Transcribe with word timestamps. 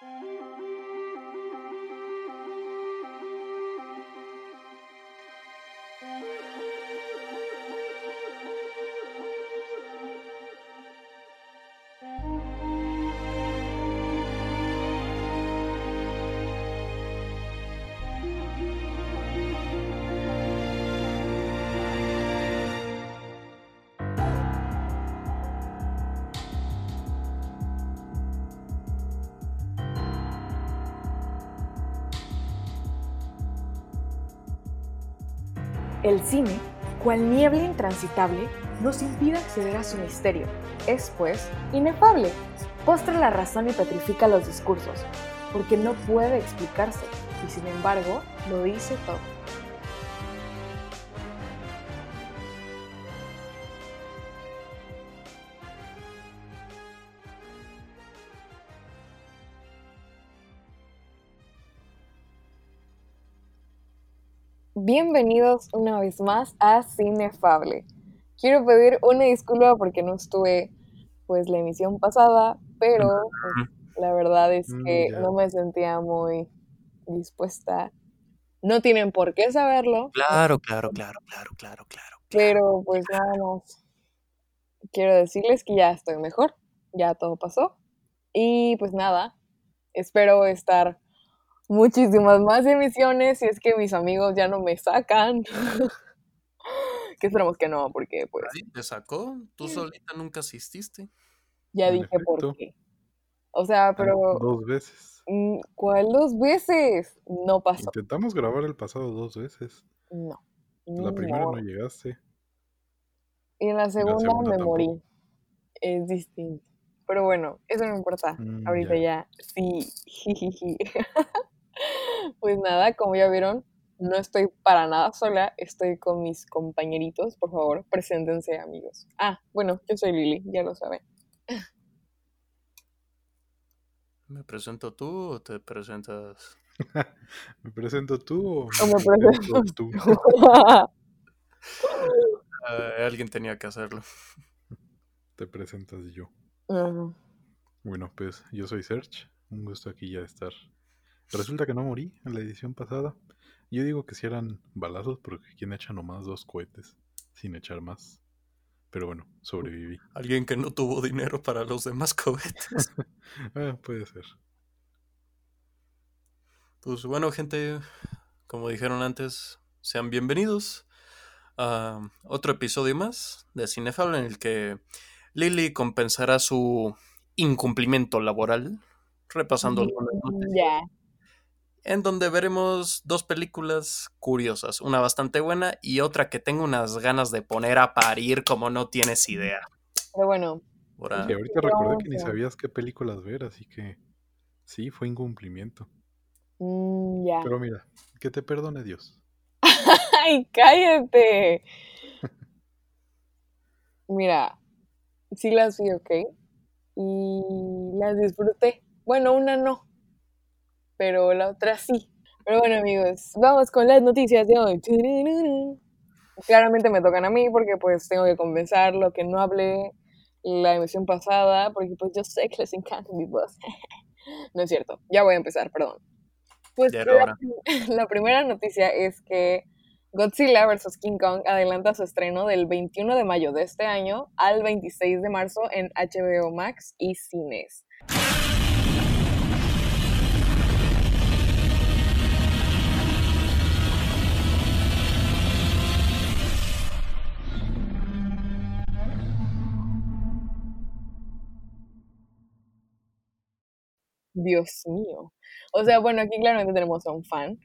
Música 0.00 0.67
El 36.08 36.22
cine, 36.22 36.58
cual 37.04 37.28
niebla 37.28 37.64
intransitable, 37.64 38.48
nos 38.82 39.02
impide 39.02 39.36
acceder 39.36 39.76
a 39.76 39.84
su 39.84 39.98
misterio. 39.98 40.46
Es, 40.86 41.12
pues, 41.18 41.46
inefable. 41.74 42.30
Postra 42.86 43.18
la 43.18 43.28
razón 43.28 43.68
y 43.68 43.72
petrifica 43.72 44.26
los 44.26 44.46
discursos, 44.46 45.04
porque 45.52 45.76
no 45.76 45.92
puede 45.92 46.38
explicarse, 46.38 47.04
y 47.46 47.50
sin 47.50 47.66
embargo, 47.66 48.22
lo 48.48 48.62
dice 48.62 48.96
todo. 49.04 49.37
Bienvenidos 65.00 65.68
una 65.72 66.00
vez 66.00 66.20
más 66.20 66.56
a 66.58 66.82
Cinefable. 66.82 67.84
Quiero 68.36 68.66
pedir 68.66 68.98
una 69.00 69.26
disculpa 69.26 69.76
porque 69.76 70.02
no 70.02 70.16
estuve 70.16 70.72
pues 71.28 71.48
la 71.48 71.58
emisión 71.58 72.00
pasada, 72.00 72.58
pero 72.80 73.06
pues, 73.30 73.70
la 73.96 74.12
verdad 74.12 74.52
es 74.52 74.68
Mm, 74.68 74.84
que 74.84 75.10
no 75.20 75.32
me 75.34 75.48
sentía 75.50 76.00
muy 76.00 76.48
dispuesta. 77.06 77.92
No 78.60 78.82
tienen 78.82 79.12
por 79.12 79.34
qué 79.34 79.52
saberlo, 79.52 80.10
Claro, 80.14 80.58
claro, 80.58 80.90
claro, 80.90 81.20
claro, 81.26 81.50
claro, 81.56 81.84
claro. 81.86 82.16
pero 82.30 82.82
pues 82.84 83.04
nada 83.08 83.34
más. 83.36 83.84
Quiero 84.90 85.14
decirles 85.14 85.62
que 85.62 85.76
ya 85.76 85.92
estoy 85.92 86.16
mejor, 86.18 86.56
ya 86.92 87.14
todo 87.14 87.36
pasó. 87.36 87.76
Y 88.32 88.74
pues 88.78 88.92
nada, 88.92 89.36
espero 89.92 90.44
estar 90.44 90.98
muchísimas 91.68 92.40
más 92.40 92.66
emisiones 92.66 93.38
si 93.38 93.46
es 93.46 93.60
que 93.60 93.76
mis 93.76 93.92
amigos 93.92 94.34
ya 94.36 94.48
no 94.48 94.60
me 94.60 94.76
sacan. 94.76 95.42
que 97.20 97.26
esperemos 97.26 97.56
que 97.56 97.68
no, 97.68 97.90
porque 97.92 98.26
pues 98.30 98.44
te 98.72 98.82
sacó, 98.82 99.36
tú 99.56 99.68
solita 99.68 100.14
nunca 100.16 100.40
asististe. 100.40 101.08
ya 101.72 101.88
En 101.88 101.94
dije 101.94 102.08
por 102.24 102.38
efecto. 102.38 102.54
qué. 102.58 102.74
O 103.50 103.64
sea, 103.64 103.94
pero 103.96 104.38
Dos 104.38 104.64
veces. 104.66 105.22
mm, 105.26 105.58
¿cuál 105.74 106.08
dos 106.12 106.38
veces? 106.38 107.18
No 107.26 107.60
pasó. 107.62 107.84
Intentamos 107.86 108.34
grabar 108.34 108.64
el 108.64 108.76
pasado 108.76 109.10
dos 109.10 109.36
veces. 109.36 109.84
No. 110.10 110.40
La 110.86 111.12
primera 111.12 111.44
no 111.44 111.56
llegaste. 111.56 112.16
Y 113.58 113.68
en 113.68 113.76
la 113.76 113.90
segunda, 113.90 114.18
segunda 114.20 114.50
me 114.50 114.56
tampoco. 114.58 114.70
morí. 114.70 115.02
Es 115.80 116.06
distinto. 116.06 116.64
Pero 117.06 117.24
bueno, 117.24 117.58
eso 117.68 117.84
no 117.86 117.96
importa. 117.96 118.34
Mm, 118.38 118.66
Ahorita 118.68 118.94
ya. 118.94 119.00
ya, 119.00 119.28
sí. 119.40 119.92
pues 122.40 122.58
nada, 122.58 122.94
como 122.94 123.16
ya 123.16 123.28
vieron, 123.28 123.64
no 123.98 124.16
estoy 124.16 124.48
para 124.62 124.86
nada 124.86 125.12
sola. 125.12 125.54
Estoy 125.56 125.98
con 125.98 126.22
mis 126.22 126.46
compañeritos. 126.46 127.36
Por 127.36 127.50
favor, 127.50 127.84
preséntense, 127.90 128.58
amigos. 128.58 129.06
Ah, 129.18 129.40
bueno, 129.52 129.80
yo 129.88 129.96
soy 129.96 130.12
Lili, 130.12 130.42
ya 130.46 130.62
lo 130.62 130.74
saben. 130.74 131.00
¿Me 134.28 134.44
presento 134.44 134.92
tú 134.92 135.30
o 135.30 135.40
te 135.40 135.58
presentas? 135.58 136.58
¿Me 137.62 137.70
presento 137.70 138.18
tú 138.18 138.46
o 138.46 138.64
O 138.64 138.86
me 138.86 138.92
presentas 138.92 139.74
tú? 139.74 139.90
Eh, 142.68 143.02
alguien 143.06 143.28
tenía 143.28 143.58
que 143.58 143.66
hacerlo. 143.66 144.02
Te 145.36 145.46
presentas 145.46 146.00
yo. 146.12 146.30
Bueno, 147.84 148.12
pues 148.16 148.44
yo 148.52 148.66
soy 148.66 148.82
Serge. 148.82 149.28
Un 149.50 149.64
gusto 149.64 149.88
aquí 149.88 150.10
ya 150.10 150.20
estar. 150.20 150.52
Resulta 151.32 151.66
que 151.66 151.74
no 151.74 151.82
morí 151.82 152.12
en 152.24 152.34
la 152.34 152.40
edición 152.40 152.74
pasada. 152.74 153.14
Yo 153.70 153.84
digo 153.84 154.06
que 154.06 154.14
si 154.14 154.26
eran 154.26 154.60
balazos 154.74 155.18
porque 155.18 155.54
quien 155.56 155.72
echa 155.72 155.92
nomás 155.92 156.24
dos 156.24 156.46
cohetes 156.46 156.96
sin 157.34 157.54
echar 157.54 157.80
más. 157.80 158.20
Pero 158.90 159.06
bueno, 159.06 159.26
sobreviví. 159.42 159.98
Alguien 160.14 160.46
que 160.46 160.56
no 160.56 160.70
tuvo 160.70 161.02
dinero 161.02 161.42
para 161.42 161.64
los 161.64 161.84
demás 161.84 162.14
cohetes. 162.14 162.92
Ah, 163.54 163.76
puede 163.82 164.06
ser. 164.06 164.24
Pues 166.80 167.04
bueno, 167.04 167.30
gente, 167.30 167.80
como 168.46 168.70
dijeron 168.70 169.02
antes, 169.02 169.58
sean 169.82 170.08
bienvenidos 170.08 170.86
a 171.58 172.08
otro 172.22 172.52
episodio 172.52 172.94
más 172.94 173.46
de 173.52 173.66
Cinefable 173.66 174.18
en 174.18 174.24
el 174.24 174.38
que 174.38 174.78
Lily 175.34 175.74
compensará 175.74 176.38
su 176.38 176.96
incumplimiento 177.36 178.20
laboral, 178.20 178.80
repasando 179.28 179.82
algunas 179.82 180.14
noticias, 180.24 180.52
Ya. 180.56 180.97
En 181.88 182.02
donde 182.02 182.28
veremos 182.28 183.00
dos 183.06 183.22
películas 183.22 184.10
curiosas, 184.18 184.82
una 184.82 185.00
bastante 185.00 185.40
buena 185.40 185.78
y 185.80 186.00
otra 186.00 186.28
que 186.28 186.38
tengo 186.38 186.62
unas 186.62 186.98
ganas 186.98 187.30
de 187.30 187.40
poner 187.40 187.78
a 187.78 187.94
parir 187.94 188.44
como 188.44 188.68
no 188.68 188.88
tienes 188.88 189.26
idea. 189.30 189.60
Pero 190.14 190.26
bueno, 190.26 190.62
Ahora, 191.00 191.26
Y 191.28 191.32
ahorita 191.32 191.60
recordé 191.62 191.96
que 192.04 192.10
ni 192.10 192.18
sabías 192.18 192.56
qué 192.56 192.68
películas 192.68 193.22
ver, 193.22 193.44
así 193.44 193.64
que 193.64 193.96
sí, 194.64 194.90
fue 194.90 195.08
incumplimiento. 195.08 195.88
mm, 196.58 197.26
ya. 197.26 197.40
Pero 197.42 197.58
mira, 197.58 197.86
que 198.20 198.30
te 198.30 198.42
perdone 198.42 198.82
Dios. 198.82 199.18
¡Ay, 200.22 200.46
cállate! 200.52 201.62
Mira, 204.08 204.58
sí 205.32 205.50
las 205.50 205.78
vi, 205.78 205.90
¿ok? 205.92 206.10
Y 206.96 207.92
las 207.98 208.18
disfruté. 208.18 208.82
Bueno, 209.06 209.32
una 209.32 209.56
no, 209.56 209.87
pero 210.98 211.32
la 211.32 211.48
otra 211.48 211.78
sí. 211.78 212.10
Pero 212.44 212.58
bueno, 212.58 212.76
amigos, 212.76 213.32
vamos 213.36 213.70
con 213.70 213.86
las 213.86 214.02
noticias 214.02 214.46
de 214.46 214.58
hoy. 214.58 214.80
Claramente 216.46 216.90
me 216.90 217.00
tocan 217.00 217.24
a 217.24 217.30
mí 217.30 217.48
porque 217.50 217.76
pues 217.80 218.08
tengo 218.08 218.24
que 218.24 218.36
compensar 218.36 218.94
lo 218.94 219.12
que 219.12 219.24
no 219.24 219.40
hablé 219.40 219.92
la 220.42 220.74
emisión 220.74 221.06
pasada, 221.06 221.72
porque 221.72 221.94
pues 221.98 222.12
yo 222.14 222.24
sé 222.24 222.48
que 222.48 222.56
les 222.58 222.72
encanta 222.74 223.10
mi 223.14 223.24
voz. 223.24 223.56
No 224.52 224.62
es 224.62 224.68
cierto, 224.68 225.00
ya 225.10 225.22
voy 225.22 225.32
a 225.32 225.36
empezar, 225.38 225.70
perdón. 225.70 226.02
Pues 226.76 226.92
la, 226.92 227.38
la 227.88 228.06
primera 228.08 228.44
noticia 228.44 228.90
es 228.90 229.22
que 229.22 229.64
Godzilla 230.12 230.66
vs. 230.66 230.98
King 231.00 231.16
Kong 231.16 231.42
adelanta 231.46 231.94
su 231.94 232.02
estreno 232.02 232.44
del 232.44 232.66
21 232.66 233.16
de 233.16 233.24
mayo 233.24 233.52
de 233.52 233.62
este 233.62 233.86
año 233.86 234.30
al 234.36 234.62
26 234.62 235.22
de 235.22 235.30
marzo 235.30 235.62
en 235.70 235.88
HBO 235.94 236.50
Max 236.54 236.94
y 236.98 237.14
cines. 237.14 237.86
Dios 254.42 254.82
mío. 254.86 255.32
O 255.72 255.84
sea, 255.84 255.98
bueno, 255.98 256.22
aquí 256.22 256.38
claramente 256.40 256.72
tenemos 256.72 257.06
a 257.06 257.12
un 257.12 257.24
fan. 257.24 257.58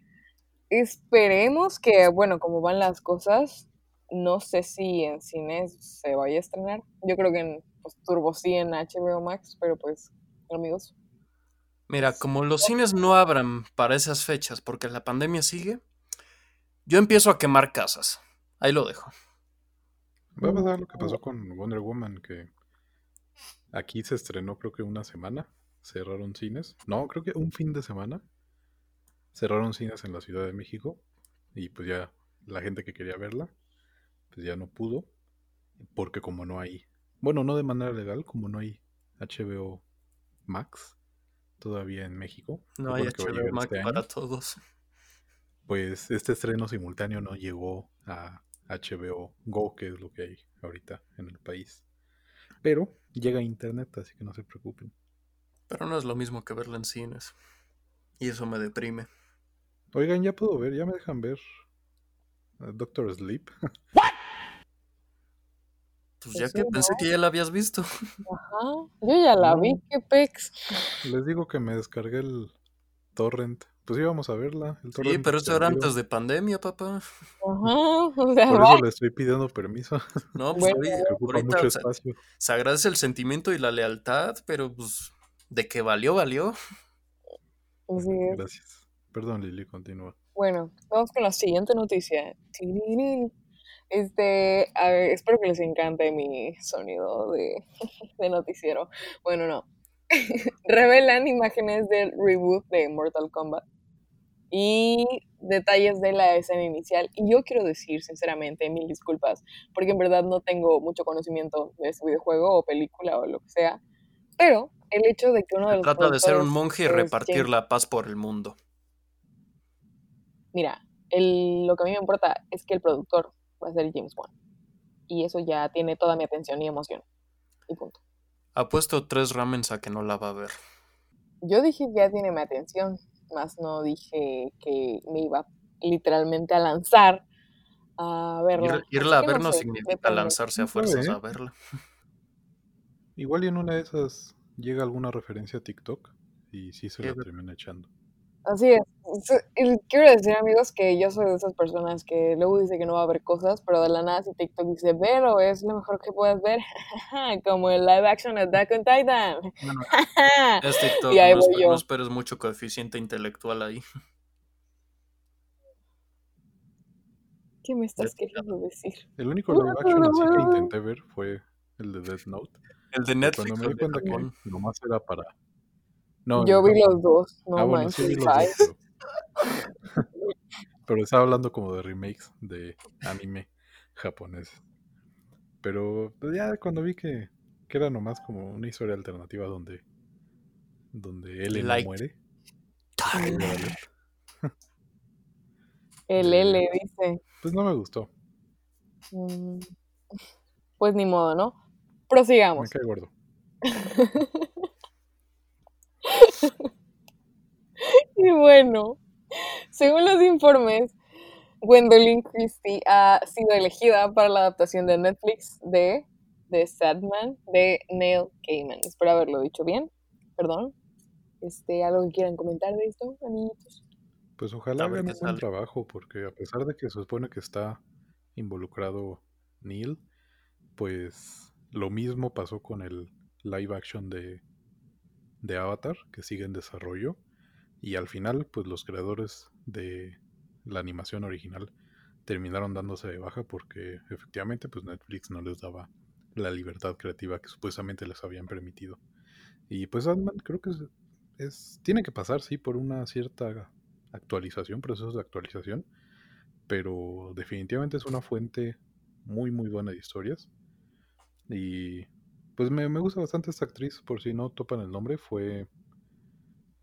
Esperemos 0.69 1.79
que, 1.79 2.07
bueno, 2.07 2.39
como 2.39 2.61
van 2.61 2.79
las 2.79 3.01
cosas, 3.01 3.69
no 4.09 4.39
sé 4.39 4.63
si 4.63 5.03
en 5.03 5.21
cines 5.21 5.77
se 5.79 6.15
vaya 6.15 6.37
a 6.37 6.39
estrenar. 6.39 6.81
Yo 7.07 7.15
creo 7.15 7.31
que 7.31 7.39
en 7.39 7.63
pues, 7.81 7.95
Turbo 8.05 8.33
sí 8.33 8.53
en 8.53 8.71
HBO 8.71 9.21
Max, 9.21 9.57
pero 9.59 9.77
pues, 9.77 10.11
amigos. 10.49 10.95
Mira, 11.87 12.13
como 12.13 12.43
los 12.43 12.63
cines 12.63 12.93
no 12.93 13.15
abran 13.15 13.65
para 13.75 13.95
esas 13.95 14.25
fechas 14.25 14.61
porque 14.61 14.89
la 14.89 15.03
pandemia 15.03 15.41
sigue, 15.41 15.79
yo 16.85 16.97
empiezo 16.97 17.29
a 17.29 17.37
quemar 17.37 17.71
casas. 17.71 18.19
Ahí 18.59 18.71
lo 18.71 18.85
dejo. 18.85 19.11
Va 20.43 20.49
a 20.49 20.53
pasar 20.53 20.79
lo 20.79 20.87
que 20.87 20.97
pasó 20.97 21.19
con 21.19 21.55
Wonder 21.55 21.79
Woman, 21.79 22.21
que 22.21 22.51
aquí 23.71 24.03
se 24.03 24.15
estrenó 24.15 24.57
creo 24.57 24.71
que 24.71 24.83
una 24.83 25.03
semana, 25.03 25.47
cerraron 25.83 26.35
cines. 26.35 26.75
No, 26.87 27.07
creo 27.07 27.23
que 27.23 27.33
un 27.35 27.51
fin 27.51 27.73
de 27.73 27.83
semana. 27.83 28.21
Cerraron 29.33 29.73
cines 29.73 30.03
en 30.03 30.13
la 30.13 30.21
Ciudad 30.21 30.45
de 30.45 30.53
México 30.53 30.99
y 31.55 31.69
pues 31.69 31.87
ya 31.87 32.11
la 32.45 32.61
gente 32.61 32.83
que 32.83 32.93
quería 32.93 33.17
verla, 33.17 33.49
pues 34.29 34.45
ya 34.45 34.55
no 34.55 34.67
pudo, 34.67 35.05
porque 35.95 36.21
como 36.21 36.45
no 36.45 36.59
hay, 36.59 36.85
bueno, 37.19 37.43
no 37.43 37.55
de 37.55 37.63
manera 37.63 37.91
legal, 37.91 38.25
como 38.25 38.49
no 38.49 38.59
hay 38.59 38.79
HBO 39.19 39.83
Max, 40.45 40.97
todavía 41.59 42.05
en 42.05 42.15
México. 42.15 42.63
No 42.77 42.93
hay 42.93 43.05
HBO 43.05 43.51
Max 43.51 43.71
para 43.83 44.03
todos. 44.03 44.55
Pues 45.65 46.11
este 46.11 46.33
estreno 46.33 46.67
simultáneo 46.67 47.21
no 47.21 47.35
llegó 47.35 47.89
a 48.05 48.43
HBO 48.67 49.33
Go, 49.45 49.75
que 49.75 49.87
es 49.87 49.99
lo 49.99 50.11
que 50.11 50.23
hay 50.23 50.37
ahorita 50.61 51.01
en 51.17 51.29
el 51.29 51.39
país. 51.39 51.83
Pero 52.61 52.99
llega 53.13 53.39
a 53.39 53.43
internet, 53.43 53.97
así 53.97 54.15
que 54.15 54.23
no 54.23 54.33
se 54.33 54.43
preocupen. 54.43 54.93
Pero 55.67 55.85
no 55.85 55.97
es 55.97 56.03
lo 56.03 56.15
mismo 56.15 56.43
que 56.43 56.53
verla 56.53 56.77
en 56.77 56.85
cines. 56.85 57.35
Y 58.19 58.29
eso 58.29 58.45
me 58.45 58.59
deprime. 58.59 59.07
Oigan, 59.93 60.23
ya 60.23 60.33
puedo 60.33 60.57
ver, 60.57 60.73
ya 60.73 60.85
me 60.85 60.93
dejan 60.93 61.21
ver 61.21 61.39
Doctor 62.59 63.13
Sleep. 63.13 63.49
Pues 66.23 66.35
ya 66.37 66.49
que 66.49 66.63
pensé 66.63 66.93
que 66.97 67.09
ya 67.09 67.17
la 67.17 67.27
habías 67.27 67.51
visto. 67.51 67.81
Ajá, 68.31 68.87
yo 69.01 69.23
ya 69.23 69.35
la 69.35 69.55
vi, 69.55 69.73
qué 69.89 69.99
pex. 69.99 70.51
Les 71.03 71.25
digo 71.25 71.47
que 71.47 71.59
me 71.59 71.75
descargué 71.75 72.19
el 72.19 72.51
torrent. 73.13 73.63
Pues 73.85 73.99
íbamos 73.99 74.29
a 74.29 74.35
verla. 74.35 74.79
El 74.85 74.93
sí, 74.93 75.17
pero 75.17 75.39
eso 75.39 75.53
era 75.53 75.67
antes 75.67 75.95
de 75.95 76.05
pandemia, 76.05 76.61
papá. 76.61 76.97
Ajá, 76.97 77.03
o 78.15 78.33
sea, 78.33 78.49
Por 78.49 78.61
eso 78.61 78.77
le 78.81 78.89
estoy 78.89 79.09
pidiendo 79.09 79.49
permiso. 79.49 80.01
No, 80.33 80.55
pues 80.55 80.73
Bueno. 80.73 80.95
Ocupa 81.11 81.33
ahorita 81.35 81.57
mucho 81.57 81.67
espacio. 81.67 82.15
se 82.37 82.53
agradece 82.53 82.87
el 82.87 82.95
sentimiento 82.95 83.51
y 83.51 83.57
la 83.57 83.71
lealtad, 83.71 84.35
pero 84.45 84.73
pues 84.73 85.12
de 85.53 85.67
que 85.67 85.81
valió, 85.81 86.15
valió. 86.15 86.49
así 87.87 88.09
es. 88.11 88.37
Gracias. 88.37 88.87
Perdón, 89.13 89.41
Lili, 89.41 89.65
continúa. 89.65 90.15
Bueno, 90.33 90.71
vamos 90.89 91.11
con 91.11 91.21
la 91.21 91.31
siguiente 91.31 91.75
noticia. 91.75 92.35
Este, 93.89 94.71
a 94.73 94.89
ver, 94.89 95.11
espero 95.11 95.39
que 95.39 95.47
les 95.47 95.59
encante 95.59 96.11
mi 96.11 96.55
sonido 96.55 97.31
de, 97.31 97.63
de 98.17 98.29
noticiero. 98.29 98.89
Bueno, 99.23 99.47
no. 99.47 99.65
Revelan 100.67 101.27
imágenes 101.27 101.87
del 101.89 102.11
reboot 102.17 102.65
de 102.69 102.89
Mortal 102.89 103.29
Kombat 103.31 103.63
y 104.49 105.05
detalles 105.39 106.01
de 106.01 106.13
la 106.13 106.35
escena 106.35 106.63
inicial. 106.63 107.09
Y 107.13 107.31
yo 107.31 107.43
quiero 107.43 107.63
decir, 107.63 108.01
sinceramente, 108.01 108.69
mil 108.71 108.87
disculpas, 108.87 109.43
porque 109.75 109.91
en 109.91 109.99
verdad 109.99 110.23
no 110.23 110.41
tengo 110.41 110.81
mucho 110.81 111.05
conocimiento 111.05 111.73
de 111.77 111.89
este 111.89 112.05
videojuego 112.05 112.57
o 112.57 112.63
película 112.63 113.19
o 113.19 113.27
lo 113.27 113.39
que 113.39 113.49
sea. 113.49 113.81
Pero 114.37 114.71
el 114.95 115.05
hecho 115.05 115.31
de 115.31 115.43
que 115.43 115.55
uno 115.55 115.67
de 115.69 115.73
Se 115.73 115.77
los 115.77 115.83
trata 115.83 116.09
de 116.11 116.19
ser 116.19 116.35
un 116.37 116.49
monje 116.49 116.83
y 116.83 116.87
repartir 116.87 117.35
James 117.37 117.49
la 117.49 117.67
paz 117.67 117.85
por 117.85 118.07
el 118.07 118.15
mundo. 118.15 118.55
Mira, 120.53 120.79
el- 121.09 121.65
lo 121.65 121.75
que 121.75 121.83
a 121.83 121.85
mí 121.85 121.91
me 121.91 121.97
importa 121.97 122.43
es 122.51 122.65
que 122.65 122.73
el 122.75 122.81
productor 122.81 123.33
va 123.63 123.69
a 123.69 123.73
ser 123.73 123.91
James 123.93 124.13
Wan. 124.15 124.29
Y 125.07 125.25
eso 125.25 125.39
ya 125.39 125.69
tiene 125.69 125.95
toda 125.95 126.15
mi 126.15 126.23
atención 126.23 126.61
y 126.61 126.67
emoción. 126.67 127.03
Y 127.67 127.75
punto. 127.75 127.99
Apuesto 128.55 129.07
tres 129.07 129.31
ramens 129.31 129.71
a 129.71 129.81
que 129.81 129.89
no 129.89 130.03
la 130.03 130.17
va 130.17 130.29
a 130.29 130.33
ver. 130.33 130.51
Yo 131.41 131.61
dije 131.61 131.87
ya 131.95 132.09
tiene 132.11 132.31
mi 132.31 132.39
atención, 132.39 132.97
más 133.33 133.57
no 133.59 133.81
dije 133.81 134.53
que 134.59 135.01
me 135.11 135.21
iba 135.21 135.45
literalmente 135.81 136.53
a 136.53 136.59
lanzar 136.59 137.25
a 137.97 138.41
verla. 138.45 138.77
Ir- 138.77 138.85
irla 138.91 139.17
a 139.17 139.19
Así 139.19 139.27
ver 139.27 139.41
no 139.41 139.51
sé, 139.51 139.59
significa 139.59 140.09
lanzarse 140.09 140.61
a 140.61 140.67
fuerzas 140.67 141.09
a 141.09 141.19
verla. 141.19 141.53
Igual 143.15 143.43
y 143.43 143.47
en 143.47 143.57
una 143.57 143.73
de 143.75 143.81
esas 143.81 144.35
llega 144.57 144.83
alguna 144.83 145.11
referencia 145.11 145.59
a 145.59 145.63
TikTok 145.63 146.09
y 146.51 146.73
sí 146.73 146.89
se 146.89 147.03
la 147.03 147.13
termina 147.15 147.53
echando. 147.53 147.89
Así 148.45 148.71
es. 148.73 148.81
Quiero 149.87 150.09
decir, 150.11 150.33
amigos, 150.35 150.73
que 150.73 150.99
yo 150.99 151.09
soy 151.11 151.25
de 151.27 151.35
esas 151.35 151.53
personas 151.53 152.03
que 152.03 152.35
luego 152.37 152.59
dice 152.59 152.77
que 152.77 152.85
no 152.85 152.93
va 152.93 152.99
a 153.01 153.03
haber 153.03 153.21
cosas, 153.23 153.61
pero 153.61 153.81
de 153.81 153.87
la 153.89 154.01
nada 154.03 154.21
si 154.23 154.33
TikTok 154.33 154.67
dice, 154.67 154.93
pero 154.95 155.39
es 155.39 155.63
lo 155.63 155.75
mejor 155.77 155.99
que 156.01 156.11
puedes 156.11 156.41
ver, 156.41 156.59
como 157.45 157.69
el 157.69 157.85
live 157.85 158.07
action 158.07 158.37
Attack 158.37 158.71
on 158.71 158.79
Titan. 158.79 159.37
Bueno, 159.61 159.81
es 160.63 160.77
TikTok, 160.77 161.13
Y 161.13 161.19
ahí 161.19 161.33
no, 161.33 161.39
voy 161.39 161.47
espe- 161.55 161.61
yo. 161.61 161.69
no 161.69 161.75
esperes 161.75 162.09
mucho 162.09 162.37
coeficiente 162.37 162.97
intelectual 162.97 163.61
ahí. 163.61 163.81
¿Qué 167.63 167.75
me 167.75 167.85
estás 167.85 168.13
queriendo 168.13 168.57
decir? 168.59 168.93
El 169.15 169.27
único 169.27 169.53
live 169.53 169.71
action 169.79 170.03
así 170.03 170.21
que 170.35 170.41
intenté 170.41 170.79
ver 170.79 170.97
fue 171.15 171.41
el 171.79 171.93
de 171.93 172.01
Death 172.01 172.25
Note. 172.25 172.51
El 172.93 173.03
de 173.03 173.15
Netflix, 173.15 173.49
cuando 173.51 173.67
me 173.67 173.73
di 173.73 173.79
cuenta 173.79 174.01
que 174.01 174.49
nomás 174.49 174.79
era 174.85 174.99
para... 174.99 175.23
No, 176.25 176.45
Yo 176.45 176.63
vi 176.63 176.79
los 176.79 177.01
dos, 177.01 177.43
no 177.47 177.57
ah, 177.57 177.63
bueno, 177.65 177.89
sí 177.89 178.07
vi 178.07 178.15
manches, 178.15 178.25
los 178.25 178.27
ay. 178.27 178.47
dos, 178.47 178.55
pero... 178.57 178.77
pero 180.85 181.03
estaba 181.03 181.23
hablando 181.23 181.51
como 181.51 181.75
de 181.75 181.81
remakes 181.81 182.31
de 182.41 182.77
anime 183.01 183.49
japonés. 183.95 184.49
Pero 185.61 186.13
pues, 186.19 186.35
ya 186.35 186.57
cuando 186.57 186.81
vi 186.83 186.95
que, 186.95 187.29
que 187.67 187.77
era 187.77 187.89
nomás 187.89 188.21
como 188.21 188.51
una 188.51 188.67
historia 188.67 188.93
alternativa 188.95 189.45
donde 189.47 189.83
donde 190.93 191.43
él 191.45 191.61
no 191.67 191.67
Like. 191.67 191.85
muere. 191.85 192.15
Mm, 193.13 193.39
spoiler 193.39 193.51
alert, 193.51 193.79
El 196.07 196.33
L 196.33 196.69
dice. 196.73 197.21
Pues 197.41 197.53
no 197.53 197.63
me 197.63 197.73
gustó. 197.73 198.09
Mm, 199.11 199.59
Pues 200.77 200.93
ni 200.93 201.05
modo, 201.05 201.35
¿no? 201.35 201.62
Me 202.03 202.07
Prosigamos. 202.09 202.69
cae 202.69 202.83
gordo. 202.83 203.11
Y 208.15 208.31
bueno, 208.31 208.97
según 209.69 210.05
los 210.05 210.21
informes, 210.21 210.95
Gwendolyn 211.61 212.21
Christie 212.21 212.81
ha 212.85 213.19
sido 213.25 213.51
elegida 213.51 214.13
para 214.13 214.29
la 214.29 214.41
adaptación 214.41 214.85
de 214.85 214.97
Netflix 214.97 215.59
de 215.63 216.05
The 216.49 216.67
Sadman 216.67 217.37
de 217.51 217.79
Neil 217.89 218.25
Gaiman. 218.47 218.79
Espero 218.85 219.11
haberlo 219.11 219.41
dicho 219.41 219.63
bien. 219.63 219.91
Perdón. 220.35 220.73
Este, 221.41 221.83
¿Algo 221.83 222.05
que 222.07 222.13
quieran 222.13 222.37
comentar 222.37 222.73
de 222.73 222.85
esto, 222.85 223.17
amiguitos? 223.25 223.83
Pues 224.37 224.53
ojalá 224.53 224.85
hagan 224.85 225.07
un 225.07 225.13
buen 225.19 225.35
trabajo, 225.35 225.85
porque 225.85 226.25
a 226.25 226.31
pesar 226.31 226.65
de 226.65 226.75
que 226.75 226.89
se 226.89 226.99
supone 226.99 227.29
que 227.29 227.39
está 227.39 227.81
involucrado 228.35 229.21
Neil, 229.61 229.99
pues 230.75 231.52
lo 231.73 231.89
mismo 231.89 232.33
pasó 232.33 232.61
con 232.61 232.81
el 232.81 233.11
live 233.43 233.75
action 233.75 234.09
de, 234.09 234.41
de 235.41 235.57
Avatar, 235.57 235.97
que 236.11 236.23
sigue 236.23 236.45
en 236.45 236.53
desarrollo, 236.53 237.17
y 237.81 237.95
al 237.95 238.07
final, 238.07 238.47
pues 238.47 238.67
los 238.67 238.85
creadores 238.85 239.49
de 239.65 240.17
la 240.65 240.79
animación 240.81 241.23
original 241.23 241.71
terminaron 242.25 242.73
dándose 242.73 243.07
de 243.09 243.19
baja 243.19 243.43
porque 243.43 243.99
efectivamente 244.11 244.69
pues 244.69 244.85
Netflix 244.85 245.31
no 245.31 245.41
les 245.41 245.59
daba 245.61 245.89
la 246.35 246.51
libertad 246.51 246.97
creativa 246.97 247.39
que 247.39 247.49
supuestamente 247.49 248.07
les 248.07 248.23
habían 248.23 248.47
permitido. 248.47 248.99
Y 249.69 249.87
pues 249.87 250.07
Ant-Man 250.07 250.37
creo 250.43 250.61
que 250.61 250.71
es, 250.71 250.83
es- 251.37 251.79
tiene 251.83 252.03
que 252.03 252.11
pasar, 252.11 252.41
sí, 252.41 252.57
por 252.57 252.77
una 252.77 253.05
cierta 253.07 253.71
actualización, 254.13 254.81
procesos 254.81 255.15
de 255.15 255.21
actualización, 255.21 255.85
pero 256.67 257.33
definitivamente 257.35 257.97
es 257.97 258.05
una 258.05 258.21
fuente 258.21 258.77
muy, 259.25 259.51
muy 259.51 259.69
buena 259.69 259.91
de 259.91 259.97
historias. 259.97 260.49
Y 261.49 262.05
pues 262.55 262.69
me, 262.71 262.87
me 262.89 262.99
gusta 262.99 263.19
bastante 263.19 263.49
esta 263.49 263.65
actriz, 263.65 264.01
por 264.05 264.21
si 264.21 264.33
no 264.33 264.49
topan 264.49 264.79
el 264.79 264.91
nombre, 264.91 265.17
fue 265.17 265.67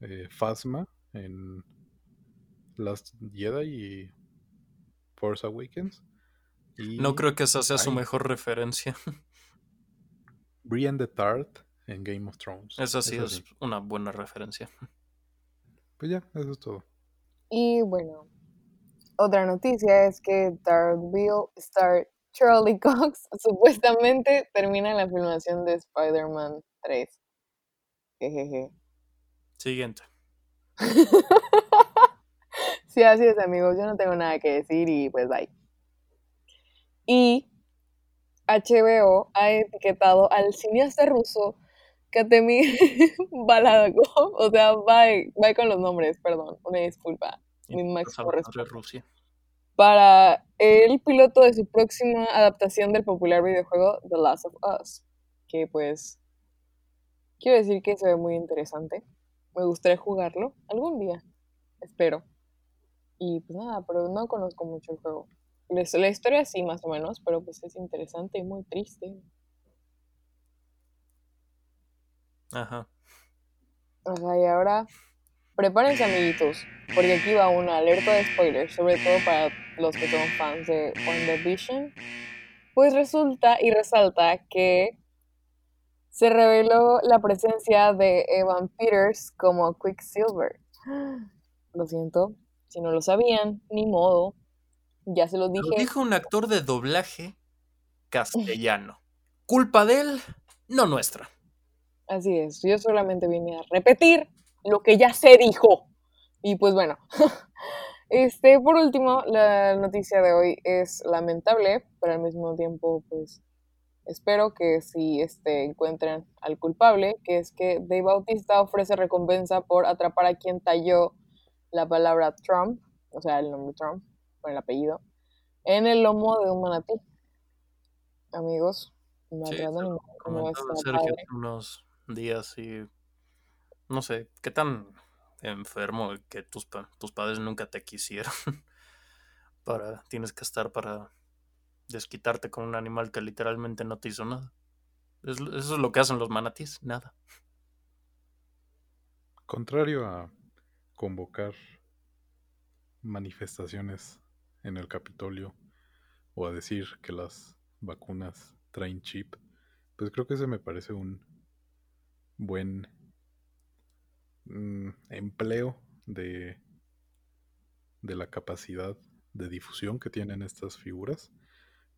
eh, 0.01 0.29
Phasma 0.31 0.89
en 1.13 1.65
Last 2.77 3.15
Jedi 3.33 3.67
y 3.69 4.11
Force 5.17 5.47
Awakens. 5.47 6.03
Y 6.77 6.99
No 6.99 7.15
creo 7.15 7.35
que 7.35 7.45
esa 7.45 7.63
sea 7.63 7.79
su 7.79 7.93
mejor 7.93 8.27
referencia. 8.27 8.95
Brienne 10.63 10.99
de 10.99 11.09
Tart 11.09 11.61
en 11.87 12.05
Game 12.05 12.29
of 12.29 12.39
Thrones. 12.39 12.79
Esa 12.79 13.03
sí 13.03 13.17
Esa 13.17 13.25
es 13.25 13.45
una 13.61 13.79
buena 13.79 14.13
referencia. 14.13 14.69
Pues 15.99 16.13
ya, 16.13 16.27
eso 16.33 16.53
es 16.53 16.59
todo. 16.59 16.83
Y 17.51 17.83
bueno, 17.83 18.27
otra 19.19 19.45
noticia 19.45 20.07
es 20.07 20.19
que 20.23 20.57
Daredevil 20.65 21.51
Star 21.57 22.09
Charlie 22.33 22.79
Cox 22.79 23.29
supuestamente 23.39 24.49
termina 24.55 24.95
la 24.95 25.09
filmación 25.09 25.65
de 25.65 25.75
Spider-Man 25.75 26.63
3. 26.83 27.21
Jejeje. 28.19 28.71
Siguiente. 29.57 30.03
Sí, 32.91 33.05
así 33.05 33.25
es, 33.25 33.39
amigos. 33.39 33.77
Yo 33.79 33.87
no 33.87 33.97
tengo 33.97 34.17
nada 34.17 34.41
que 34.41 34.53
decir 34.53 34.89
y 34.89 35.09
pues 35.11 35.29
bye. 35.29 35.49
Y 37.07 37.49
HBO 38.49 39.31
ha 39.33 39.53
etiquetado 39.53 40.31
al 40.33 40.53
cineasta 40.53 41.07
ruso 41.07 41.55
Katemir 42.11 42.77
Baladakov. 43.31 44.35
O 44.35 44.51
sea, 44.51 44.75
bye, 44.75 45.33
bye 45.37 45.55
con 45.55 45.69
los 45.69 45.79
nombres, 45.79 46.19
perdón. 46.19 46.59
Una 46.65 46.81
disculpa. 46.81 47.41
Mi 47.69 47.85
máximo 47.85 48.33
respeto. 48.33 48.65
Rusia. 48.65 49.07
Para 49.81 50.45
el 50.59 51.01
piloto 51.01 51.41
de 51.41 51.55
su 51.55 51.65
próxima 51.65 52.27
adaptación 52.27 52.93
del 52.93 53.03
popular 53.03 53.43
videojuego 53.43 53.99
The 54.11 54.19
Last 54.19 54.45
of 54.45 54.55
Us. 54.79 55.03
Que 55.49 55.67
pues. 55.67 56.21
Quiero 57.39 57.57
decir 57.57 57.81
que 57.81 57.97
se 57.97 58.09
ve 58.09 58.17
muy 58.17 58.35
interesante. 58.35 59.03
Me 59.57 59.65
gustaría 59.65 59.97
jugarlo 59.97 60.53
algún 60.69 60.99
día. 60.99 61.25
Espero. 61.81 62.23
Y 63.19 63.41
pues 63.41 63.59
nada, 63.59 63.83
pero 63.87 64.11
no 64.11 64.27
conozco 64.27 64.67
mucho 64.67 64.93
el 64.93 64.99
juego. 64.99 65.29
La 65.71 66.09
historia 66.09 66.45
sí, 66.45 66.63
más 66.63 66.85
o 66.85 66.89
menos, 66.89 67.23
pero 67.25 67.43
pues 67.43 67.63
es 67.63 67.75
interesante 67.75 68.39
y 68.39 68.43
muy 68.43 68.65
triste. 68.65 69.19
Ajá. 72.53 72.87
Sea, 74.05 74.39
y 74.39 74.45
ahora 74.45 74.87
prepárense 75.61 76.03
amiguitos, 76.05 76.65
porque 76.95 77.17
aquí 77.17 77.35
va 77.35 77.51
una 77.51 77.77
alerta 77.77 78.15
de 78.15 78.25
spoilers, 78.25 78.75
sobre 78.75 78.97
todo 78.97 79.23
para 79.27 79.51
los 79.77 79.95
que 79.95 80.11
son 80.11 80.27
fans 80.39 80.67
de 80.67 80.95
WandaVision. 81.07 81.93
Pues 82.73 82.95
resulta 82.95 83.59
y 83.61 83.71
resalta 83.71 84.39
que 84.49 84.97
se 86.09 86.31
reveló 86.31 87.01
la 87.03 87.19
presencia 87.19 87.93
de 87.93 88.25
Evan 88.29 88.69
Peters 88.69 89.33
como 89.33 89.77
Quicksilver. 89.79 90.61
Lo 91.75 91.87
siento, 91.87 92.35
si 92.69 92.81
no 92.81 92.91
lo 92.91 93.01
sabían, 93.01 93.63
ni 93.71 93.87
modo. 93.87 94.35
Ya 95.05 95.29
se 95.29 95.39
lo 95.39 95.49
dije. 95.51 95.69
Lo 95.71 95.79
dijo 95.79 96.01
un 96.01 96.13
actor 96.13 96.49
de 96.49 96.63
doblaje 96.63 97.37
castellano. 98.09 98.99
Culpa 99.47 99.85
de 99.85 100.01
él, 100.01 100.21
no 100.67 100.87
nuestra. 100.87 101.29
Así 102.09 102.37
es, 102.37 102.61
yo 102.63 102.77
solamente 102.79 103.29
vine 103.29 103.57
a 103.57 103.63
repetir 103.71 104.29
lo 104.65 104.81
que 104.83 104.97
ya 104.97 105.13
se 105.13 105.37
dijo. 105.39 105.87
Y 106.43 106.57
pues 106.57 106.75
bueno, 106.75 106.99
este, 108.09 108.59
por 108.61 108.77
último, 108.77 109.23
la 109.27 109.77
noticia 109.77 110.23
de 110.23 110.33
hoy 110.33 110.57
es 110.65 111.03
lamentable, 111.05 111.85
pero 112.01 112.15
al 112.15 112.21
mismo 112.21 112.55
tiempo, 112.57 113.05
pues 113.09 113.43
espero 114.07 114.55
que 114.55 114.81
si 114.81 115.21
este, 115.21 115.65
encuentren 115.65 116.27
al 116.41 116.59
culpable, 116.59 117.17
que 117.25 117.39
es 117.39 117.53
que 117.53 117.79
Dave 117.81 118.03
Bautista 118.03 118.61
ofrece 118.61 118.97
recompensa 118.97 119.61
por 119.63 119.87
atrapar 119.87 120.27
a 120.27 120.35
quien 120.35 120.61
talló 120.61 121.15
la 121.71 121.87
palabra 121.87 122.35
Trump, 122.37 122.81
o 123.11 123.21
sea, 123.21 123.39
el 123.39 123.51
nombre 123.51 123.75
Trump, 123.75 124.05
con 124.41 124.53
el 124.53 124.59
apellido, 124.59 125.01
en 125.65 125.87
el 125.87 126.03
lomo 126.03 126.41
de 126.41 126.51
un 126.51 126.63
manatí. 126.63 126.95
Amigos, 128.33 128.93
no 129.31 129.47
Sí, 129.47 129.57
Sergio 129.57 130.95
hace 130.95 131.27
unos 131.35 131.85
días 132.09 132.57
y 132.59 132.87
no 133.91 134.03
sé, 134.03 134.31
qué 134.41 134.51
tan 134.51 134.87
enfermo 135.43 136.15
que 136.29 136.43
tus, 136.43 136.69
tus 136.99 137.13
padres 137.13 137.39
nunca 137.39 137.67
te 137.67 137.83
quisieron. 137.83 138.33
para, 139.65 140.03
tienes 140.05 140.33
que 140.33 140.45
estar 140.45 140.73
para 140.73 141.13
desquitarte 141.89 142.51
con 142.51 142.65
un 142.65 142.75
animal 142.75 143.11
que 143.11 143.21
literalmente 143.21 143.85
no 143.85 143.99
te 143.99 144.09
hizo 144.09 144.25
nada. 144.25 144.53
Eso 145.23 145.57
es 145.57 145.69
lo 145.71 145.93
que 145.93 146.01
hacen 146.01 146.19
los 146.19 146.31
manatíes, 146.31 146.83
nada. 146.83 147.15
Contrario 149.45 150.07
a 150.07 150.33
convocar 150.95 151.55
manifestaciones 153.03 154.21
en 154.63 154.77
el 154.77 154.89
Capitolio 154.89 155.55
o 156.35 156.47
a 156.47 156.53
decir 156.53 156.87
que 157.03 157.13
las 157.13 157.57
vacunas 157.81 158.55
traen 158.71 159.01
chip, 159.01 159.35
pues 159.97 160.11
creo 160.11 160.27
que 160.27 160.35
ese 160.35 160.47
me 160.47 160.59
parece 160.59 160.93
un 160.93 161.25
buen 162.37 162.89
mm, 164.51 164.91
empleo 165.11 165.81
de, 166.07 166.61
de 168.03 168.17
la 168.17 168.29
capacidad 168.29 168.97
de 169.33 169.49
difusión 169.49 169.99
que 169.99 170.11
tienen 170.11 170.43
estas 170.43 170.77
figuras, 170.77 171.33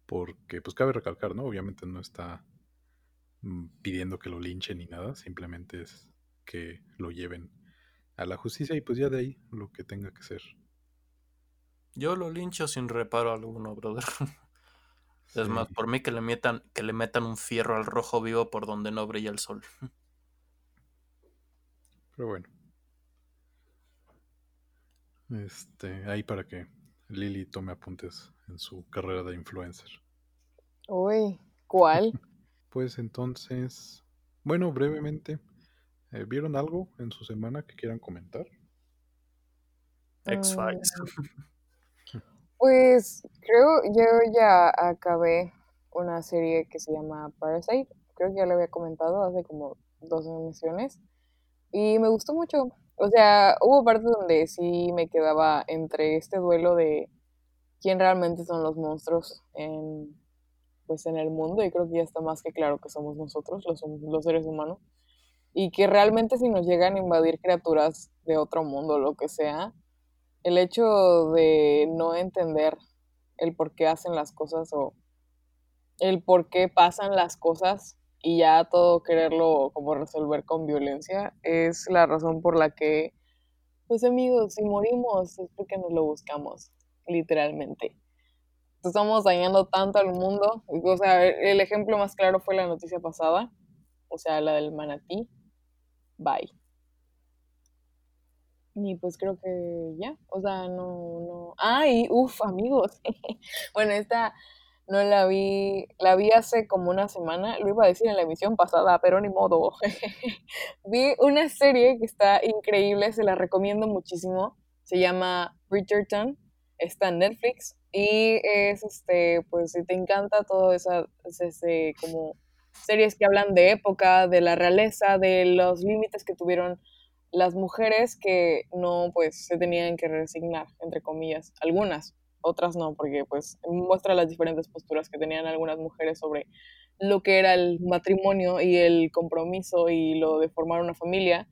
porque 0.06 0.60
pues 0.60 0.74
cabe 0.74 0.92
recalcar, 0.92 1.34
¿no? 1.34 1.44
Obviamente 1.44 1.86
no 1.86 2.00
está 2.00 2.44
mm, 3.40 3.66
pidiendo 3.82 4.18
que 4.18 4.30
lo 4.30 4.40
linchen 4.40 4.78
ni 4.78 4.86
nada, 4.86 5.14
simplemente 5.14 5.82
es 5.82 6.08
que 6.44 6.82
lo 6.98 7.10
lleven 7.10 7.50
a 8.16 8.26
la 8.26 8.36
justicia 8.36 8.76
y 8.76 8.80
pues 8.80 8.98
ya 8.98 9.08
de 9.08 9.18
ahí 9.18 9.38
lo 9.50 9.72
que 9.72 9.84
tenga 9.84 10.12
que 10.12 10.22
ser. 10.22 10.42
Yo 11.94 12.16
lo 12.16 12.30
lincho 12.30 12.68
sin 12.68 12.88
reparo 12.88 13.32
alguno, 13.32 13.74
brother. 13.74 14.04
Es 15.34 15.48
más, 15.48 15.66
por 15.68 15.86
mí 15.86 16.00
que 16.02 16.10
le 16.10 16.20
metan, 16.20 16.62
que 16.74 16.82
le 16.82 16.92
metan 16.92 17.24
un 17.24 17.38
fierro 17.38 17.76
al 17.76 17.86
rojo 17.86 18.20
vivo 18.20 18.50
por 18.50 18.66
donde 18.66 18.90
no 18.90 19.06
brilla 19.06 19.30
el 19.30 19.38
sol. 19.38 19.62
Pero 22.22 22.28
bueno. 22.28 22.46
Este, 25.44 26.04
ahí 26.08 26.22
para 26.22 26.46
que 26.46 26.68
Lily 27.08 27.46
tome 27.46 27.72
apuntes 27.72 28.30
en 28.46 28.60
su 28.60 28.88
carrera 28.90 29.24
de 29.24 29.34
influencer. 29.34 29.88
Uy, 30.88 31.40
¿cuál? 31.66 32.12
Pues 32.68 32.98
entonces, 32.98 34.04
bueno, 34.44 34.72
brevemente, 34.72 35.40
eh, 36.12 36.24
¿vieron 36.26 36.54
algo 36.54 36.88
en 37.00 37.10
su 37.10 37.24
semana 37.24 37.64
que 37.64 37.74
quieran 37.74 37.98
comentar? 37.98 38.46
X-Files. 40.24 40.92
Pues 42.56 43.26
creo 43.40 43.82
yo 43.96 44.32
ya 44.32 44.72
acabé 44.78 45.52
una 45.90 46.22
serie 46.22 46.68
que 46.70 46.78
se 46.78 46.92
llama 46.92 47.30
Parasite. 47.40 47.92
Creo 48.14 48.30
que 48.30 48.36
ya 48.36 48.46
lo 48.46 48.54
había 48.54 48.68
comentado 48.68 49.24
hace 49.24 49.42
como 49.42 49.76
dos 50.00 50.24
emisiones. 50.24 51.00
Y 51.72 51.98
me 51.98 52.08
gustó 52.08 52.34
mucho. 52.34 52.70
O 52.96 53.08
sea, 53.08 53.56
hubo 53.62 53.82
partes 53.82 54.10
donde 54.10 54.46
sí 54.46 54.92
me 54.92 55.08
quedaba 55.08 55.64
entre 55.66 56.16
este 56.16 56.38
duelo 56.38 56.76
de 56.76 57.08
quién 57.80 57.98
realmente 57.98 58.44
son 58.44 58.62
los 58.62 58.76
monstruos 58.76 59.42
en, 59.54 60.14
pues 60.86 61.06
en 61.06 61.16
el 61.16 61.30
mundo. 61.30 61.64
Y 61.64 61.70
creo 61.70 61.88
que 61.88 61.96
ya 61.96 62.02
está 62.02 62.20
más 62.20 62.42
que 62.42 62.52
claro 62.52 62.78
que 62.78 62.90
somos 62.90 63.16
nosotros, 63.16 63.64
los, 63.66 63.82
los 64.02 64.24
seres 64.24 64.46
humanos. 64.46 64.78
Y 65.54 65.70
que 65.70 65.86
realmente 65.86 66.38
si 66.38 66.48
nos 66.48 66.66
llegan 66.66 66.96
a 66.96 67.00
invadir 67.00 67.40
criaturas 67.40 68.10
de 68.24 68.36
otro 68.36 68.64
mundo, 68.64 68.98
lo 68.98 69.14
que 69.14 69.28
sea, 69.28 69.74
el 70.44 70.58
hecho 70.58 71.32
de 71.32 71.88
no 71.90 72.14
entender 72.14 72.76
el 73.38 73.54
por 73.56 73.74
qué 73.74 73.86
hacen 73.86 74.14
las 74.14 74.32
cosas 74.32 74.72
o 74.72 74.94
el 75.98 76.22
por 76.22 76.48
qué 76.48 76.68
pasan 76.68 77.14
las 77.14 77.36
cosas 77.36 77.96
y 78.22 78.38
ya 78.38 78.64
todo 78.70 79.02
quererlo 79.02 79.70
como 79.74 79.94
resolver 79.94 80.44
con 80.44 80.66
violencia 80.66 81.34
es 81.42 81.86
la 81.90 82.06
razón 82.06 82.40
por 82.40 82.56
la 82.56 82.70
que, 82.70 83.12
pues 83.88 84.04
amigos, 84.04 84.54
si 84.54 84.62
morimos 84.62 85.38
es 85.40 85.50
porque 85.56 85.76
nos 85.76 85.92
lo 85.92 86.04
buscamos, 86.04 86.70
literalmente. 87.08 87.96
Estamos 88.84 89.24
dañando 89.24 89.66
tanto 89.66 89.98
al 89.98 90.12
mundo. 90.12 90.64
O 90.66 90.96
sea, 90.96 91.24
el 91.26 91.60
ejemplo 91.60 91.98
más 91.98 92.16
claro 92.16 92.40
fue 92.40 92.54
la 92.54 92.66
noticia 92.66 92.98
pasada, 93.00 93.52
o 94.08 94.18
sea, 94.18 94.40
la 94.40 94.54
del 94.54 94.72
manatí. 94.72 95.28
Bye. 96.16 96.52
Y 98.74 98.96
pues 98.96 99.18
creo 99.18 99.38
que 99.38 99.94
ya, 99.98 100.16
o 100.28 100.40
sea, 100.40 100.68
no, 100.68 101.20
no. 101.20 101.54
Ay, 101.58 102.06
uff, 102.10 102.40
amigos. 102.42 103.00
bueno, 103.74 103.92
esta 103.92 104.32
no 104.88 105.02
la 105.02 105.26
vi, 105.26 105.86
la 105.98 106.16
vi 106.16 106.30
hace 106.30 106.66
como 106.66 106.90
una 106.90 107.08
semana, 107.08 107.58
lo 107.58 107.68
iba 107.68 107.84
a 107.84 107.88
decir 107.88 108.08
en 108.08 108.16
la 108.16 108.22
emisión 108.22 108.56
pasada, 108.56 109.00
pero 109.00 109.20
ni 109.20 109.28
modo. 109.28 109.72
vi 110.84 111.14
una 111.18 111.48
serie 111.48 111.98
que 111.98 112.04
está 112.04 112.40
increíble, 112.44 113.12
se 113.12 113.24
la 113.24 113.34
recomiendo 113.34 113.86
muchísimo. 113.86 114.56
Se 114.84 114.98
llama 114.98 115.56
Bridgerton, 115.70 116.36
está 116.78 117.08
en 117.08 117.18
Netflix 117.18 117.76
y 117.92 118.40
es 118.42 118.82
este, 118.82 119.42
pues 119.50 119.72
si 119.72 119.84
te 119.84 119.94
encanta 119.94 120.42
todo 120.44 120.72
esa, 120.72 121.06
ese, 121.24 121.94
como 122.00 122.36
series 122.84 123.14
que 123.16 123.24
hablan 123.24 123.54
de 123.54 123.70
época, 123.70 124.26
de 124.28 124.40
la 124.40 124.56
realeza, 124.56 125.18
de 125.18 125.44
los 125.44 125.80
límites 125.80 126.24
que 126.24 126.34
tuvieron 126.34 126.80
las 127.30 127.54
mujeres 127.54 128.16
que 128.20 128.64
no 128.72 129.10
pues 129.14 129.46
se 129.46 129.56
tenían 129.56 129.96
que 129.96 130.08
resignar, 130.08 130.66
entre 130.80 131.00
comillas, 131.00 131.52
algunas, 131.60 132.14
otras 132.42 132.76
no, 132.76 132.94
porque 132.94 133.24
pues 133.28 133.58
muestra 133.68 134.14
las 134.14 134.28
diferentes 134.28 134.68
posturas 134.68 135.08
que 135.08 135.18
tenían 135.18 135.46
algunas 135.46 135.78
mujeres 135.78 136.18
sobre 136.18 136.46
lo 136.98 137.22
que 137.22 137.38
era 137.38 137.54
el 137.54 137.80
matrimonio 137.80 138.60
y 138.60 138.76
el 138.76 139.10
compromiso 139.12 139.88
y 139.88 140.18
lo 140.18 140.38
de 140.38 140.48
formar 140.48 140.80
una 140.80 140.94
familia. 140.94 141.48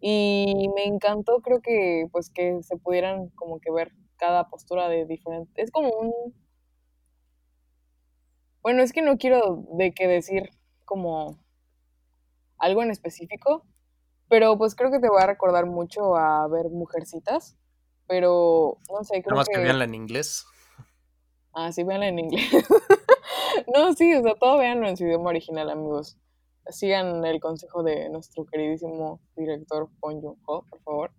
Y 0.00 0.68
me 0.74 0.84
encantó, 0.84 1.40
creo 1.42 1.60
que 1.60 2.06
pues 2.12 2.30
que 2.30 2.62
se 2.62 2.76
pudieran 2.76 3.28
como 3.30 3.60
que 3.60 3.70
ver 3.70 3.92
cada 4.16 4.48
postura 4.48 4.88
de 4.88 5.06
diferente. 5.06 5.62
Es 5.62 5.70
como 5.70 5.90
un... 5.90 6.12
Bueno, 8.62 8.82
es 8.82 8.92
que 8.92 9.02
no 9.02 9.16
quiero 9.16 9.64
de 9.72 9.92
que 9.92 10.06
decir 10.06 10.50
como 10.84 11.38
algo 12.58 12.82
en 12.82 12.90
específico, 12.90 13.64
pero 14.28 14.56
pues 14.58 14.74
creo 14.74 14.90
que 14.90 15.00
te 15.00 15.08
va 15.08 15.22
a 15.22 15.26
recordar 15.26 15.66
mucho 15.66 16.14
a 16.16 16.46
ver 16.48 16.68
Mujercitas. 16.70 17.56
Pero 18.10 18.76
no 18.90 19.04
sé, 19.04 19.14
Nada 19.14 19.22
creo 19.22 19.36
más 19.36 19.48
que 19.48 19.54
que. 19.54 19.60
veanla 19.60 19.84
en 19.84 19.94
inglés. 19.94 20.44
Ah, 21.52 21.70
sí, 21.70 21.84
véanla 21.84 22.08
en 22.08 22.18
inglés. 22.18 22.42
no, 23.72 23.92
sí, 23.94 24.12
o 24.14 24.22
sea, 24.22 24.34
todo 24.34 24.58
véanlo 24.58 24.88
en 24.88 24.96
su 24.96 25.04
idioma 25.04 25.30
original, 25.30 25.70
amigos. 25.70 26.18
Sigan 26.70 27.24
el 27.24 27.38
consejo 27.38 27.84
de 27.84 28.08
nuestro 28.08 28.44
queridísimo 28.46 29.20
director 29.36 29.88
Bong 30.00 30.20
Joon-ho, 30.20 30.64
por 30.68 30.80
favor. 30.82 31.12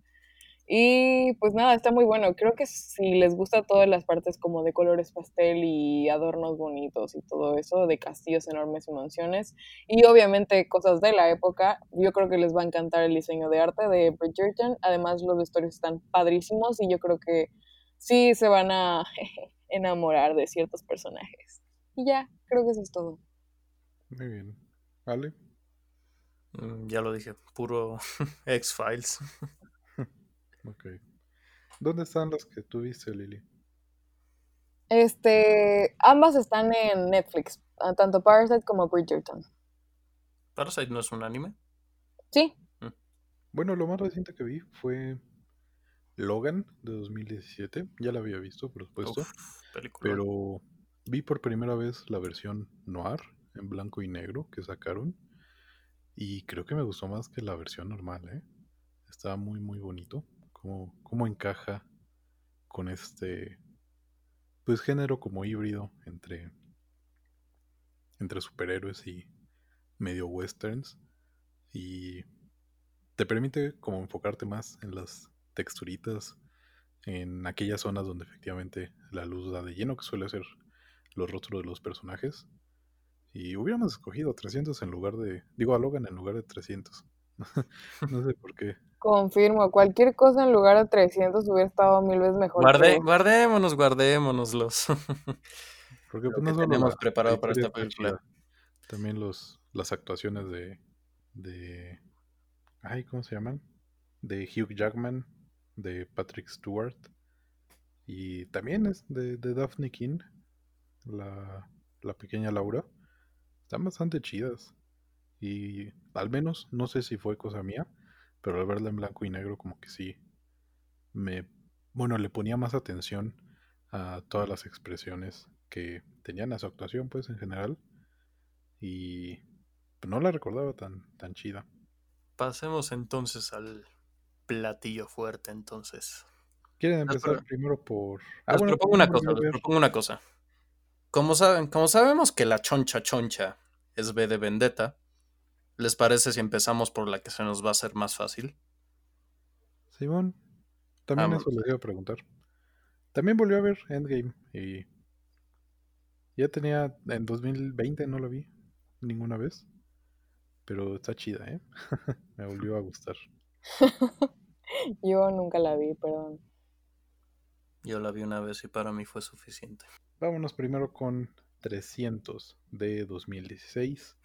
Y 0.66 1.34
pues 1.34 1.54
nada, 1.54 1.74
está 1.74 1.90
muy 1.90 2.04
bueno. 2.04 2.34
Creo 2.34 2.54
que 2.54 2.66
si 2.66 3.14
les 3.14 3.34
gusta 3.34 3.62
todas 3.62 3.88
las 3.88 4.04
partes 4.04 4.38
como 4.38 4.62
de 4.62 4.72
colores 4.72 5.12
pastel 5.12 5.64
y 5.64 6.08
adornos 6.08 6.56
bonitos 6.56 7.14
y 7.14 7.22
todo 7.22 7.58
eso, 7.58 7.86
de 7.86 7.98
castillos 7.98 8.48
enormes 8.48 8.86
y 8.88 8.92
mansiones, 8.92 9.54
y 9.86 10.04
obviamente 10.04 10.68
cosas 10.68 11.00
de 11.00 11.12
la 11.12 11.30
época, 11.30 11.80
yo 11.92 12.12
creo 12.12 12.28
que 12.28 12.38
les 12.38 12.54
va 12.54 12.62
a 12.62 12.64
encantar 12.64 13.02
el 13.02 13.14
diseño 13.14 13.48
de 13.48 13.60
arte 13.60 13.88
de 13.88 14.10
Bridgerton. 14.10 14.78
Además, 14.82 15.22
los 15.22 15.36
vestuarios 15.36 15.74
están 15.74 16.00
padrísimos 16.10 16.80
y 16.80 16.88
yo 16.88 16.98
creo 16.98 17.18
que 17.18 17.48
sí 17.98 18.34
se 18.34 18.48
van 18.48 18.70
a 18.70 19.04
enamorar 19.68 20.34
de 20.34 20.46
ciertos 20.46 20.82
personajes. 20.84 21.60
Y 21.96 22.06
ya, 22.06 22.28
creo 22.46 22.64
que 22.64 22.70
eso 22.70 22.82
es 22.82 22.90
todo. 22.92 23.18
Muy 24.10 24.28
bien. 24.28 24.56
¿Vale? 25.04 25.32
Mm, 26.52 26.86
Ya 26.86 27.00
lo 27.00 27.12
dije, 27.12 27.34
puro 27.54 27.98
X-Files. 28.46 29.18
Ok. 30.64 30.86
¿Dónde 31.80 32.04
están 32.04 32.30
las 32.30 32.44
que 32.44 32.62
tú 32.62 32.82
viste, 32.82 33.12
Lili? 33.12 33.42
Este, 34.88 35.96
ambas 35.98 36.36
están 36.36 36.72
en 36.74 37.10
Netflix, 37.10 37.60
ah, 37.80 37.94
tanto 37.94 38.22
Parasite 38.22 38.62
como 38.62 38.88
Bridgerton. 38.88 39.44
Parasite 40.54 40.88
no 40.92 41.00
es 41.00 41.10
un 41.12 41.22
anime. 41.22 41.54
Sí, 42.30 42.54
Bueno, 43.52 43.76
lo 43.76 43.86
más 43.86 44.00
reciente 44.00 44.34
que 44.34 44.44
vi 44.44 44.60
fue 44.80 45.18
Logan 46.16 46.66
de 46.82 46.92
2017. 46.92 47.88
Ya 48.00 48.12
la 48.12 48.20
había 48.20 48.38
visto, 48.38 48.70
por 48.70 48.84
supuesto. 48.84 49.20
Uf, 49.22 49.32
película. 49.74 50.10
Pero 50.10 50.62
vi 51.06 51.22
por 51.22 51.40
primera 51.40 51.74
vez 51.74 52.04
la 52.08 52.18
versión 52.18 52.70
noir 52.86 53.20
en 53.54 53.68
blanco 53.68 54.02
y 54.02 54.08
negro 54.08 54.48
que 54.50 54.62
sacaron. 54.62 55.16
Y 56.14 56.44
creo 56.44 56.64
que 56.64 56.74
me 56.74 56.82
gustó 56.82 57.08
más 57.08 57.28
que 57.28 57.42
la 57.42 57.54
versión 57.54 57.88
normal, 57.88 58.28
¿eh? 58.28 58.42
Está 59.08 59.36
muy, 59.36 59.60
muy 59.60 59.78
bonito. 59.78 60.24
Cómo, 60.62 60.94
cómo 61.02 61.26
encaja 61.26 61.84
con 62.68 62.88
este, 62.88 63.58
pues, 64.64 64.80
género 64.80 65.20
como 65.20 65.44
híbrido 65.44 65.92
entre, 66.06 66.50
entre 68.20 68.40
superhéroes 68.40 69.06
y 69.06 69.26
medio 69.98 70.26
westerns. 70.28 70.98
Y 71.72 72.22
te 73.16 73.26
permite 73.26 73.78
como 73.80 74.00
enfocarte 74.00 74.46
más 74.46 74.78
en 74.82 74.94
las 74.94 75.28
texturitas, 75.54 76.36
en 77.06 77.46
aquellas 77.46 77.80
zonas 77.80 78.06
donde 78.06 78.24
efectivamente 78.24 78.92
la 79.10 79.24
luz 79.26 79.52
da 79.52 79.62
de 79.62 79.74
lleno, 79.74 79.96
que 79.96 80.04
suele 80.04 80.28
ser 80.28 80.42
los 81.14 81.30
rostros 81.30 81.62
de 81.62 81.68
los 81.68 81.80
personajes. 81.80 82.46
Y 83.32 83.56
hubiéramos 83.56 83.92
escogido 83.92 84.34
300 84.34 84.80
en 84.82 84.90
lugar 84.90 85.16
de, 85.16 85.42
digo 85.56 85.74
a 85.74 85.78
Logan 85.78 86.06
en 86.06 86.14
lugar 86.14 86.36
de 86.36 86.42
300. 86.42 87.04
no 88.10 88.24
sé 88.24 88.34
por 88.34 88.54
qué. 88.54 88.76
Confirmo. 89.02 89.70
Cualquier 89.72 90.14
cosa 90.14 90.44
en 90.44 90.52
lugar 90.52 90.78
de 90.78 90.88
300 90.88 91.48
hubiera 91.48 91.68
estado 91.68 92.00
mil 92.02 92.20
veces 92.20 92.36
mejor. 92.36 92.62
Guarde, 92.62 92.92
pero- 92.92 93.02
guardémonos, 93.02 93.74
guardémonoslos. 93.74 94.86
Porque 96.12 96.30
pues, 96.30 96.42
no 96.42 96.56
tenemos 96.56 96.94
preparado 96.96 97.40
para 97.40 97.52
esta 97.52 97.70
película. 97.70 98.22
También 98.86 99.18
los, 99.18 99.60
las 99.72 99.90
actuaciones 99.92 100.48
de, 100.48 100.78
de. 101.34 102.00
Ay, 102.82 103.04
¿cómo 103.04 103.22
se 103.22 103.34
llaman? 103.34 103.60
De 104.20 104.44
Hugh 104.44 104.74
Jackman, 104.74 105.26
de 105.74 106.06
Patrick 106.06 106.48
Stewart. 106.48 106.94
Y 108.06 108.46
también 108.46 108.86
es 108.86 109.04
de, 109.08 109.36
de 109.36 109.54
Daphne 109.54 109.90
King, 109.90 110.18
la, 111.04 111.68
la 112.02 112.14
pequeña 112.14 112.50
Laura. 112.52 112.84
Están 113.62 113.82
bastante 113.84 114.20
chidas. 114.20 114.74
Y 115.40 115.88
al 116.14 116.30
menos, 116.30 116.68
no 116.70 116.86
sé 116.86 117.02
si 117.02 117.16
fue 117.16 117.36
cosa 117.36 117.62
mía, 117.64 117.88
pero 118.42 118.60
al 118.60 118.66
verla 118.66 118.90
en 118.90 118.96
blanco 118.96 119.24
y 119.24 119.30
negro, 119.30 119.56
como 119.56 119.80
que 119.80 119.88
sí. 119.88 120.16
Me. 121.12 121.48
Bueno, 121.94 122.18
le 122.18 122.30
ponía 122.30 122.56
más 122.56 122.74
atención 122.74 123.34
a 123.90 124.22
todas 124.28 124.48
las 124.48 124.66
expresiones 124.66 125.48
que 125.68 126.02
tenían 126.22 126.52
a 126.52 126.58
su 126.58 126.66
actuación, 126.66 127.08
pues 127.08 127.28
en 127.28 127.38
general. 127.38 127.78
Y 128.80 129.40
no 130.06 130.20
la 130.20 130.32
recordaba 130.32 130.74
tan, 130.74 131.16
tan 131.16 131.34
chida. 131.34 131.66
Pasemos 132.36 132.92
entonces 132.92 133.52
al 133.52 133.86
platillo 134.46 135.06
fuerte, 135.06 135.50
entonces. 135.50 136.26
¿Quieren 136.78 137.06
Les 137.06 137.14
empezar 137.14 137.44
primero 137.44 137.82
por.? 137.82 138.20
Les 138.48 138.58
bueno, 138.58 138.72
propongo 138.72 138.94
una 138.94 139.08
cosa, 139.08 139.32
les 139.32 139.50
propongo 139.52 139.78
una 139.78 139.92
cosa. 139.92 140.20
Como 141.10 141.34
saben, 141.34 141.68
como 141.68 141.88
sabemos 141.88 142.32
que 142.32 142.46
la 142.46 142.58
choncha 142.58 143.02
choncha 143.02 143.58
es 143.94 144.14
B 144.14 144.26
de 144.26 144.38
Vendetta, 144.38 144.96
¿les 145.82 145.96
parece 145.96 146.32
si 146.32 146.40
empezamos 146.40 146.90
por 146.90 147.08
la 147.08 147.20
que 147.20 147.30
se 147.30 147.42
nos 147.42 147.62
va 147.62 147.68
a 147.68 147.72
hacer 147.72 147.94
más 147.94 148.16
fácil? 148.16 148.56
Simón, 149.90 150.34
también 151.04 151.30
Vámonos. 151.30 151.42
eso 151.42 151.50
les 151.50 151.66
iba 151.66 151.76
a 151.76 151.80
preguntar. 151.80 152.16
También 153.12 153.36
volvió 153.36 153.58
a 153.58 153.60
ver 153.60 153.78
Endgame 153.88 154.32
y. 154.52 154.86
Ya 156.36 156.48
tenía. 156.48 156.96
En 157.08 157.26
2020 157.26 158.06
no 158.06 158.18
la 158.18 158.28
vi 158.28 158.48
ninguna 159.00 159.36
vez. 159.36 159.66
Pero 160.64 160.96
está 160.96 161.14
chida, 161.14 161.44
¿eh? 161.46 161.60
Me 162.36 162.46
volvió 162.46 162.76
a 162.76 162.80
gustar. 162.80 163.16
Yo 165.02 165.30
nunca 165.30 165.58
la 165.58 165.76
vi, 165.76 165.94
perdón. 165.94 166.40
Yo 167.84 167.98
la 167.98 168.12
vi 168.12 168.22
una 168.22 168.40
vez 168.40 168.62
y 168.64 168.68
para 168.68 168.92
mí 168.92 169.04
fue 169.04 169.20
suficiente. 169.20 169.84
Vámonos 170.20 170.54
primero 170.54 170.92
con 170.92 171.30
300 171.60 172.56
de 172.70 173.04
2016, 173.04 174.16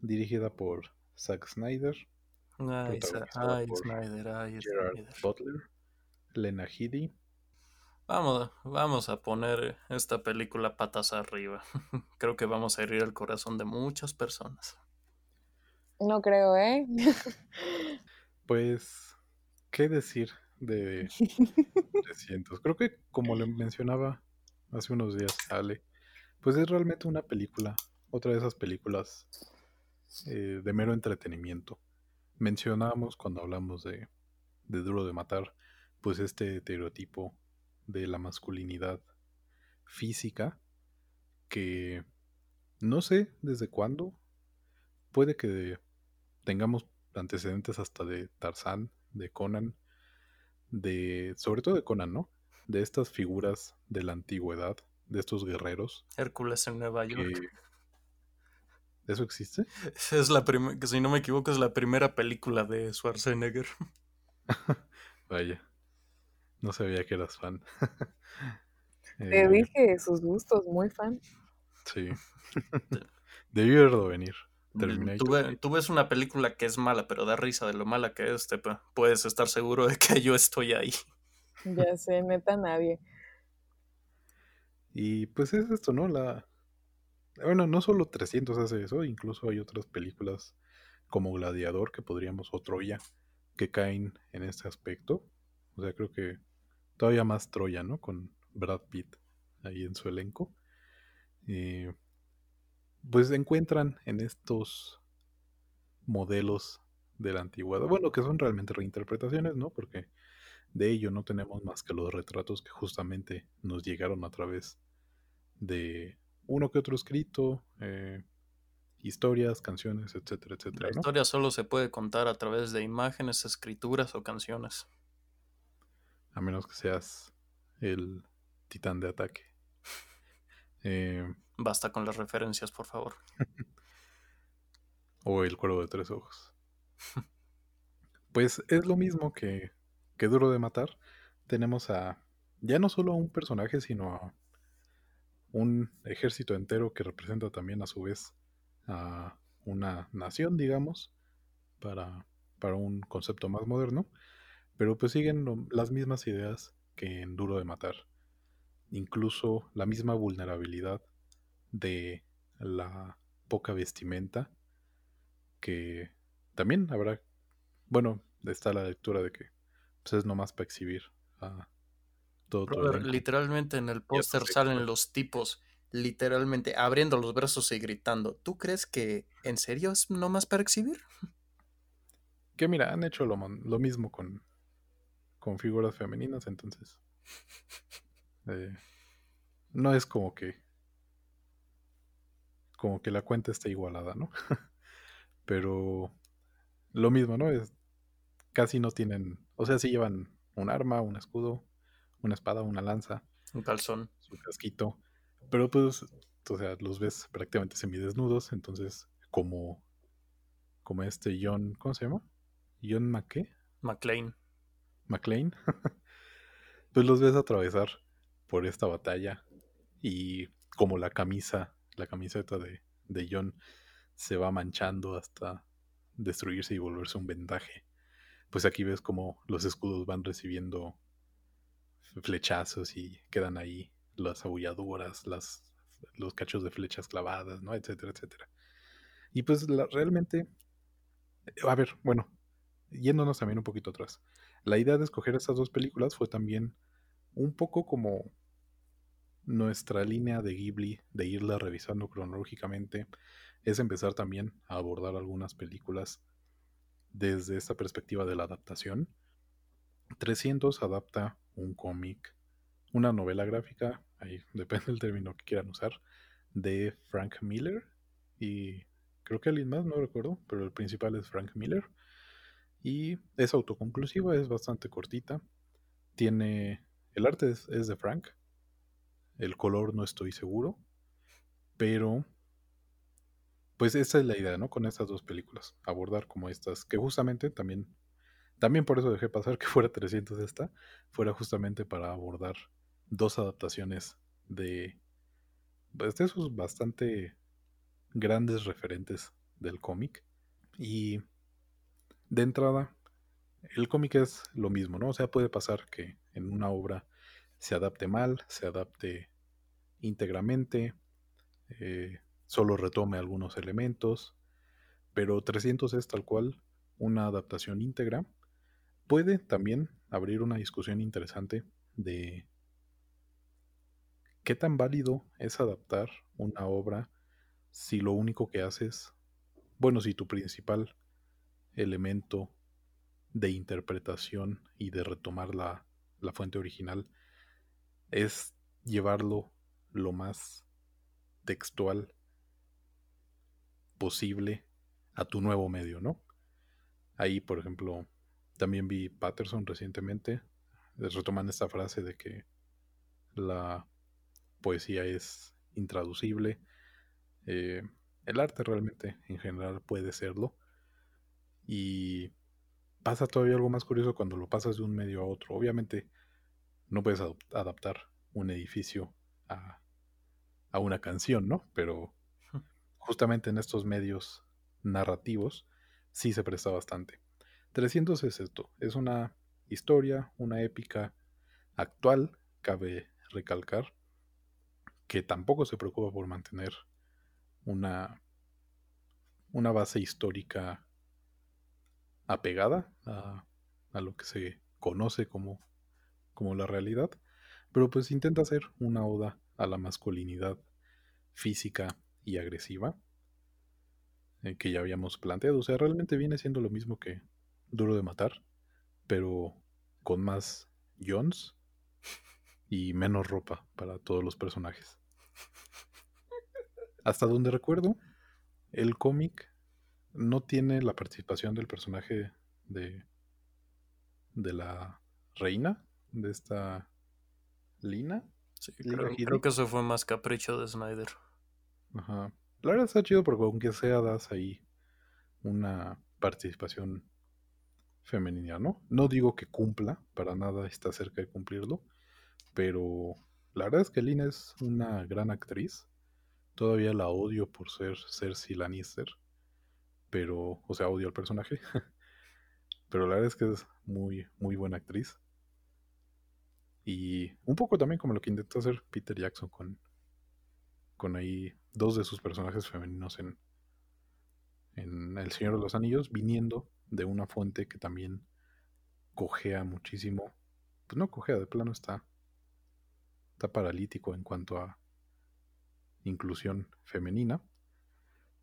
dirigida 0.00 0.50
por 0.50 0.90
Zack 1.16 1.48
Snyder, 1.48 1.96
Ay, 2.58 3.00
ay, 3.34 3.66
por 3.66 3.78
Snyder, 3.78 4.28
ay, 4.28 4.58
Gerard 4.60 4.92
Snyder. 4.92 5.14
Butler, 5.22 5.70
Lena 6.34 6.66
Headey. 6.66 7.12
Vamos, 8.06 8.50
vamos 8.64 9.08
a 9.08 9.22
poner 9.22 9.76
esta 9.88 10.22
película 10.22 10.76
patas 10.76 11.12
arriba. 11.12 11.64
Creo 12.18 12.36
que 12.36 12.46
vamos 12.46 12.78
a 12.78 12.82
herir 12.82 13.02
el 13.02 13.12
corazón 13.12 13.58
de 13.58 13.64
muchas 13.64 14.14
personas. 14.14 14.78
No 16.00 16.20
creo, 16.20 16.56
¿eh? 16.56 16.86
Pues, 18.46 19.16
¿qué 19.70 19.88
decir 19.88 20.30
de 20.60 21.08
300? 22.04 22.60
Creo 22.60 22.76
que 22.76 22.98
como 23.10 23.36
le 23.36 23.46
mencionaba 23.46 24.22
hace 24.72 24.92
unos 24.92 25.16
días 25.16 25.36
Ale, 25.50 25.82
pues 26.40 26.56
es 26.56 26.68
realmente 26.68 27.08
una 27.08 27.22
película, 27.22 27.74
otra 28.10 28.32
de 28.32 28.38
esas 28.38 28.54
películas 28.54 29.26
eh, 30.26 30.60
de 30.62 30.72
mero 30.72 30.92
entretenimiento. 30.92 31.78
Mencionábamos 32.38 33.16
cuando 33.16 33.42
hablamos 33.42 33.82
de, 33.84 34.08
de 34.66 34.82
Duro 34.82 35.04
de 35.04 35.12
Matar, 35.12 35.54
pues 36.00 36.18
este 36.18 36.56
estereotipo 36.56 37.34
de 37.86 38.06
la 38.06 38.18
masculinidad 38.18 39.00
física 39.84 40.58
que 41.48 42.04
no 42.80 43.00
sé 43.00 43.30
desde 43.42 43.68
cuándo, 43.68 44.14
puede 45.12 45.36
que 45.36 45.78
tengamos 46.44 46.86
antecedentes 47.14 47.78
hasta 47.78 48.04
de 48.04 48.28
Tarzán, 48.38 48.90
de 49.12 49.30
Conan, 49.30 49.76
de 50.70 51.34
sobre 51.36 51.62
todo 51.62 51.74
de 51.74 51.84
Conan, 51.84 52.12
¿no? 52.12 52.30
De 52.66 52.82
estas 52.82 53.10
figuras 53.10 53.76
de 53.88 54.02
la 54.02 54.12
antigüedad, 54.12 54.76
de 55.06 55.20
estos 55.20 55.44
guerreros 55.44 56.06
Hércules 56.16 56.66
en 56.66 56.78
Nueva 56.78 57.04
York. 57.06 57.52
¿Eso 59.06 59.22
existe? 59.22 59.66
Es 60.12 60.30
la 60.30 60.44
primera, 60.44 60.78
que 60.78 60.86
si 60.86 61.00
no 61.00 61.10
me 61.10 61.18
equivoco, 61.18 61.50
es 61.50 61.58
la 61.58 61.72
primera 61.74 62.14
película 62.14 62.64
de 62.64 62.92
Schwarzenegger. 62.92 63.66
Vaya. 65.28 65.60
No 66.60 66.72
sabía 66.72 67.04
que 67.06 67.14
eras 67.14 67.36
fan. 67.38 67.62
Te 69.28 69.46
Eh, 69.46 69.48
dije 69.48 69.98
sus 69.98 70.22
gustos, 70.22 70.64
muy 70.66 70.88
fan. 70.88 71.20
Sí. 71.86 72.08
Debí 73.52 73.70
verlo 73.74 74.06
venir. 74.06 74.34
Tú, 75.16 75.30
ve- 75.30 75.56
tú 75.60 75.70
ves 75.70 75.88
una 75.88 76.08
película 76.08 76.56
que 76.56 76.66
es 76.66 76.78
mala, 76.78 77.06
pero 77.06 77.24
da 77.24 77.36
risa 77.36 77.66
de 77.66 77.74
lo 77.74 77.86
mala 77.86 78.12
que 78.12 78.34
es, 78.34 78.48
te 78.48 78.60
pu- 78.60 78.80
puedes 78.94 79.24
estar 79.24 79.48
seguro 79.48 79.86
de 79.86 79.96
que 79.96 80.20
yo 80.20 80.34
estoy 80.34 80.72
ahí. 80.72 80.92
Ya 81.78 81.96
sé, 81.96 82.22
neta 82.22 82.56
nadie. 82.56 82.98
Y 84.94 85.26
pues 85.26 85.52
es 85.52 85.70
esto, 85.70 85.92
¿no? 85.92 86.08
La... 86.08 86.46
Bueno, 87.42 87.66
no 87.66 87.80
solo 87.80 88.06
300 88.06 88.58
hace 88.58 88.84
eso, 88.84 89.04
incluso 89.04 89.50
hay 89.50 89.58
otras 89.58 89.86
películas 89.86 90.54
como 91.08 91.32
Gladiador 91.32 91.90
que 91.92 92.02
podríamos, 92.02 92.48
o 92.52 92.60
Troya, 92.60 92.98
que 93.56 93.70
caen 93.70 94.14
en 94.32 94.42
este 94.42 94.68
aspecto. 94.68 95.24
O 95.76 95.82
sea, 95.82 95.92
creo 95.92 96.12
que 96.12 96.38
todavía 96.96 97.24
más 97.24 97.50
Troya, 97.50 97.82
¿no? 97.82 97.98
Con 97.98 98.30
Brad 98.52 98.82
Pitt 98.90 99.16
ahí 99.62 99.84
en 99.84 99.94
su 99.94 100.08
elenco. 100.08 100.52
Eh, 101.46 101.92
pues 103.10 103.30
encuentran 103.30 103.98
en 104.06 104.20
estos 104.20 105.00
modelos 106.06 106.80
de 107.18 107.32
la 107.32 107.40
antigüedad, 107.40 107.86
bueno, 107.86 108.12
que 108.12 108.22
son 108.22 108.38
realmente 108.38 108.74
reinterpretaciones, 108.74 109.56
¿no? 109.56 109.70
Porque 109.70 110.08
de 110.72 110.90
ello 110.90 111.10
no 111.10 111.22
tenemos 111.22 111.62
más 111.64 111.82
que 111.82 111.94
los 111.94 112.12
retratos 112.12 112.62
que 112.62 112.70
justamente 112.70 113.46
nos 113.62 113.82
llegaron 113.82 114.24
a 114.24 114.30
través 114.30 114.78
de 115.60 116.18
uno 116.46 116.70
que 116.70 116.78
otro 116.78 116.94
escrito, 116.94 117.64
eh, 117.80 118.24
historias, 119.00 119.60
canciones, 119.60 120.14
etcétera, 120.14 120.50
La 120.50 120.56
etcétera, 120.56 120.90
¿no? 120.94 121.00
historia 121.00 121.24
solo 121.24 121.50
se 121.50 121.64
puede 121.64 121.90
contar 121.90 122.28
a 122.28 122.34
través 122.34 122.72
de 122.72 122.82
imágenes, 122.82 123.44
escrituras 123.44 124.14
o 124.14 124.22
canciones. 124.22 124.88
A 126.32 126.40
menos 126.40 126.66
que 126.66 126.74
seas 126.74 127.32
el 127.80 128.22
titán 128.68 129.00
de 129.00 129.08
ataque. 129.08 129.42
Eh, 130.86 131.24
Basta 131.56 131.92
con 131.92 132.04
las 132.04 132.18
referencias, 132.18 132.70
por 132.70 132.84
favor. 132.84 133.14
o 135.24 135.42
el 135.44 135.56
cuervo 135.56 135.80
de 135.80 135.88
tres 135.88 136.10
ojos. 136.10 136.52
Pues 138.32 138.62
es 138.68 138.84
lo 138.84 138.94
mismo 138.94 139.32
que, 139.32 139.72
que 140.18 140.28
Duro 140.28 140.50
de 140.50 140.58
Matar. 140.58 140.98
Tenemos 141.46 141.88
a 141.88 142.22
ya 142.60 142.78
no 142.78 142.88
solo 142.88 143.12
a 143.12 143.16
un 143.16 143.30
personaje, 143.30 143.80
sino 143.80 144.14
a 144.14 144.34
un 145.54 145.92
ejército 146.04 146.54
entero 146.54 146.92
que 146.92 147.04
representa 147.04 147.48
también 147.48 147.80
a 147.80 147.86
su 147.86 148.02
vez 148.02 148.34
a 148.88 149.38
una 149.64 150.08
nación, 150.12 150.56
digamos, 150.56 151.12
para, 151.80 152.26
para 152.58 152.74
un 152.74 153.00
concepto 153.00 153.48
más 153.48 153.64
moderno, 153.66 154.06
pero 154.76 154.98
pues 154.98 155.12
siguen 155.12 155.68
las 155.70 155.92
mismas 155.92 156.26
ideas 156.26 156.74
que 156.96 157.22
en 157.22 157.36
Duro 157.36 157.56
de 157.56 157.64
Matar. 157.64 157.94
Incluso 158.90 159.70
la 159.74 159.86
misma 159.86 160.14
vulnerabilidad 160.14 161.00
de 161.70 162.24
la 162.58 163.16
poca 163.46 163.72
vestimenta, 163.72 164.50
que 165.60 166.10
también 166.56 166.88
habrá, 166.90 167.20
bueno, 167.86 168.20
está 168.44 168.72
la 168.72 168.82
lectura 168.82 169.22
de 169.22 169.30
que 169.30 169.50
pues, 170.02 170.14
es 170.14 170.26
nomás 170.26 170.52
para 170.52 170.64
exhibir 170.64 171.02
a 171.40 171.68
todo 172.54 172.92
literalmente 173.00 173.76
en 173.76 173.88
el 173.88 174.02
póster 174.02 174.46
salen 174.46 174.86
los 174.86 175.12
tipos, 175.12 175.62
literalmente 175.90 176.76
abriendo 176.76 177.16
los 177.18 177.34
brazos 177.34 177.72
y 177.72 177.78
gritando. 177.78 178.36
¿Tú 178.42 178.56
crees 178.56 178.86
que 178.86 179.26
en 179.42 179.56
serio 179.58 179.90
es 179.90 180.10
nomás 180.10 180.46
para 180.46 180.62
exhibir? 180.62 181.00
Que 182.56 182.68
mira, 182.68 182.92
han 182.92 183.02
hecho 183.02 183.26
lo, 183.26 183.36
mismo 183.78 184.12
con, 184.12 184.42
con 185.38 185.58
figuras 185.58 185.96
femeninas, 185.96 186.46
entonces. 186.46 186.98
eh, 188.46 188.72
no 189.72 189.94
es 189.94 190.06
como 190.06 190.34
que. 190.34 190.62
Como 192.76 193.00
que 193.02 193.10
la 193.10 193.22
cuenta 193.22 193.50
esté 193.50 193.70
igualada, 193.70 194.14
¿no? 194.14 194.30
Pero 195.46 196.12
lo 196.92 197.10
mismo, 197.10 197.36
¿no? 197.36 197.50
Es, 197.50 197.74
casi 198.52 198.78
no 198.78 198.90
tienen. 198.90 199.38
O 199.56 199.66
sea, 199.66 199.78
sí 199.78 199.90
llevan 199.90 200.30
un 200.54 200.70
arma, 200.70 201.00
un 201.00 201.16
escudo, 201.16 201.64
una 202.24 202.34
espada, 202.34 202.62
una 202.62 202.82
lanza, 202.82 203.22
Un 203.52 203.62
calzón. 203.62 204.10
su 204.18 204.36
casquito. 204.38 204.98
Pero 205.50 205.70
pues, 205.70 206.04
o 206.50 206.58
sea, 206.58 206.76
los 206.80 206.98
ves 206.98 207.28
prácticamente 207.30 207.76
semidesnudos. 207.76 208.52
Entonces, 208.52 209.08
como. 209.30 209.82
Como 210.82 211.02
este 211.02 211.38
John. 211.40 211.74
¿Cómo 211.74 211.94
se 211.94 212.04
llama? 212.06 212.22
John 212.82 213.10
McKay. 213.10 213.48
McLean. 213.80 214.34
McLean, 215.06 215.54
pues 216.92 217.06
los 217.06 217.20
ves 217.20 217.34
atravesar 217.34 217.88
por 218.46 218.66
esta 218.66 218.86
batalla 218.86 219.44
y 220.00 220.48
como 220.76 220.98
la 220.98 221.10
camisa, 221.10 221.74
la 221.96 222.06
camiseta 222.06 222.58
de, 222.58 222.82
de 223.08 223.28
John 223.30 223.54
se 224.14 224.36
va 224.36 224.50
manchando 224.50 225.16
hasta 225.16 225.64
destruirse 226.14 226.74
y 226.74 226.78
volverse 226.78 227.18
un 227.18 227.26
vendaje. 227.26 227.84
Pues 228.50 228.64
aquí 228.64 228.84
ves 228.84 229.00
como 229.00 229.42
los 229.46 229.64
escudos 229.64 230.06
van 230.06 230.24
recibiendo 230.24 230.96
flechazos 232.22 232.96
y 232.96 233.20
quedan 233.30 233.56
ahí 233.56 233.90
las 234.16 234.44
abulladuras, 234.44 235.26
las, 235.26 235.64
los 236.16 236.34
cachos 236.34 236.62
de 236.62 236.70
flechas 236.70 237.08
clavadas, 237.08 237.62
¿no? 237.62 237.74
Etcétera, 237.74 238.12
etcétera. 238.12 238.48
Y 239.32 239.42
pues 239.42 239.66
realmente, 239.66 240.48
a 241.66 241.74
ver, 241.74 241.90
bueno, 242.02 242.30
yéndonos 242.90 243.38
también 243.38 243.58
un 243.58 243.64
poquito 243.64 243.90
atrás. 243.90 244.20
La 244.62 244.78
idea 244.78 244.96
de 244.96 245.04
escoger 245.04 245.34
estas 245.34 245.56
dos 245.56 245.70
películas 245.70 246.16
fue 246.16 246.28
también 246.28 246.74
un 247.34 247.52
poco 247.52 247.84
como 247.84 248.32
nuestra 249.44 250.04
línea 250.04 250.40
de 250.40 250.54
Ghibli, 250.54 251.00
de 251.12 251.26
irla 251.26 251.58
revisando 251.58 252.08
cronológicamente, 252.08 253.06
es 253.64 253.78
empezar 253.78 254.14
también 254.14 254.52
a 254.66 254.76
abordar 254.76 255.16
algunas 255.16 255.54
películas 255.54 256.22
desde 257.12 257.56
esta 257.56 257.74
perspectiva 257.74 258.24
de 258.24 258.36
la 258.36 258.44
adaptación. 258.44 259.08
300 260.18 260.82
adapta 260.82 261.38
un 261.56 261.74
cómic, 261.74 262.34
una 262.92 263.12
novela 263.12 263.44
gráfica, 263.44 264.02
ahí 264.18 264.38
depende 264.54 264.86
del 264.86 264.98
término 264.98 265.36
que 265.36 265.44
quieran 265.44 265.68
usar, 265.68 265.92
de 266.52 266.96
Frank 267.10 267.42
Miller 267.42 267.84
y 268.38 268.84
creo 269.24 269.40
que 269.40 269.48
alguien 269.48 269.68
más, 269.68 269.84
no 269.84 269.96
recuerdo, 269.96 270.38
pero 270.48 270.64
el 270.64 270.72
principal 270.72 271.16
es 271.16 271.28
Frank 271.28 271.52
Miller. 271.54 271.84
Y 272.82 273.18
es 273.36 273.54
autoconclusiva, 273.54 274.36
es 274.36 274.48
bastante 274.48 274.88
cortita. 274.88 275.40
Tiene. 276.14 276.84
El 277.14 277.26
arte 277.26 277.50
es, 277.50 277.68
es 277.70 277.86
de 277.86 277.96
Frank. 277.96 278.28
El 279.38 279.56
color 279.56 279.94
no 279.94 280.04
estoy 280.04 280.32
seguro. 280.32 280.78
Pero. 281.76 282.26
Pues 283.78 283.94
esa 283.94 284.18
es 284.18 284.24
la 284.26 284.38
idea, 284.38 284.56
¿no? 284.58 284.68
Con 284.68 284.86
estas 284.86 285.08
dos 285.08 285.22
películas. 285.22 285.74
Abordar 285.84 286.26
como 286.26 286.48
estas. 286.50 286.84
Que 286.84 286.98
justamente 286.98 287.50
también. 287.50 287.88
También 288.64 288.86
por 288.86 288.98
eso 288.98 289.12
dejé 289.12 289.28
pasar 289.28 289.58
que 289.58 289.66
fuera 289.66 289.90
300 289.90 290.38
esta. 290.38 290.70
Fuera 291.10 291.34
justamente 291.34 291.84
para 291.84 292.10
abordar 292.10 292.54
dos 293.10 293.38
adaptaciones 293.38 294.16
de. 294.48 294.98
Pues 295.94 296.14
de 296.14 296.24
esos 296.24 296.56
bastante 296.56 297.36
grandes 298.14 298.64
referentes 298.64 299.34
del 299.60 299.80
cómic. 299.80 300.24
Y 300.78 301.20
de 302.30 302.40
entrada, 302.40 302.96
el 303.76 303.86
cómic 303.86 304.14
es 304.14 304.44
lo 304.54 304.70
mismo, 304.70 304.98
¿no? 304.98 305.10
O 305.10 305.12
sea, 305.12 305.30
puede 305.30 305.50
pasar 305.50 305.84
que 305.90 306.16
en 306.32 306.50
una 306.50 306.70
obra 306.70 307.04
se 307.58 307.74
adapte 307.74 308.08
mal, 308.08 308.44
se 308.48 308.66
adapte 308.66 309.28
íntegramente, 310.00 310.94
eh, 311.80 312.18
solo 312.46 312.78
retome 312.78 313.18
algunos 313.18 313.58
elementos, 313.58 314.34
pero 315.12 315.42
300 315.42 315.92
es 315.92 316.08
tal 316.08 316.24
cual 316.24 316.62
una 316.96 317.26
adaptación 317.26 317.82
íntegra. 317.82 318.24
Puede 319.06 319.38
también 319.38 319.90
abrir 320.08 320.42
una 320.42 320.56
discusión 320.56 321.00
interesante 321.00 321.64
de 321.96 322.46
qué 324.42 324.54
tan 324.54 324.76
válido 324.76 325.24
es 325.38 325.60
adaptar 325.60 326.08
una 326.36 326.66
obra 326.66 327.10
si 327.70 328.00
lo 328.00 328.12
único 328.12 328.50
que 328.50 328.62
haces, 328.62 329.12
bueno, 329.78 330.00
si 330.00 330.14
tu 330.14 330.26
principal 330.26 330.94
elemento 331.74 332.50
de 333.32 333.50
interpretación 333.50 334.62
y 334.78 334.90
de 334.90 335.02
retomar 335.02 335.54
la, 335.54 335.84
la 336.20 336.32
fuente 336.32 336.58
original 336.58 337.08
es 338.10 338.54
llevarlo 338.84 339.52
lo 339.92 340.12
más 340.12 340.64
textual 341.44 342.12
posible 343.98 344.64
a 345.14 345.24
tu 345.24 345.40
nuevo 345.40 345.68
medio, 345.68 346.00
¿no? 346.00 346.20
Ahí, 347.16 347.40
por 347.40 347.58
ejemplo, 347.58 348.06
también 348.56 348.88
vi 348.88 349.08
Patterson 349.08 349.66
recientemente, 349.66 350.40
retoman 350.96 351.48
esta 351.48 351.68
frase 351.68 352.02
de 352.02 352.16
que 352.16 352.44
la 353.34 353.86
poesía 354.60 355.04
es 355.04 355.54
intraducible, 355.74 356.60
eh, 357.46 357.82
el 358.26 358.40
arte 358.40 358.62
realmente 358.62 359.18
en 359.28 359.38
general 359.38 359.82
puede 359.82 360.12
serlo, 360.12 360.56
y 361.66 362.32
pasa 363.02 363.26
todavía 363.26 363.54
algo 363.54 363.70
más 363.70 363.84
curioso 363.84 364.14
cuando 364.14 364.36
lo 364.36 364.48
pasas 364.48 364.76
de 364.76 364.82
un 364.82 364.94
medio 364.94 365.22
a 365.22 365.26
otro. 365.26 365.54
Obviamente 365.54 366.08
no 366.88 367.02
puedes 367.02 367.22
adaptar 367.52 368.08
un 368.32 368.50
edificio 368.50 369.14
a, 369.48 369.80
a 370.70 370.78
una 370.78 371.00
canción, 371.00 371.48
¿no? 371.48 371.70
Pero 371.74 372.14
justamente 372.98 373.50
en 373.50 373.58
estos 373.58 373.84
medios 373.84 374.44
narrativos 374.82 375.66
sí 376.12 376.32
se 376.32 376.44
presta 376.44 376.70
bastante. 376.70 377.23
300 377.74 378.22
es 378.22 378.38
esto, 378.38 378.70
es 378.78 378.94
una 378.94 379.34
historia, 379.68 380.32
una 380.36 380.62
épica 380.62 381.12
actual, 381.74 382.38
cabe 382.62 383.10
recalcar, 383.30 383.92
que 385.08 385.24
tampoco 385.24 385.66
se 385.66 385.76
preocupa 385.76 386.12
por 386.12 386.28
mantener 386.28 386.72
una, 387.64 388.22
una 389.50 389.72
base 389.72 389.98
histórica 389.98 390.86
apegada 392.28 392.92
a, 393.06 393.44
lo 394.00 394.14
que 394.14 394.24
se 394.24 394.60
conoce 394.78 395.26
como, 395.26 395.60
como 396.32 396.54
la 396.54 396.68
realidad, 396.68 397.10
pero 397.72 397.90
pues 397.90 398.12
intenta 398.12 398.42
hacer 398.42 398.62
una 398.78 399.04
oda 399.04 399.40
a 399.56 399.66
la 399.66 399.78
masculinidad 399.78 400.58
física 401.32 401.98
y 402.22 402.38
agresiva 402.38 402.96
eh, 404.44 404.56
que 404.56 404.70
ya 404.70 404.78
habíamos 404.78 405.18
planteado. 405.18 405.58
O 405.58 405.62
sea, 405.62 405.76
realmente 405.76 406.16
viene 406.16 406.38
siendo 406.38 406.60
lo 406.60 406.70
mismo 406.70 407.00
que 407.00 407.20
Duro 407.74 407.96
de 407.96 408.02
Matar, 408.02 408.42
pero 409.06 409.54
con 410.02 410.20
más 410.20 410.68
Jones 411.04 411.54
y 412.68 412.92
menos 412.94 413.26
ropa 413.26 413.66
para 413.74 413.98
todos 413.98 414.22
los 414.22 414.36
personajes. 414.36 414.98
Hasta 417.04 417.26
donde 417.26 417.50
recuerdo, 417.50 417.96
el 418.72 418.96
cómic 418.96 419.52
no 420.12 420.42
tiene 420.42 420.80
la 420.82 420.94
participación 420.94 421.54
del 421.54 421.66
personaje 421.66 422.32
de, 422.66 423.04
de 424.34 424.52
la 424.52 425.00
reina, 425.34 425.84
de 426.12 426.30
esta 426.30 426.88
Lina. 427.80 428.24
Sí, 428.54 428.72
creo, 428.72 429.14
creo, 429.14 429.40
que 429.40 429.48
eso 429.48 429.66
fue 429.66 429.82
más 429.82 430.04
capricho 430.04 430.58
de 430.58 430.68
Snyder. 430.68 431.08
Ajá. 431.94 432.32
La 432.62 432.70
verdad 432.70 432.86
está 432.86 433.02
chido 433.02 433.24
porque 433.24 433.42
aunque 433.42 433.72
sea 433.72 434.00
das 434.00 434.32
ahí 434.32 434.64
una 435.42 435.98
participación 436.20 437.04
femenina, 438.04 438.58
¿no? 438.58 438.80
No 438.88 439.08
digo 439.08 439.34
que 439.34 439.46
cumpla, 439.46 440.00
para 440.14 440.34
nada 440.34 440.66
está 440.66 440.92
cerca 440.92 441.22
de 441.22 441.28
cumplirlo, 441.28 441.82
pero 442.54 443.14
la 443.54 443.64
verdad 443.64 443.80
es 443.80 443.90
que 443.90 444.02
Lina 444.02 444.24
es 444.26 444.54
una 444.60 445.04
gran 445.06 445.30
actriz. 445.30 445.86
Todavía 446.54 446.92
la 446.92 447.08
odio 447.08 447.50
por 447.50 447.70
ser 447.70 447.96
Cersei 448.08 448.56
Lannister 448.56 449.06
pero, 450.14 450.62
o 450.68 450.74
sea, 450.74 450.88
odio 450.88 451.08
al 451.08 451.12
personaje. 451.12 451.58
pero 452.88 453.08
la 453.08 453.16
verdad 453.16 453.26
es 453.26 453.34
que 453.34 453.50
es 453.50 453.66
muy, 453.84 454.28
muy 454.38 454.54
buena 454.54 454.76
actriz. 454.76 455.18
Y 456.84 457.32
un 457.44 457.56
poco 457.56 457.78
también 457.78 457.98
como 457.98 458.14
lo 458.14 458.20
que 458.20 458.30
intentó 458.30 458.60
hacer 458.60 458.84
Peter 458.92 459.18
Jackson 459.18 459.48
con, 459.48 459.76
con 460.96 461.16
ahí 461.16 461.52
dos 461.72 461.96
de 461.96 462.04
sus 462.04 462.20
personajes 462.20 462.68
femeninos 462.68 463.18
en, 463.18 463.36
en 464.76 465.18
El 465.18 465.32
Señor 465.32 465.56
de 465.56 465.62
los 465.62 465.74
Anillos, 465.74 466.12
viniendo 466.12 466.70
de 466.94 467.04
una 467.04 467.26
fuente 467.26 467.66
que 467.66 467.78
también 467.78 468.26
cojea 469.14 469.64
muchísimo. 469.64 470.34
Pues 470.86 470.98
no 470.98 471.10
cojea, 471.10 471.36
de 471.36 471.46
plano 471.46 471.72
está, 471.72 472.04
está 473.32 473.52
paralítico 473.52 474.14
en 474.14 474.22
cuanto 474.22 474.58
a 474.58 474.78
inclusión 476.04 476.68
femenina. 476.84 477.40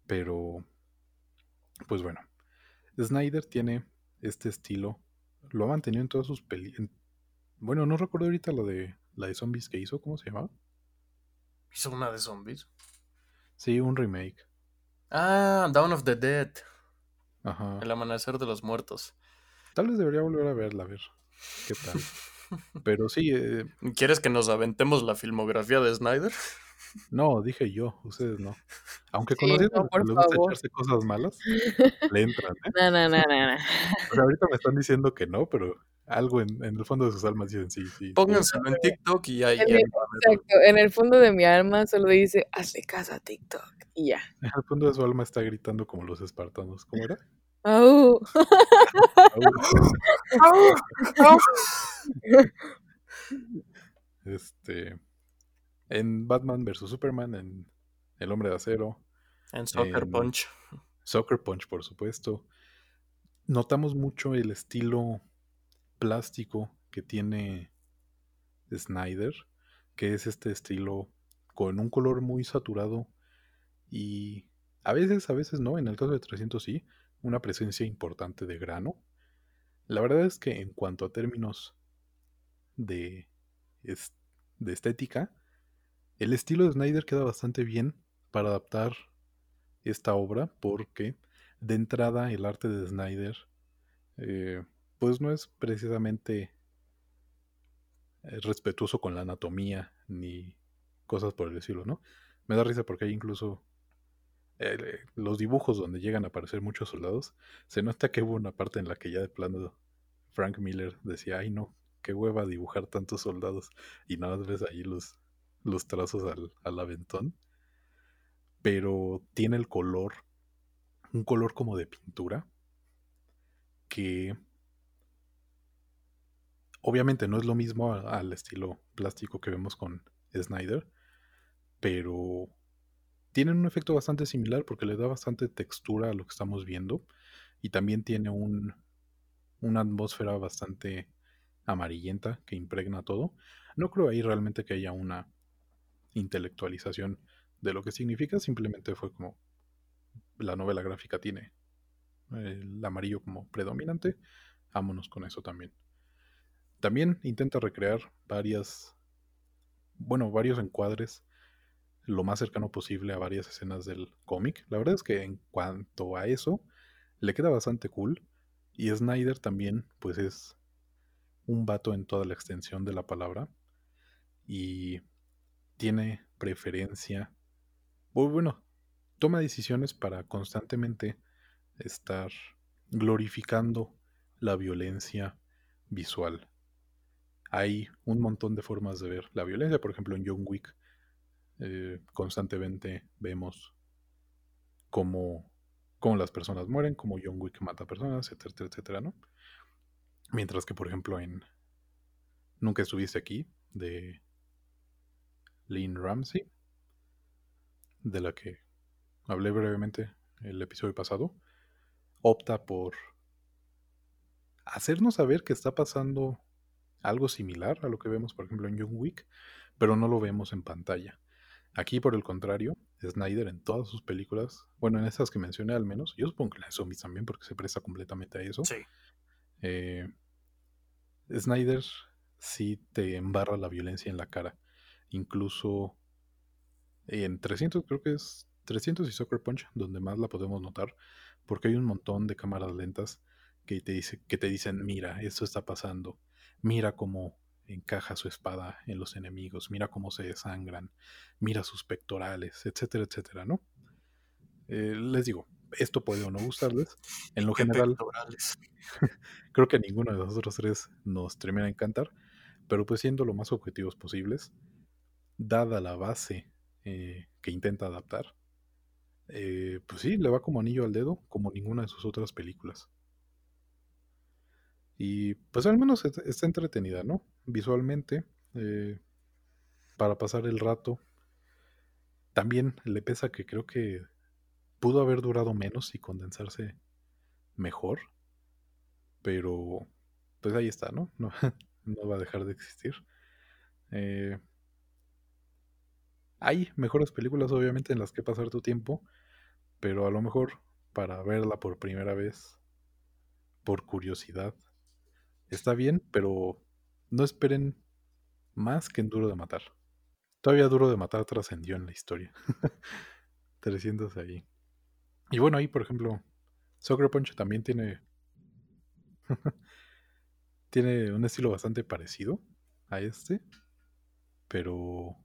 Pero, 0.07 0.65
pues 1.87 2.01
bueno, 2.01 2.19
Snyder 2.99 3.45
tiene 3.45 3.85
este 4.19 4.49
estilo, 4.49 4.99
lo 5.51 5.65
ha 5.65 5.67
mantenido 5.67 6.01
en 6.01 6.09
todas 6.09 6.27
sus 6.27 6.41
películas. 6.41 6.91
Bueno, 7.59 7.85
no 7.85 7.95
recuerdo 7.95 8.25
ahorita 8.25 8.51
lo 8.51 8.65
de 8.65 8.95
la 9.15 9.27
de 9.27 9.35
zombies 9.35 9.69
que 9.69 9.77
hizo, 9.77 10.01
¿cómo 10.01 10.17
se 10.17 10.25
llamaba? 10.25 10.49
¿Hizo 11.73 11.91
una 11.91 12.11
de 12.11 12.17
zombies? 12.17 12.67
Sí, 13.55 13.79
un 13.79 13.95
remake. 13.95 14.47
Ah, 15.09 15.69
Dawn 15.71 15.93
of 15.93 16.03
the 16.03 16.15
Dead. 16.15 16.51
Ajá. 17.43 17.79
El 17.81 17.91
amanecer 17.91 18.37
de 18.37 18.45
los 18.45 18.63
muertos. 18.63 19.13
Tal 19.73 19.87
vez 19.87 19.97
debería 19.97 20.21
volver 20.21 20.47
a 20.47 20.53
verla, 20.53 20.83
a 20.83 20.87
ver 20.87 21.01
qué 21.67 21.73
tal. 21.85 21.95
Pero 22.83 23.09
sí. 23.09 23.31
Eh, 23.33 23.65
¿Quieres 23.95 24.19
que 24.19 24.29
nos 24.29 24.49
aventemos 24.49 25.03
la 25.03 25.15
filmografía 25.15 25.79
de 25.79 25.93
Snyder? 25.95 26.31
No, 27.09 27.41
dije 27.41 27.71
yo, 27.71 27.99
ustedes 28.03 28.39
no. 28.39 28.55
Aunque 29.11 29.35
Sí, 29.35 29.45
conociendo 29.45 29.87
no, 30.03 30.15
gusta 30.15 30.35
echarse 30.35 30.69
cosas 30.69 31.05
malas, 31.05 31.37
le 32.11 32.21
entran, 32.21 32.53
¿eh? 32.65 32.71
No, 32.75 32.91
no, 32.91 33.09
no, 33.09 33.17
no, 33.17 33.51
no. 33.53 34.21
Ahorita 34.21 34.47
me 34.49 34.55
están 34.55 34.75
diciendo 34.75 35.13
que 35.13 35.25
no, 35.27 35.45
pero 35.47 35.77
algo 36.07 36.41
en, 36.41 36.63
en 36.63 36.77
el 36.77 36.85
fondo 36.85 37.05
de 37.05 37.11
sus 37.11 37.23
almas 37.25 37.51
dicen 37.51 37.69
sí, 37.71 37.85
sí. 37.85 37.91
sí. 37.97 38.13
Pónganselo 38.13 38.67
en 38.69 38.75
TikTok 38.81 39.27
y 39.29 39.43
ahí. 39.43 39.59
En 39.59 39.67
ya 39.67 39.75
el-. 39.75 39.81
Exacto, 39.81 40.55
en 40.65 40.77
el 40.77 40.91
fondo 40.91 41.19
de 41.19 41.31
mi 41.31 41.45
alma 41.45 41.85
solo 41.87 42.09
dice, 42.09 42.47
hazle 42.51 42.81
caso 42.83 43.13
a 43.13 43.19
TikTok. 43.19 43.63
Y 43.93 44.09
ya. 44.09 44.21
Al 44.41 44.63
fondo 44.63 44.87
de 44.87 44.93
su 44.93 45.03
alma 45.03 45.23
está 45.23 45.41
gritando 45.41 45.85
como 45.85 46.03
los 46.03 46.21
espartanos. 46.21 46.85
¿Cómo 46.85 47.03
era? 47.03 47.17
Au. 47.63 48.19
Este. 54.25 54.99
En 55.89 56.27
Batman 56.27 56.63
vs 56.63 56.89
Superman, 56.89 57.35
en 57.35 57.65
El 58.19 58.31
Hombre 58.31 58.49
de 58.49 58.55
Acero, 58.55 58.99
En 59.51 59.67
Soccer 59.67 60.03
en- 60.03 60.11
Punch. 60.11 60.47
Soccer 61.03 61.41
Punch, 61.41 61.67
por 61.67 61.83
supuesto. 61.83 62.45
Notamos 63.47 63.95
mucho 63.95 64.33
el 64.35 64.51
estilo 64.51 65.19
plástico 66.01 66.75
que 66.89 67.03
tiene 67.03 67.71
Snyder, 68.75 69.35
que 69.95 70.15
es 70.15 70.25
este 70.25 70.51
estilo 70.51 71.07
con 71.53 71.79
un 71.79 71.91
color 71.91 72.21
muy 72.21 72.43
saturado 72.43 73.07
y 73.91 74.47
a 74.83 74.93
veces, 74.93 75.29
a 75.29 75.33
veces 75.33 75.59
no, 75.59 75.77
en 75.77 75.87
el 75.87 75.97
caso 75.97 76.11
de 76.11 76.19
300 76.19 76.63
sí, 76.63 76.87
una 77.21 77.39
presencia 77.39 77.85
importante 77.85 78.47
de 78.47 78.57
grano. 78.57 78.95
La 79.85 80.01
verdad 80.01 80.25
es 80.25 80.39
que 80.39 80.59
en 80.59 80.73
cuanto 80.73 81.05
a 81.05 81.13
términos 81.13 81.75
de, 82.77 83.27
de 83.83 84.73
estética, 84.73 85.31
el 86.17 86.33
estilo 86.33 86.65
de 86.65 86.71
Snyder 86.71 87.05
queda 87.05 87.23
bastante 87.23 87.63
bien 87.63 87.93
para 88.31 88.49
adaptar 88.49 88.93
esta 89.83 90.15
obra 90.15 90.51
porque 90.59 91.19
de 91.59 91.75
entrada 91.75 92.31
el 92.31 92.43
arte 92.45 92.69
de 92.69 92.87
Snyder 92.87 93.37
eh, 94.17 94.63
pues 95.01 95.19
no 95.19 95.31
es 95.31 95.47
precisamente 95.57 96.53
eh, 98.21 98.39
respetuoso 98.43 99.01
con 99.01 99.15
la 99.15 99.21
anatomía 99.21 99.91
ni 100.07 100.53
cosas 101.07 101.33
por 101.33 101.49
el 101.49 101.57
estilo, 101.57 101.85
¿no? 101.85 102.03
Me 102.45 102.55
da 102.55 102.63
risa 102.63 102.83
porque 102.83 103.05
hay 103.05 103.11
incluso 103.11 103.63
eh, 104.59 104.99
los 105.15 105.39
dibujos 105.39 105.79
donde 105.79 106.01
llegan 106.01 106.23
a 106.23 106.27
aparecer 106.27 106.61
muchos 106.61 106.89
soldados, 106.89 107.33
se 107.65 107.81
nota 107.81 108.11
que 108.11 108.21
hubo 108.21 108.35
una 108.35 108.51
parte 108.51 108.77
en 108.77 108.87
la 108.87 108.95
que 108.95 109.09
ya 109.09 109.21
de 109.21 109.27
plano 109.27 109.73
Frank 110.33 110.59
Miller 110.59 110.99
decía, 111.01 111.39
ay 111.39 111.49
no, 111.49 111.75
qué 112.03 112.13
hueva 112.13 112.45
dibujar 112.45 112.85
tantos 112.85 113.21
soldados 113.21 113.71
y 114.07 114.17
nada 114.17 114.37
más 114.37 114.45
ves 114.45 114.61
ahí 114.61 114.83
los, 114.83 115.17
los 115.63 115.87
trazos 115.87 116.31
al, 116.31 116.53
al 116.63 116.79
aventón 116.79 117.33
pero 118.61 119.23
tiene 119.33 119.57
el 119.57 119.67
color, 119.67 120.13
un 121.11 121.23
color 121.23 121.55
como 121.55 121.75
de 121.75 121.87
pintura, 121.87 122.45
que 123.87 124.37
obviamente 126.81 127.27
no 127.27 127.37
es 127.37 127.45
lo 127.45 127.55
mismo 127.55 127.93
al 127.93 128.33
estilo 128.33 128.79
plástico 128.95 129.39
que 129.39 129.51
vemos 129.51 129.75
con 129.75 130.03
Snyder, 130.33 130.87
pero 131.79 132.49
tienen 133.31 133.57
un 133.57 133.65
efecto 133.65 133.93
bastante 133.93 134.25
similar 134.25 134.65
porque 134.65 134.85
le 134.85 134.97
da 134.97 135.07
bastante 135.07 135.47
textura 135.47 136.09
a 136.09 136.13
lo 136.13 136.25
que 136.25 136.31
estamos 136.31 136.65
viendo 136.65 137.05
y 137.61 137.69
también 137.69 138.03
tiene 138.03 138.29
un, 138.29 138.73
una 139.61 139.81
atmósfera 139.81 140.37
bastante 140.37 141.09
amarillenta 141.65 142.41
que 142.45 142.55
impregna 142.55 143.03
todo. 143.03 143.33
No 143.75 143.89
creo 143.89 144.09
ahí 144.09 144.21
realmente 144.21 144.65
que 144.65 144.73
haya 144.73 144.91
una 144.91 145.27
intelectualización 146.13 147.19
de 147.61 147.73
lo 147.73 147.83
que 147.83 147.91
significa, 147.91 148.39
simplemente 148.39 148.95
fue 148.95 149.13
como 149.13 149.37
la 150.37 150.55
novela 150.55 150.81
gráfica 150.81 151.19
tiene 151.19 151.53
el 152.31 152.83
amarillo 152.83 153.21
como 153.21 153.47
predominante, 153.49 154.17
vámonos 154.73 155.09
con 155.09 155.25
eso 155.25 155.41
también. 155.41 155.71
También 156.81 157.19
intenta 157.23 157.59
recrear 157.59 158.01
varias, 158.27 158.97
bueno, 159.97 160.31
varios 160.31 160.59
encuadres 160.59 161.23
lo 162.05 162.23
más 162.23 162.39
cercano 162.39 162.71
posible 162.71 163.13
a 163.13 163.19
varias 163.19 163.47
escenas 163.47 163.85
del 163.85 164.11
cómic. 164.25 164.65
La 164.67 164.79
verdad 164.79 164.95
es 164.95 165.03
que 165.03 165.23
en 165.23 165.39
cuanto 165.51 166.17
a 166.17 166.25
eso, 166.25 166.61
le 167.19 167.33
queda 167.35 167.49
bastante 167.49 167.89
cool. 167.89 168.21
Y 168.73 168.89
Snyder 168.89 169.37
también, 169.37 169.85
pues 169.99 170.17
es 170.17 170.57
un 171.45 171.65
vato 171.67 171.93
en 171.93 172.05
toda 172.05 172.25
la 172.25 172.33
extensión 172.33 172.83
de 172.83 172.93
la 172.93 173.05
palabra. 173.05 173.47
Y 174.47 175.01
tiene 175.77 176.25
preferencia, 176.39 177.31
bueno, 178.13 178.63
toma 179.19 179.39
decisiones 179.39 179.93
para 179.93 180.23
constantemente 180.23 181.19
estar 181.77 182.31
glorificando 182.89 183.93
la 184.39 184.55
violencia 184.55 185.37
visual. 185.89 186.50
Hay 187.51 187.87
un 188.05 188.19
montón 188.19 188.55
de 188.55 188.63
formas 188.63 188.99
de 188.99 189.09
ver 189.09 189.29
la 189.33 189.43
violencia, 189.43 189.79
por 189.79 189.91
ejemplo 189.91 190.15
en 190.15 190.23
John 190.25 190.43
Wick 190.45 190.75
eh, 191.59 191.99
constantemente 192.13 193.03
vemos 193.19 193.75
cómo, 194.89 195.51
cómo 195.99 196.15
las 196.15 196.31
personas 196.31 196.67
mueren, 196.67 196.95
cómo 196.95 197.17
John 197.23 197.39
Wick 197.39 197.61
mata 197.61 197.85
personas, 197.85 198.31
etcétera, 198.31 198.67
etcétera, 198.67 199.01
¿no? 199.01 199.13
Mientras 200.31 200.65
que, 200.65 200.73
por 200.73 200.87
ejemplo, 200.87 201.19
en 201.19 201.43
Nunca 202.61 202.83
estuviste 202.83 203.17
aquí, 203.17 203.47
de 203.73 204.21
Lynn 205.67 205.95
Ramsey, 205.95 206.47
de 208.03 208.21
la 208.21 208.33
que 208.33 208.59
hablé 209.25 209.49
brevemente 209.49 210.13
el 210.41 210.61
episodio 210.61 210.93
pasado, 210.93 211.35
opta 212.21 212.65
por 212.65 212.93
hacernos 214.63 215.15
saber 215.15 215.43
que 215.43 215.53
está 215.53 215.73
pasando 215.73 216.39
algo 217.01 217.29
similar 217.29 217.79
a 217.83 217.89
lo 217.89 217.99
que 217.99 218.09
vemos, 218.09 218.33
por 218.33 218.45
ejemplo, 218.45 218.67
en 218.67 218.79
John 218.79 218.91
Wick, 218.91 219.25
pero 219.77 219.95
no 219.95 220.07
lo 220.07 220.19
vemos 220.19 220.53
en 220.53 220.63
pantalla. 220.63 221.19
Aquí, 221.73 221.99
por 221.99 222.15
el 222.15 222.23
contrario, 222.23 222.77
Snyder 223.01 223.47
en 223.47 223.61
todas 223.61 223.87
sus 223.87 224.01
películas, 224.01 224.65
bueno, 224.77 224.99
en 224.99 225.05
esas 225.05 225.31
que 225.31 225.39
mencioné 225.39 225.73
al 225.73 225.85
menos, 225.85 226.13
yo 226.17 226.27
supongo 226.27 226.51
que 226.51 226.57
en 226.57 226.63
las 226.63 226.75
zombies 226.75 227.01
también, 227.01 227.25
porque 227.25 227.45
se 227.45 227.55
presta 227.55 227.79
completamente 227.79 228.37
a 228.37 228.41
eso. 228.41 228.63
Sí. 228.65 228.75
eh, 229.61 230.07
Snyder 231.33 231.83
sí 232.39 232.77
te 232.91 233.15
embarra 233.15 233.55
la 233.55 233.69
violencia 233.69 234.09
en 234.09 234.17
la 234.17 234.25
cara. 234.25 234.57
Incluso 235.09 235.95
en 237.07 237.39
300, 237.39 237.85
creo 237.85 238.01
que 238.01 238.13
es 238.13 238.47
300 238.65 239.07
y 239.07 239.11
Soccer 239.11 239.41
Punch, 239.41 239.67
donde 239.73 239.99
más 239.99 240.19
la 240.19 240.27
podemos 240.27 240.61
notar, 240.61 240.95
porque 241.45 241.69
hay 241.69 241.75
un 241.75 241.85
montón 241.85 242.27
de 242.27 242.35
cámaras 242.35 242.73
lentas 242.73 243.21
que 243.65 243.81
te, 243.81 243.93
dice, 243.93 244.21
que 244.27 244.37
te 244.37 244.47
dicen, 244.47 244.83
mira, 244.85 245.21
esto 245.21 245.45
está 245.45 245.65
pasando, 245.65 246.17
mira 246.61 246.93
cómo 246.93 247.37
encaja 247.67 248.15
su 248.15 248.27
espada 248.27 248.79
en 248.85 248.99
los 248.99 249.15
enemigos, 249.15 249.71
mira 249.71 249.87
cómo 249.87 250.11
se 250.11 250.23
desangran, 250.23 250.91
mira 251.39 251.63
sus 251.63 251.83
pectorales, 251.83 252.65
etcétera, 252.65 253.05
etcétera, 253.05 253.45
¿no? 253.45 253.61
Eh, 254.67 254.95
les 254.95 255.25
digo, 255.25 255.47
esto 255.77 256.03
puede 256.03 256.23
o 256.23 256.31
no 256.31 256.39
gustarles. 256.39 256.95
En 257.35 257.45
lo 257.45 257.53
general, 257.53 257.95
creo 259.51 259.67
que 259.67 259.77
a 259.77 259.79
ninguno 259.79 260.11
de 260.11 260.17
los 260.17 260.37
otros 260.37 260.55
tres 260.55 260.89
nos 261.03 261.37
termina 261.37 261.65
de 261.65 261.71
encantar, 261.71 262.09
pero 262.67 262.85
pues 262.85 263.01
siendo 263.01 263.25
lo 263.25 263.33
más 263.33 263.51
objetivos 263.51 263.95
posibles, 263.95 264.51
dada 265.37 265.81
la 265.81 265.95
base 265.95 266.47
eh, 266.83 267.27
que 267.41 267.51
intenta 267.51 267.87
adaptar, 267.87 268.35
eh, 269.27 269.79
pues 269.87 270.01
sí, 270.01 270.17
le 270.17 270.29
va 270.29 270.41
como 270.41 270.59
anillo 270.59 270.83
al 270.83 270.93
dedo, 270.93 271.21
como 271.29 271.51
ninguna 271.51 271.83
de 271.83 271.87
sus 271.87 272.05
otras 272.05 272.33
películas. 272.33 272.89
Y 275.03 275.33
pues 275.35 275.65
al 275.65 275.77
menos 275.79 276.05
est- 276.05 276.19
está 276.19 276.45
entretenida, 276.45 277.03
¿no? 277.03 277.23
Visualmente, 277.45 278.25
eh, 278.53 278.99
para 279.97 280.17
pasar 280.17 280.45
el 280.47 280.59
rato. 280.59 280.99
También 282.33 282.75
le 282.83 283.01
pesa 283.01 283.29
que 283.31 283.45
creo 283.45 283.65
que 283.65 284.01
pudo 284.79 285.01
haber 285.01 285.21
durado 285.21 285.53
menos 285.53 285.95
y 285.95 285.99
condensarse 285.99 286.75
mejor. 287.57 287.99
Pero, 289.21 289.87
pues 290.41 290.55
ahí 290.55 290.67
está, 290.67 290.89
¿no? 290.91 291.11
No, 291.17 291.31
no 291.85 292.07
va 292.07 292.15
a 292.15 292.19
dejar 292.19 292.45
de 292.45 292.51
existir. 292.53 292.93
Eh, 293.91 294.39
hay 296.41 296.67
mejores 296.75 297.09
películas, 297.13 297.53
obviamente, 297.53 297.93
en 297.93 297.99
las 297.99 298.11
que 298.11 298.21
pasar 298.21 298.49
tu 298.49 298.59
tiempo, 298.61 299.01
pero 299.79 300.07
a 300.07 300.11
lo 300.11 300.21
mejor 300.21 300.61
para 300.93 301.23
verla 301.23 301.59
por 301.59 301.79
primera 301.79 302.13
vez, 302.15 302.57
por 303.63 303.85
curiosidad, 303.85 304.53
está 305.55 305.73
bien, 305.73 306.03
pero 306.11 306.61
no 307.09 307.23
esperen 307.23 307.75
más 308.55 308.89
que 308.89 309.01
en 309.01 309.09
Duro 309.09 309.27
de 309.27 309.35
Matar. 309.35 309.61
Todavía 310.41 310.67
Duro 310.67 310.89
de 310.89 310.97
Matar 310.97 311.25
trascendió 311.25 311.75
en 311.75 311.85
la 311.85 311.91
historia. 311.91 312.33
300 313.59 314.17
ahí. 314.17 314.43
Y 315.29 315.39
bueno, 315.39 315.57
ahí, 315.57 315.67
por 315.67 315.81
ejemplo, 315.81 316.21
Sucker 316.79 317.09
Punch 317.09 317.35
también 317.35 317.63
tiene. 317.63 318.01
tiene 320.69 321.11
un 321.11 321.23
estilo 321.23 321.51
bastante 321.51 321.83
parecido 321.83 322.41
a 322.89 322.99
este. 322.99 323.41
Pero. 324.47 325.15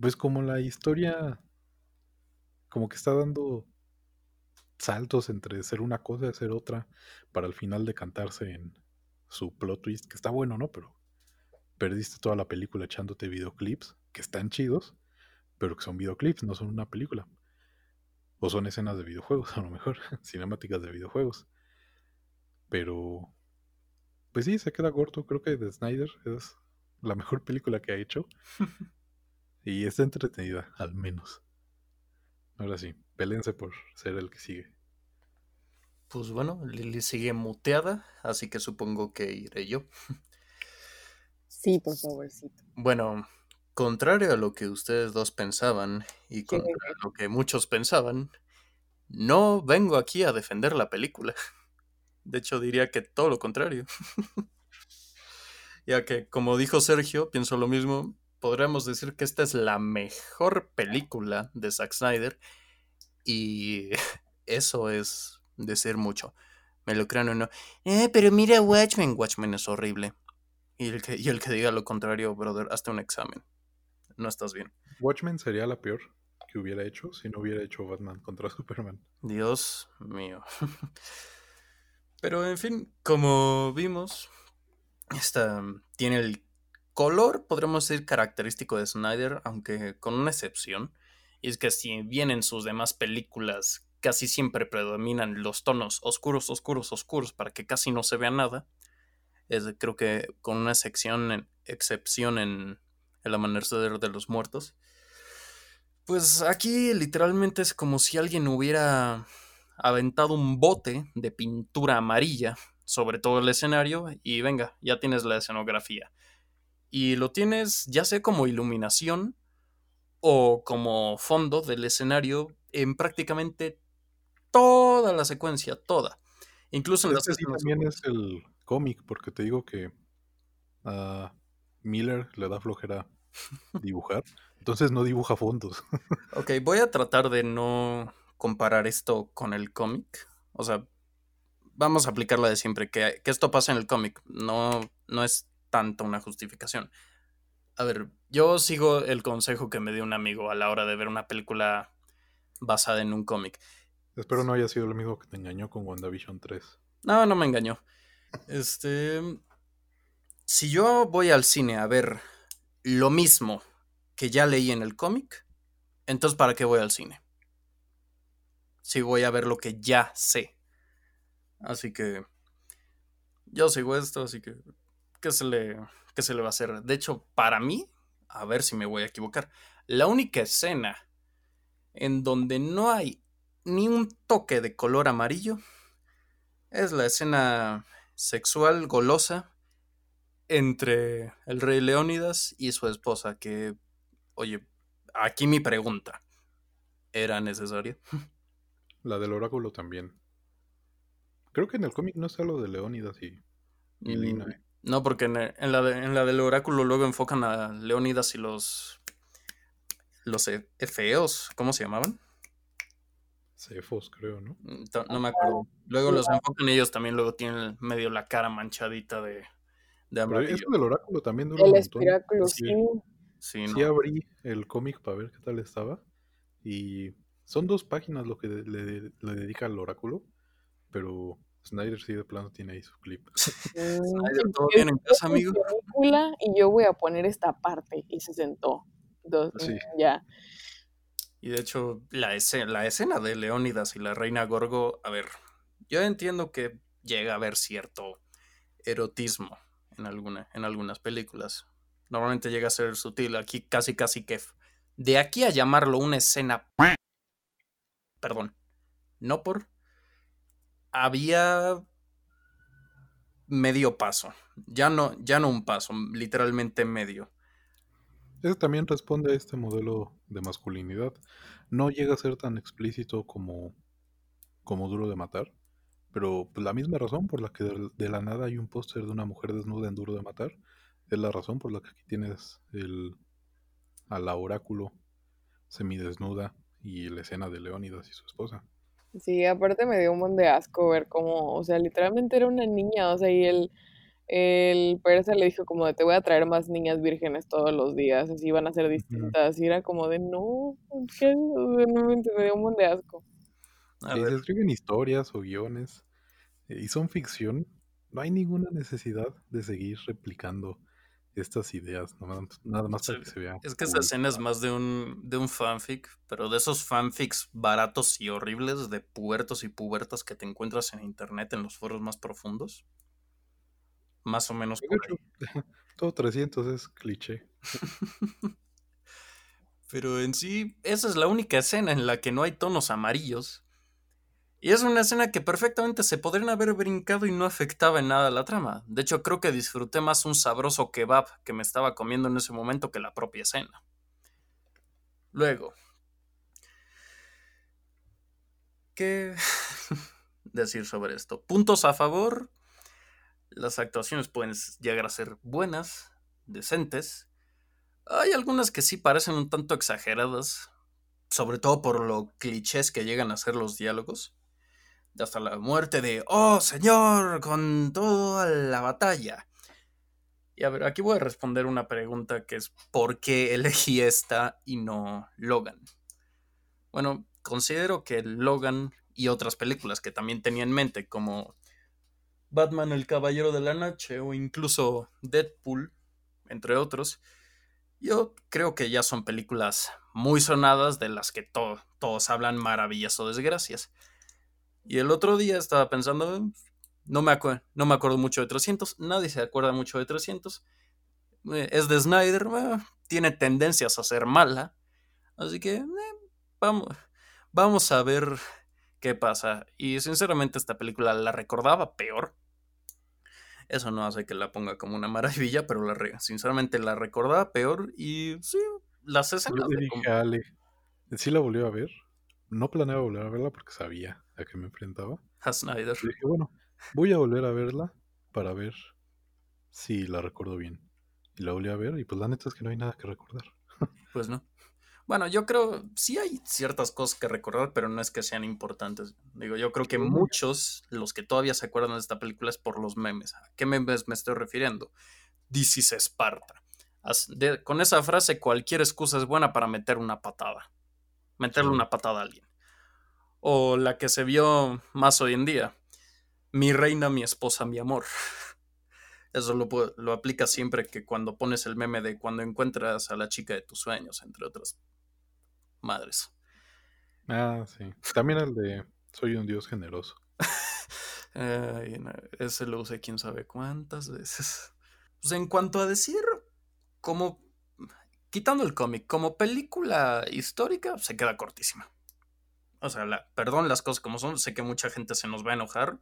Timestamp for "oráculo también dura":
220.82-221.64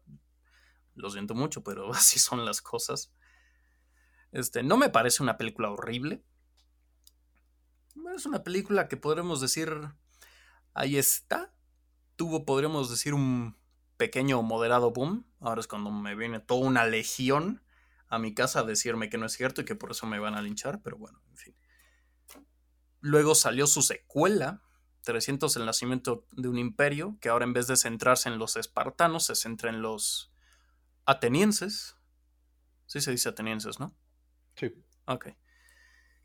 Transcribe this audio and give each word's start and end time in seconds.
Lo 0.95 1.11
siento 1.11 1.35
mucho, 1.35 1.63
pero 1.63 1.93
así 1.93 2.19
son 2.19 2.47
las 2.47 2.63
cosas. 2.63 3.13
Este, 4.31 4.63
no 4.63 4.79
me 4.79 4.89
parece 4.89 5.23
una 5.23 5.37
película 5.37 5.71
horrible. 5.71 6.25
Es 8.17 8.25
una 8.25 8.43
película 8.43 8.89
que 8.89 8.97
podremos 8.97 9.43
decir. 9.43 9.91
Ahí 10.73 10.97
está. 10.97 11.53
Tuvo, 12.17 12.47
podríamos 12.47 12.89
decir, 12.89 13.13
un 13.13 13.59
pequeño 13.99 14.39
o 14.39 14.43
moderado 14.43 14.91
boom. 14.91 15.27
Ahora 15.39 15.61
es 15.61 15.67
cuando 15.67 15.91
me 15.91 16.15
viene 16.15 16.41
toda 16.41 16.67
una 16.67 16.87
legión 16.87 17.63
a 18.09 18.19
mi 18.19 18.33
casa 18.33 18.61
a 18.61 18.65
decirme 18.65 19.11
que 19.11 19.19
no 19.19 19.27
es 19.27 19.35
cierto 19.35 19.61
y 19.61 19.65
que 19.67 19.75
por 19.75 19.91
eso 19.91 20.07
me 20.07 20.19
van 20.19 20.35
a 20.35 20.41
linchar, 20.41 20.81
pero 20.83 20.97
bueno, 20.97 21.21
en 21.29 21.37
fin. 21.37 21.62
Luego 23.03 23.35
salió 23.35 23.67
su 23.67 23.83
secuela, 23.83 24.63
300 25.03 25.57
el 25.57 25.67
nacimiento 25.67 26.25
de 26.31 26.49
un 26.49 26.57
imperio, 26.57 27.19
que 27.21 27.29
ahora 27.29 27.45
en 27.45 27.53
vez 27.53 27.67
de 27.67 27.77
centrarse 27.77 28.29
en 28.29 28.39
los 28.39 28.57
espartanos, 28.57 29.27
se 29.27 29.35
centra 29.35 29.71
en 29.71 29.83
los 29.83 30.33
atenienses. 31.05 31.97
Sí 32.87 33.01
se 33.01 33.11
dice 33.11 33.29
atenienses, 33.29 33.81
¿no? 33.81 33.93
Sí. 34.55 34.73
Ok. 35.07 35.31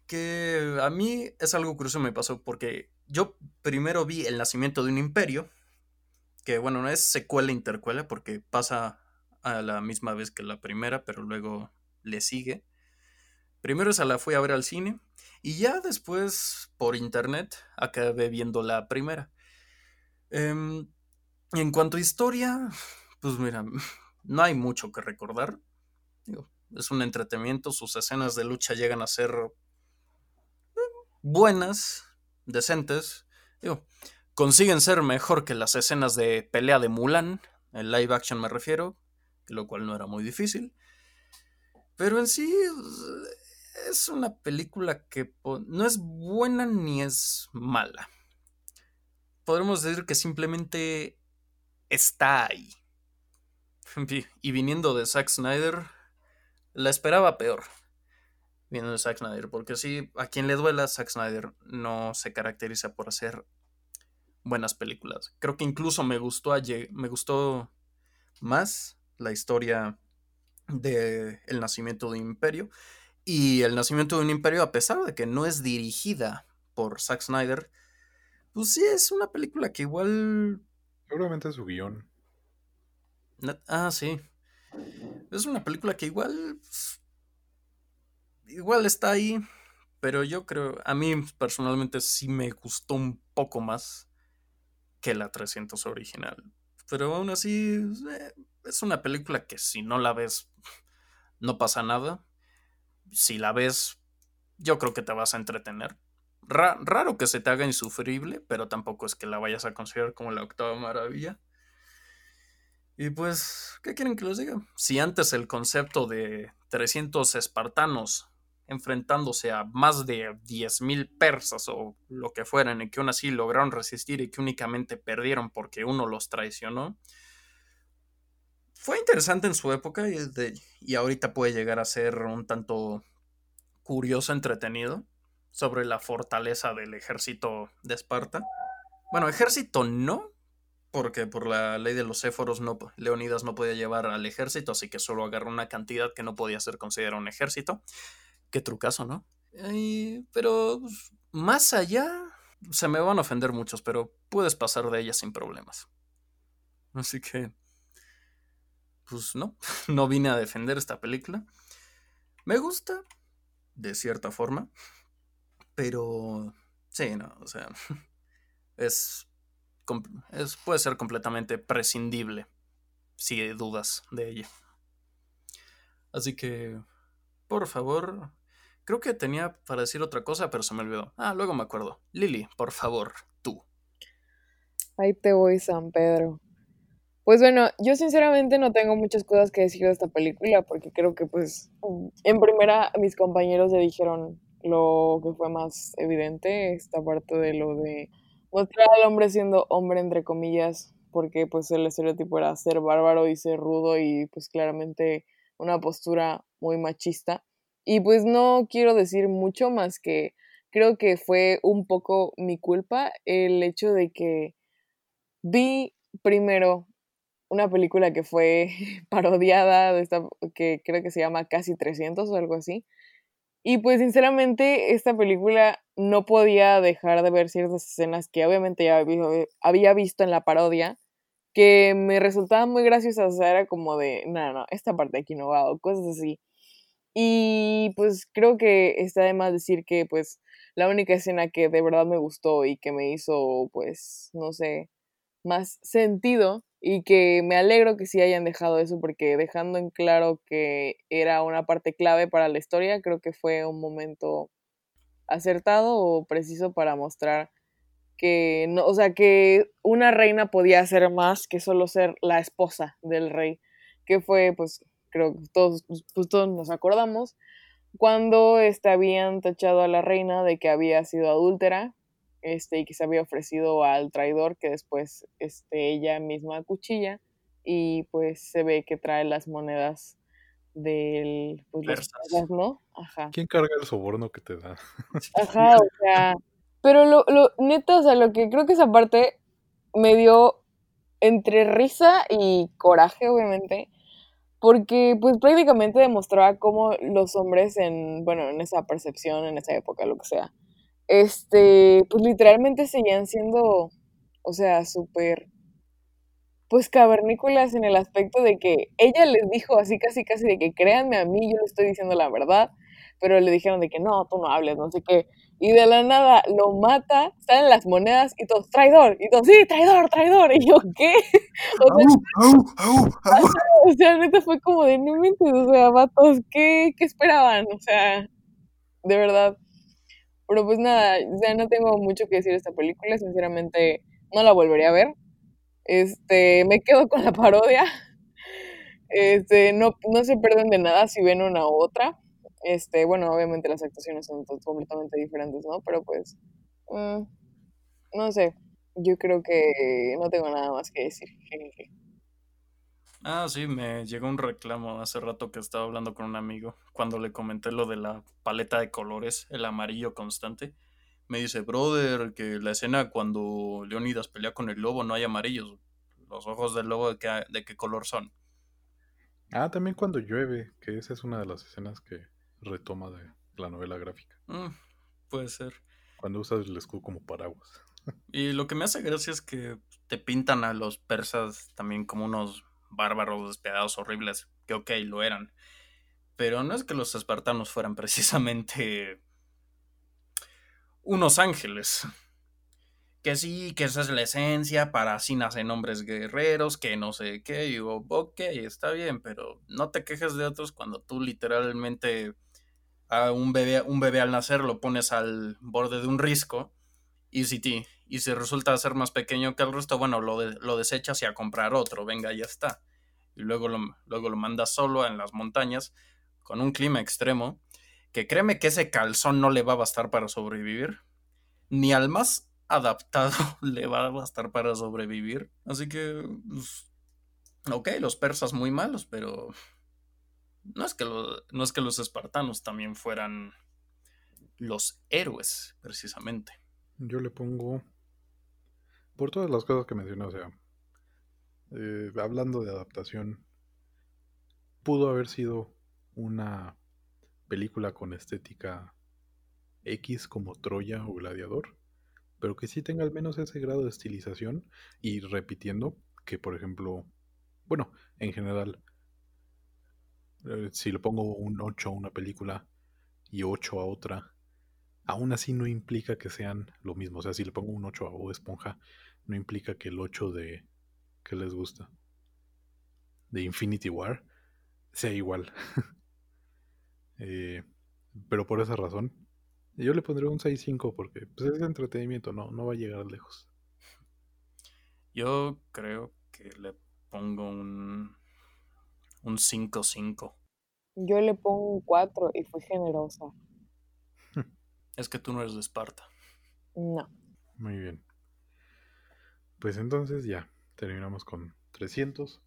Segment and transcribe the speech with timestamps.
[0.06, 4.92] Que a mí es algo curioso me pasó porque yo primero vi el nacimiento de
[4.92, 5.50] un imperio,
[6.46, 9.02] que bueno, no es secuela intercuela porque pasa
[9.42, 11.72] a la misma vez que la primera, pero luego
[12.04, 12.64] le sigue.
[13.62, 15.00] Primero esa la fui a ver al cine
[15.42, 19.32] y ya después por internet acabé viendo la primera.
[20.30, 20.88] Em,
[21.54, 22.70] en cuanto a historia,
[23.20, 23.64] pues mira,
[24.24, 25.60] no hay mucho que recordar.
[26.76, 29.32] es un entretenimiento, sus escenas de lucha llegan a ser
[30.76, 30.80] eh,
[31.22, 32.04] buenas,
[32.46, 33.26] decentes.
[34.34, 37.42] consiguen ser mejor que las escenas de pelea de Mulan,
[37.72, 38.98] en live action me refiero,
[39.48, 40.74] lo cual no era muy difícil.
[41.96, 42.54] Pero en sí
[43.86, 48.10] es una película que no es buena ni es mala.
[49.46, 51.20] Podremos decir que simplemente
[51.90, 52.74] está ahí.
[54.42, 55.86] Y viniendo de Zack Snyder,
[56.74, 57.64] la esperaba peor.
[58.70, 62.94] Viniendo de Zack Snyder, porque sí, a quien le duela, Zack Snyder no se caracteriza
[62.94, 63.46] por hacer
[64.44, 65.34] buenas películas.
[65.40, 66.52] Creo que incluso me gustó,
[66.92, 67.72] me gustó
[68.42, 69.98] más la historia
[70.68, 72.70] de El nacimiento de imperio.
[73.30, 77.20] Y El nacimiento de un imperio, a pesar de que no es dirigida por Zack
[77.20, 77.70] Snyder,
[78.54, 80.62] pues sí es una película que igual...
[81.10, 82.08] Seguramente su guion.
[83.68, 84.22] Ah, sí.
[85.30, 86.58] Es una película que igual...
[86.62, 87.02] Pues,
[88.46, 89.46] igual está ahí,
[90.00, 94.08] pero yo creo, a mí personalmente sí me gustó un poco más
[95.02, 96.54] que la 300 original.
[96.90, 97.76] Pero aún así,
[98.10, 100.50] eh, es una película que si no la ves,
[101.42, 102.24] no pasa nada.
[103.12, 104.00] Si la ves,
[104.58, 105.98] yo creo que te vas a entretener.
[106.42, 110.32] raro que se te haga insufrible, pero tampoco es que la vayas a considerar como
[110.32, 111.40] la octava maravilla.
[112.96, 114.60] Y pues, ¿qué quieren que les diga?
[114.76, 118.30] Si antes el concepto de 300 espartanos
[118.68, 123.72] enfrentándose a más de 10.000 persas o lo que fueran, y que aún así lograron
[123.72, 126.98] resistir y que únicamente perdieron porque uno los traicionó,
[128.80, 130.18] fue interesante en su época y,
[130.82, 133.04] y ahorita puede llegar a ser un tanto
[133.84, 135.06] curioso, entretenido,
[135.52, 138.42] sobre la fortaleza del ejército de Esparta.
[139.12, 140.32] Bueno, ejército no,
[140.92, 144.90] porque por la ley de los éforos no, Leonidas no podía llevar al ejército, así
[144.90, 147.82] que solo agarró una cantidad que no podía ser considerada un ejército.
[148.50, 149.26] Qué trucazo, ¿no?
[150.32, 152.24] pero pues, más allá,
[152.72, 155.88] se me van a ofender muchos, pero puedes pasar de ella sin problemas.
[156.94, 157.52] Así que,
[159.10, 161.46] pues no, no vine a defender esta película.
[162.46, 163.04] Me gusta,
[163.76, 164.70] de cierta forma,
[165.76, 166.54] pero
[166.90, 167.70] sí, no, o sea,
[168.78, 169.28] es,
[170.66, 172.48] puede ser completamente prescindible
[173.16, 174.50] si dudas de ella.
[176.12, 176.82] Así que,
[177.48, 178.32] por favor,
[178.88, 181.12] Creo que tenía para decir otra cosa, pero se me olvidó.
[181.18, 182.00] Ah, luego me acuerdo.
[182.14, 183.66] Lili, por favor, tú.
[184.96, 186.40] Ahí te voy, San Pedro.
[187.28, 191.14] Pues bueno, yo sinceramente no tengo muchas cosas que decir de esta película porque creo
[191.14, 191.70] que pues
[192.24, 197.76] en primera mis compañeros le dijeron lo que fue más evidente, esta parte de lo
[197.82, 198.10] de
[198.50, 203.36] mostrar al hombre siendo hombre entre comillas, porque pues el estereotipo era ser bárbaro y
[203.36, 205.26] ser rudo y pues claramente
[205.58, 207.44] una postura muy machista.
[207.84, 210.34] Y pues no quiero decir mucho más que
[210.72, 214.56] creo que fue un poco mi culpa el hecho de que
[215.44, 216.88] vi primero
[217.50, 218.70] una película que fue
[219.10, 220.24] parodiada, de esta,
[220.56, 222.86] que creo que se llama Casi 300 o algo así.
[223.64, 229.04] Y pues sinceramente esta película no podía dejar de ver ciertas escenas que obviamente ya
[229.62, 230.98] había visto en la parodia,
[231.54, 235.50] que me resultaban muy graciosas, o era como de, no, no, esta parte aquí no
[235.50, 236.40] va, o cosas así.
[237.16, 240.40] Y pues creo que está de más decir que pues
[240.76, 244.90] la única escena que de verdad me gustó y que me hizo pues no sé
[245.44, 250.42] más sentido y que me alegro que sí hayan dejado eso porque dejando en claro
[250.46, 254.50] que era una parte clave para la historia creo que fue un momento
[255.28, 257.50] acertado o preciso para mostrar
[258.18, 262.98] que no, o sea, que una reina podía ser más que solo ser la esposa
[263.02, 263.60] del rey,
[264.06, 267.36] que fue pues creo que todos, pues, pues, todos nos acordamos,
[267.98, 271.96] cuando este, habían tachado a la reina de que había sido adúltera
[272.48, 277.20] este, y que se había ofrecido al traidor que después este, ella misma cuchilla
[277.64, 280.18] y pues se ve que trae las monedas
[280.74, 282.10] del pues,
[282.50, 282.82] ¿no?
[282.96, 283.30] Ajá.
[283.34, 284.78] ¿Quién carga el soborno que te da?
[285.42, 286.36] Ajá, o sea,
[286.82, 289.40] pero lo, lo neta, o sea, lo que creo que esa parte
[289.94, 290.64] me dio
[291.20, 293.90] entre risa y coraje, obviamente,
[294.62, 300.06] porque pues prácticamente demostraba cómo los hombres en, bueno, en esa percepción, en esa época,
[300.06, 300.54] lo que sea,
[301.08, 303.90] este, pues literalmente seguían siendo,
[304.44, 305.48] o sea, súper,
[306.70, 310.74] pues cavernícolas en el aspecto de que ella les dijo así casi casi de que
[310.74, 312.72] créanme a mí, yo le estoy diciendo la verdad,
[313.20, 315.28] pero le dijeron de que no, tú no hables, no sé qué.
[315.60, 319.66] Y de la nada lo mata, salen las monedas y todos, traidor, y todos, sí,
[319.68, 320.54] traidor, traidor.
[320.54, 321.16] Y yo, ¿qué?
[323.86, 327.66] O sea, neta fue como de, no me o sea, vatos, ¿qué, ¿qué esperaban?
[327.74, 328.28] O sea,
[329.04, 329.58] de verdad.
[330.48, 334.02] Pero pues nada, o no tengo mucho que decir de esta película, sinceramente
[334.34, 335.14] no la volvería a ver.
[335.86, 337.86] Este, me quedo con la parodia.
[339.10, 342.20] Este, no, no se pierden de nada si ven una u otra.
[342.64, 345.82] Este, bueno, obviamente las actuaciones son completamente diferentes, ¿no?
[345.86, 346.38] Pero pues,
[346.90, 347.22] mm,
[348.16, 348.56] no sé,
[348.96, 351.30] yo creo que no tengo nada más que decir.
[353.30, 357.20] Ah, sí, me llegó un reclamo hace rato que estaba hablando con un amigo cuando
[357.20, 360.74] le comenté lo de la paleta de colores, el amarillo constante.
[361.28, 365.78] Me dice, brother, que la escena cuando Leonidas pelea con el lobo no hay amarillos.
[366.30, 368.32] Los ojos del lobo, ¿de qué, de qué color son?
[369.52, 372.26] Ah, también cuando llueve, que esa es una de las escenas que
[372.62, 374.40] retoma de la novela gráfica.
[374.46, 374.68] Mm,
[375.28, 375.74] puede ser.
[376.16, 377.82] Cuando usas el escudo como paraguas.
[378.32, 382.24] Y lo que me hace gracia es que te pintan a los persas también como
[382.24, 382.64] unos
[382.98, 385.54] bárbaros despiadados horribles, que ok, lo eran.
[386.36, 389.22] Pero no es que los espartanos fueran precisamente
[391.04, 392.06] unos ángeles.
[393.24, 397.44] Que sí, que esa es la esencia, para así nacen hombres guerreros, que no sé
[397.44, 397.68] qué.
[397.68, 402.36] Y digo, ok, está bien, pero no te quejes de otros cuando tú literalmente
[403.10, 406.74] a un bebé, un bebé al nacer lo pones al borde de un risco
[407.32, 411.22] y si, y si resulta ser más pequeño que el resto, bueno, lo, lo desechas
[411.22, 412.82] y a comprar otro, venga, ya está.
[413.38, 413.78] Y luego lo,
[414.08, 415.94] luego lo mandas solo en las montañas
[416.42, 417.62] con un clima extremo,
[418.12, 421.02] que créeme que ese calzón no le va a bastar para sobrevivir,
[421.70, 425.52] ni al más adaptado le va a bastar para sobrevivir.
[425.66, 426.92] Así que, pues,
[427.72, 429.50] ok, los persas muy malos, pero
[430.64, 433.54] no es que, no es que los espartanos también fueran
[434.58, 436.54] los héroes, precisamente.
[436.98, 437.84] Yo le pongo,
[439.16, 440.52] por todas las cosas que mencioné, o sea,
[441.72, 443.44] eh, hablando de adaptación,
[444.84, 445.74] pudo haber sido
[446.16, 446.76] una
[447.48, 448.94] película con estética
[449.84, 451.76] X como Troya o Gladiador,
[452.40, 454.66] pero que sí tenga al menos ese grado de estilización
[455.02, 457.06] y repitiendo que, por ejemplo,
[457.66, 458.80] bueno, en general,
[460.46, 462.66] eh, si le pongo un 8 a una película
[463.30, 464.34] y 8 a otra,
[465.06, 467.20] aún así no implica que sean lo mismo.
[467.20, 468.78] O sea, si le pongo un 8 a O Esponja,
[469.26, 470.66] no implica que el 8 de...
[471.28, 471.90] que les gusta?
[473.30, 474.24] De Infinity War
[474.92, 475.52] sea igual.
[477.20, 477.64] Eh,
[478.30, 479.12] pero por esa razón,
[479.76, 483.50] yo le pondré un 6-5 porque pues, es entretenimiento, no, no va a llegar lejos.
[485.16, 486.76] Yo creo que le
[487.10, 488.16] pongo un
[489.24, 490.36] un 5-5.
[490.96, 493.26] Yo le pongo un 4 y fui generosa.
[494.96, 496.04] Es que tú no eres de Esparta.
[496.76, 497.10] No.
[497.58, 498.04] Muy bien.
[499.60, 502.40] Pues entonces ya, terminamos con 300,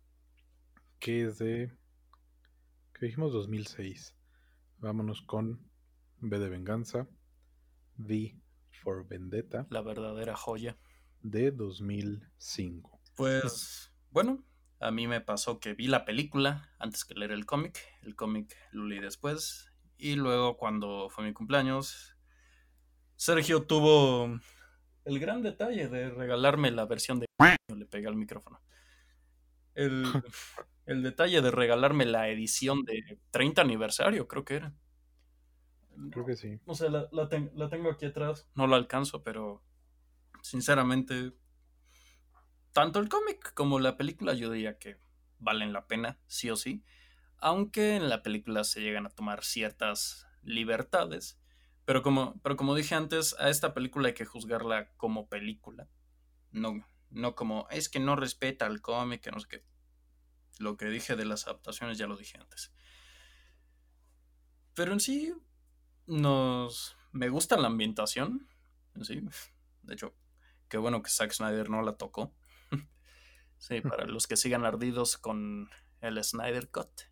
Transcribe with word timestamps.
que 0.99 1.25
es 1.25 1.39
de, 1.39 1.77
que 2.95 3.07
dijimos 3.07 3.33
2006. 3.33 4.17
Vámonos 4.79 5.21
con 5.23 5.69
B 6.21 6.39
de 6.39 6.49
Venganza, 6.49 7.07
V 7.99 8.41
for 8.83 9.07
Vendetta. 9.07 9.67
La 9.69 9.83
verdadera 9.83 10.37
joya. 10.37 10.79
De 11.23 11.51
2005. 11.51 13.01
Pues, 13.17 13.93
bueno, 14.11 14.43
a 14.79 14.91
mí 14.91 15.07
me 15.07 15.21
pasó 15.21 15.61
que 15.61 15.75
vi 15.75 15.89
la 15.89 16.07
película 16.07 16.71
antes 16.79 17.05
que 17.05 17.15
leer 17.15 17.33
el 17.33 17.45
cómic. 17.45 17.79
El 18.03 18.15
cómic 18.15 18.57
lo 18.73 18.87
leí 18.87 19.01
después. 19.01 19.73
Y 19.99 20.15
luego 20.15 20.57
cuando 20.57 21.11
fue 21.11 21.25
mi 21.25 21.35
cumpleaños, 21.35 22.17
Sergio 23.17 23.67
tuvo 23.67 24.41
el 25.05 25.19
gran 25.19 25.43
detalle 25.43 25.89
de 25.89 26.11
regalarme 26.11 26.71
la 26.71 26.87
versión 26.87 27.19
de... 27.21 27.27
Le 27.69 27.87
pegué 27.87 28.07
al 28.07 28.17
micrófono. 28.17 28.61
El, 29.75 30.05
el 30.87 31.03
detalle 31.03 31.41
de 31.41 31.51
regalarme 31.51 32.05
la 32.05 32.29
edición 32.29 32.85
de 32.85 33.19
30 33.31 33.63
aniversario, 33.63 34.29
creo 34.29 34.45
que 34.45 34.57
era. 34.57 34.75
Creo 36.11 36.25
que 36.25 36.37
sí. 36.37 36.61
O 36.67 36.75
sea, 36.75 36.89
la, 36.89 37.09
la 37.13 37.69
tengo 37.69 37.91
aquí 37.91 38.07
atrás. 38.07 38.49
No 38.55 38.67
la 38.67 38.77
alcanzo, 38.77 39.23
pero 39.23 39.63
sinceramente 40.43 41.35
tanto 42.73 43.01
el 43.01 43.09
cómic 43.09 43.53
como 43.55 43.81
la 43.81 43.97
película 43.97 44.35
yo 44.35 44.51
diría 44.51 44.79
que 44.79 44.99
valen 45.39 45.73
la 45.73 45.87
pena, 45.87 46.19
sí 46.27 46.51
o 46.51 46.57
sí, 46.57 46.85
aunque 47.39 47.97
en 47.97 48.09
la 48.09 48.23
película 48.23 48.65
se 48.65 48.81
llegan 48.81 49.07
a 49.07 49.11
tomar 49.11 49.43
ciertas 49.43 50.27
libertades, 50.43 51.41
pero 51.85 52.03
como, 52.03 52.41
pero 52.43 52.57
como 52.57 52.75
dije 52.75 52.95
antes, 52.95 53.35
a 53.39 53.49
esta 53.49 53.75
película 53.75 54.09
hay 54.09 54.15
que 54.15 54.27
juzgarla 54.27 54.93
como 54.97 55.29
película, 55.29 55.89
no, 56.51 56.87
no 57.11 57.35
como 57.35 57.67
es 57.71 57.89
que 57.89 58.01
no 58.01 58.17
respeta 58.17 58.67
al 58.67 58.81
cómic, 58.81 59.21
que 59.21 59.31
no 59.31 59.41
sé 59.41 59.49
qué. 59.49 59.65
Lo 60.59 60.77
que 60.77 60.87
dije 60.87 61.17
de 61.17 61.25
las 61.25 61.47
adaptaciones 61.47 61.99
ya 61.99 62.07
lo 62.07 62.17
dije 62.17 62.39
antes. 62.39 62.73
Pero 64.75 64.93
en 64.93 65.01
sí, 65.01 65.35
nos. 66.07 66.97
Me 67.13 67.29
gusta 67.29 67.57
la 67.57 67.67
ambientación. 67.67 68.49
En 68.95 69.05
sí. 69.05 69.23
De 69.83 69.95
hecho, 69.95 70.15
qué 70.69 70.79
bueno 70.79 71.03
que 71.03 71.11
Zack 71.11 71.33
Snyder 71.33 71.71
no 71.71 71.83
la 71.83 71.97
tocó. 71.97 72.35
Sí, 73.59 73.83
para 73.83 74.07
los 74.07 74.27
que 74.27 74.39
sigan 74.39 74.65
ardidos 74.65 75.19
con 75.19 75.69
el 76.01 76.25
Snyder 76.25 76.71
Cut. 76.71 77.03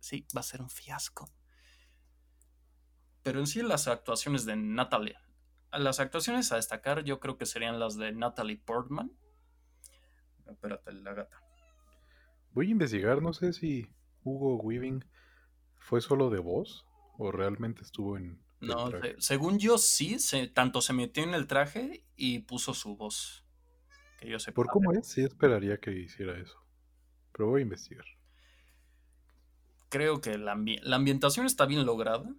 Sí, 0.00 0.26
va 0.36 0.40
a 0.40 0.42
ser 0.42 0.60
un 0.60 0.68
fiasco. 0.68 1.30
Pero 3.22 3.38
en 3.38 3.46
sí 3.46 3.62
las 3.62 3.86
actuaciones 3.86 4.44
de 4.44 4.56
Natalie. 4.56 5.16
Las 5.70 6.00
actuaciones 6.00 6.50
a 6.50 6.56
destacar 6.56 7.04
yo 7.04 7.20
creo 7.20 7.38
que 7.38 7.46
serían 7.46 7.78
las 7.78 7.96
de 7.96 8.10
Natalie 8.10 8.56
Portman. 8.56 9.12
Espérate, 10.48 10.92
la 10.92 11.14
gata. 11.14 11.40
Voy 12.52 12.68
a 12.68 12.70
investigar, 12.70 13.22
no 13.22 13.32
sé 13.32 13.52
si 13.52 13.88
Hugo 14.24 14.56
Weaving 14.56 15.04
fue 15.78 16.00
solo 16.00 16.30
de 16.30 16.38
voz 16.38 16.86
o 17.18 17.32
realmente 17.32 17.82
estuvo 17.82 18.16
en... 18.16 18.42
No, 18.60 18.90
según 19.18 19.58
yo 19.58 19.76
sí, 19.78 20.16
tanto 20.54 20.80
se 20.80 20.92
metió 20.92 21.24
en 21.24 21.34
el 21.34 21.48
traje 21.48 22.04
y 22.14 22.40
puso 22.40 22.74
su 22.74 22.96
voz. 22.96 23.44
Por 24.54 24.68
cómo 24.68 24.92
es, 24.92 25.08
sí 25.08 25.22
esperaría 25.22 25.78
que 25.78 25.92
hiciera 25.92 26.38
eso. 26.38 26.64
Pero 27.32 27.48
voy 27.48 27.60
a 27.60 27.62
investigar. 27.62 28.04
Creo 29.88 30.20
que 30.20 30.38
la, 30.38 30.52
ambientación 30.52 31.46
está 31.46 31.66
bien 31.66 31.84
lograda. 31.84 32.32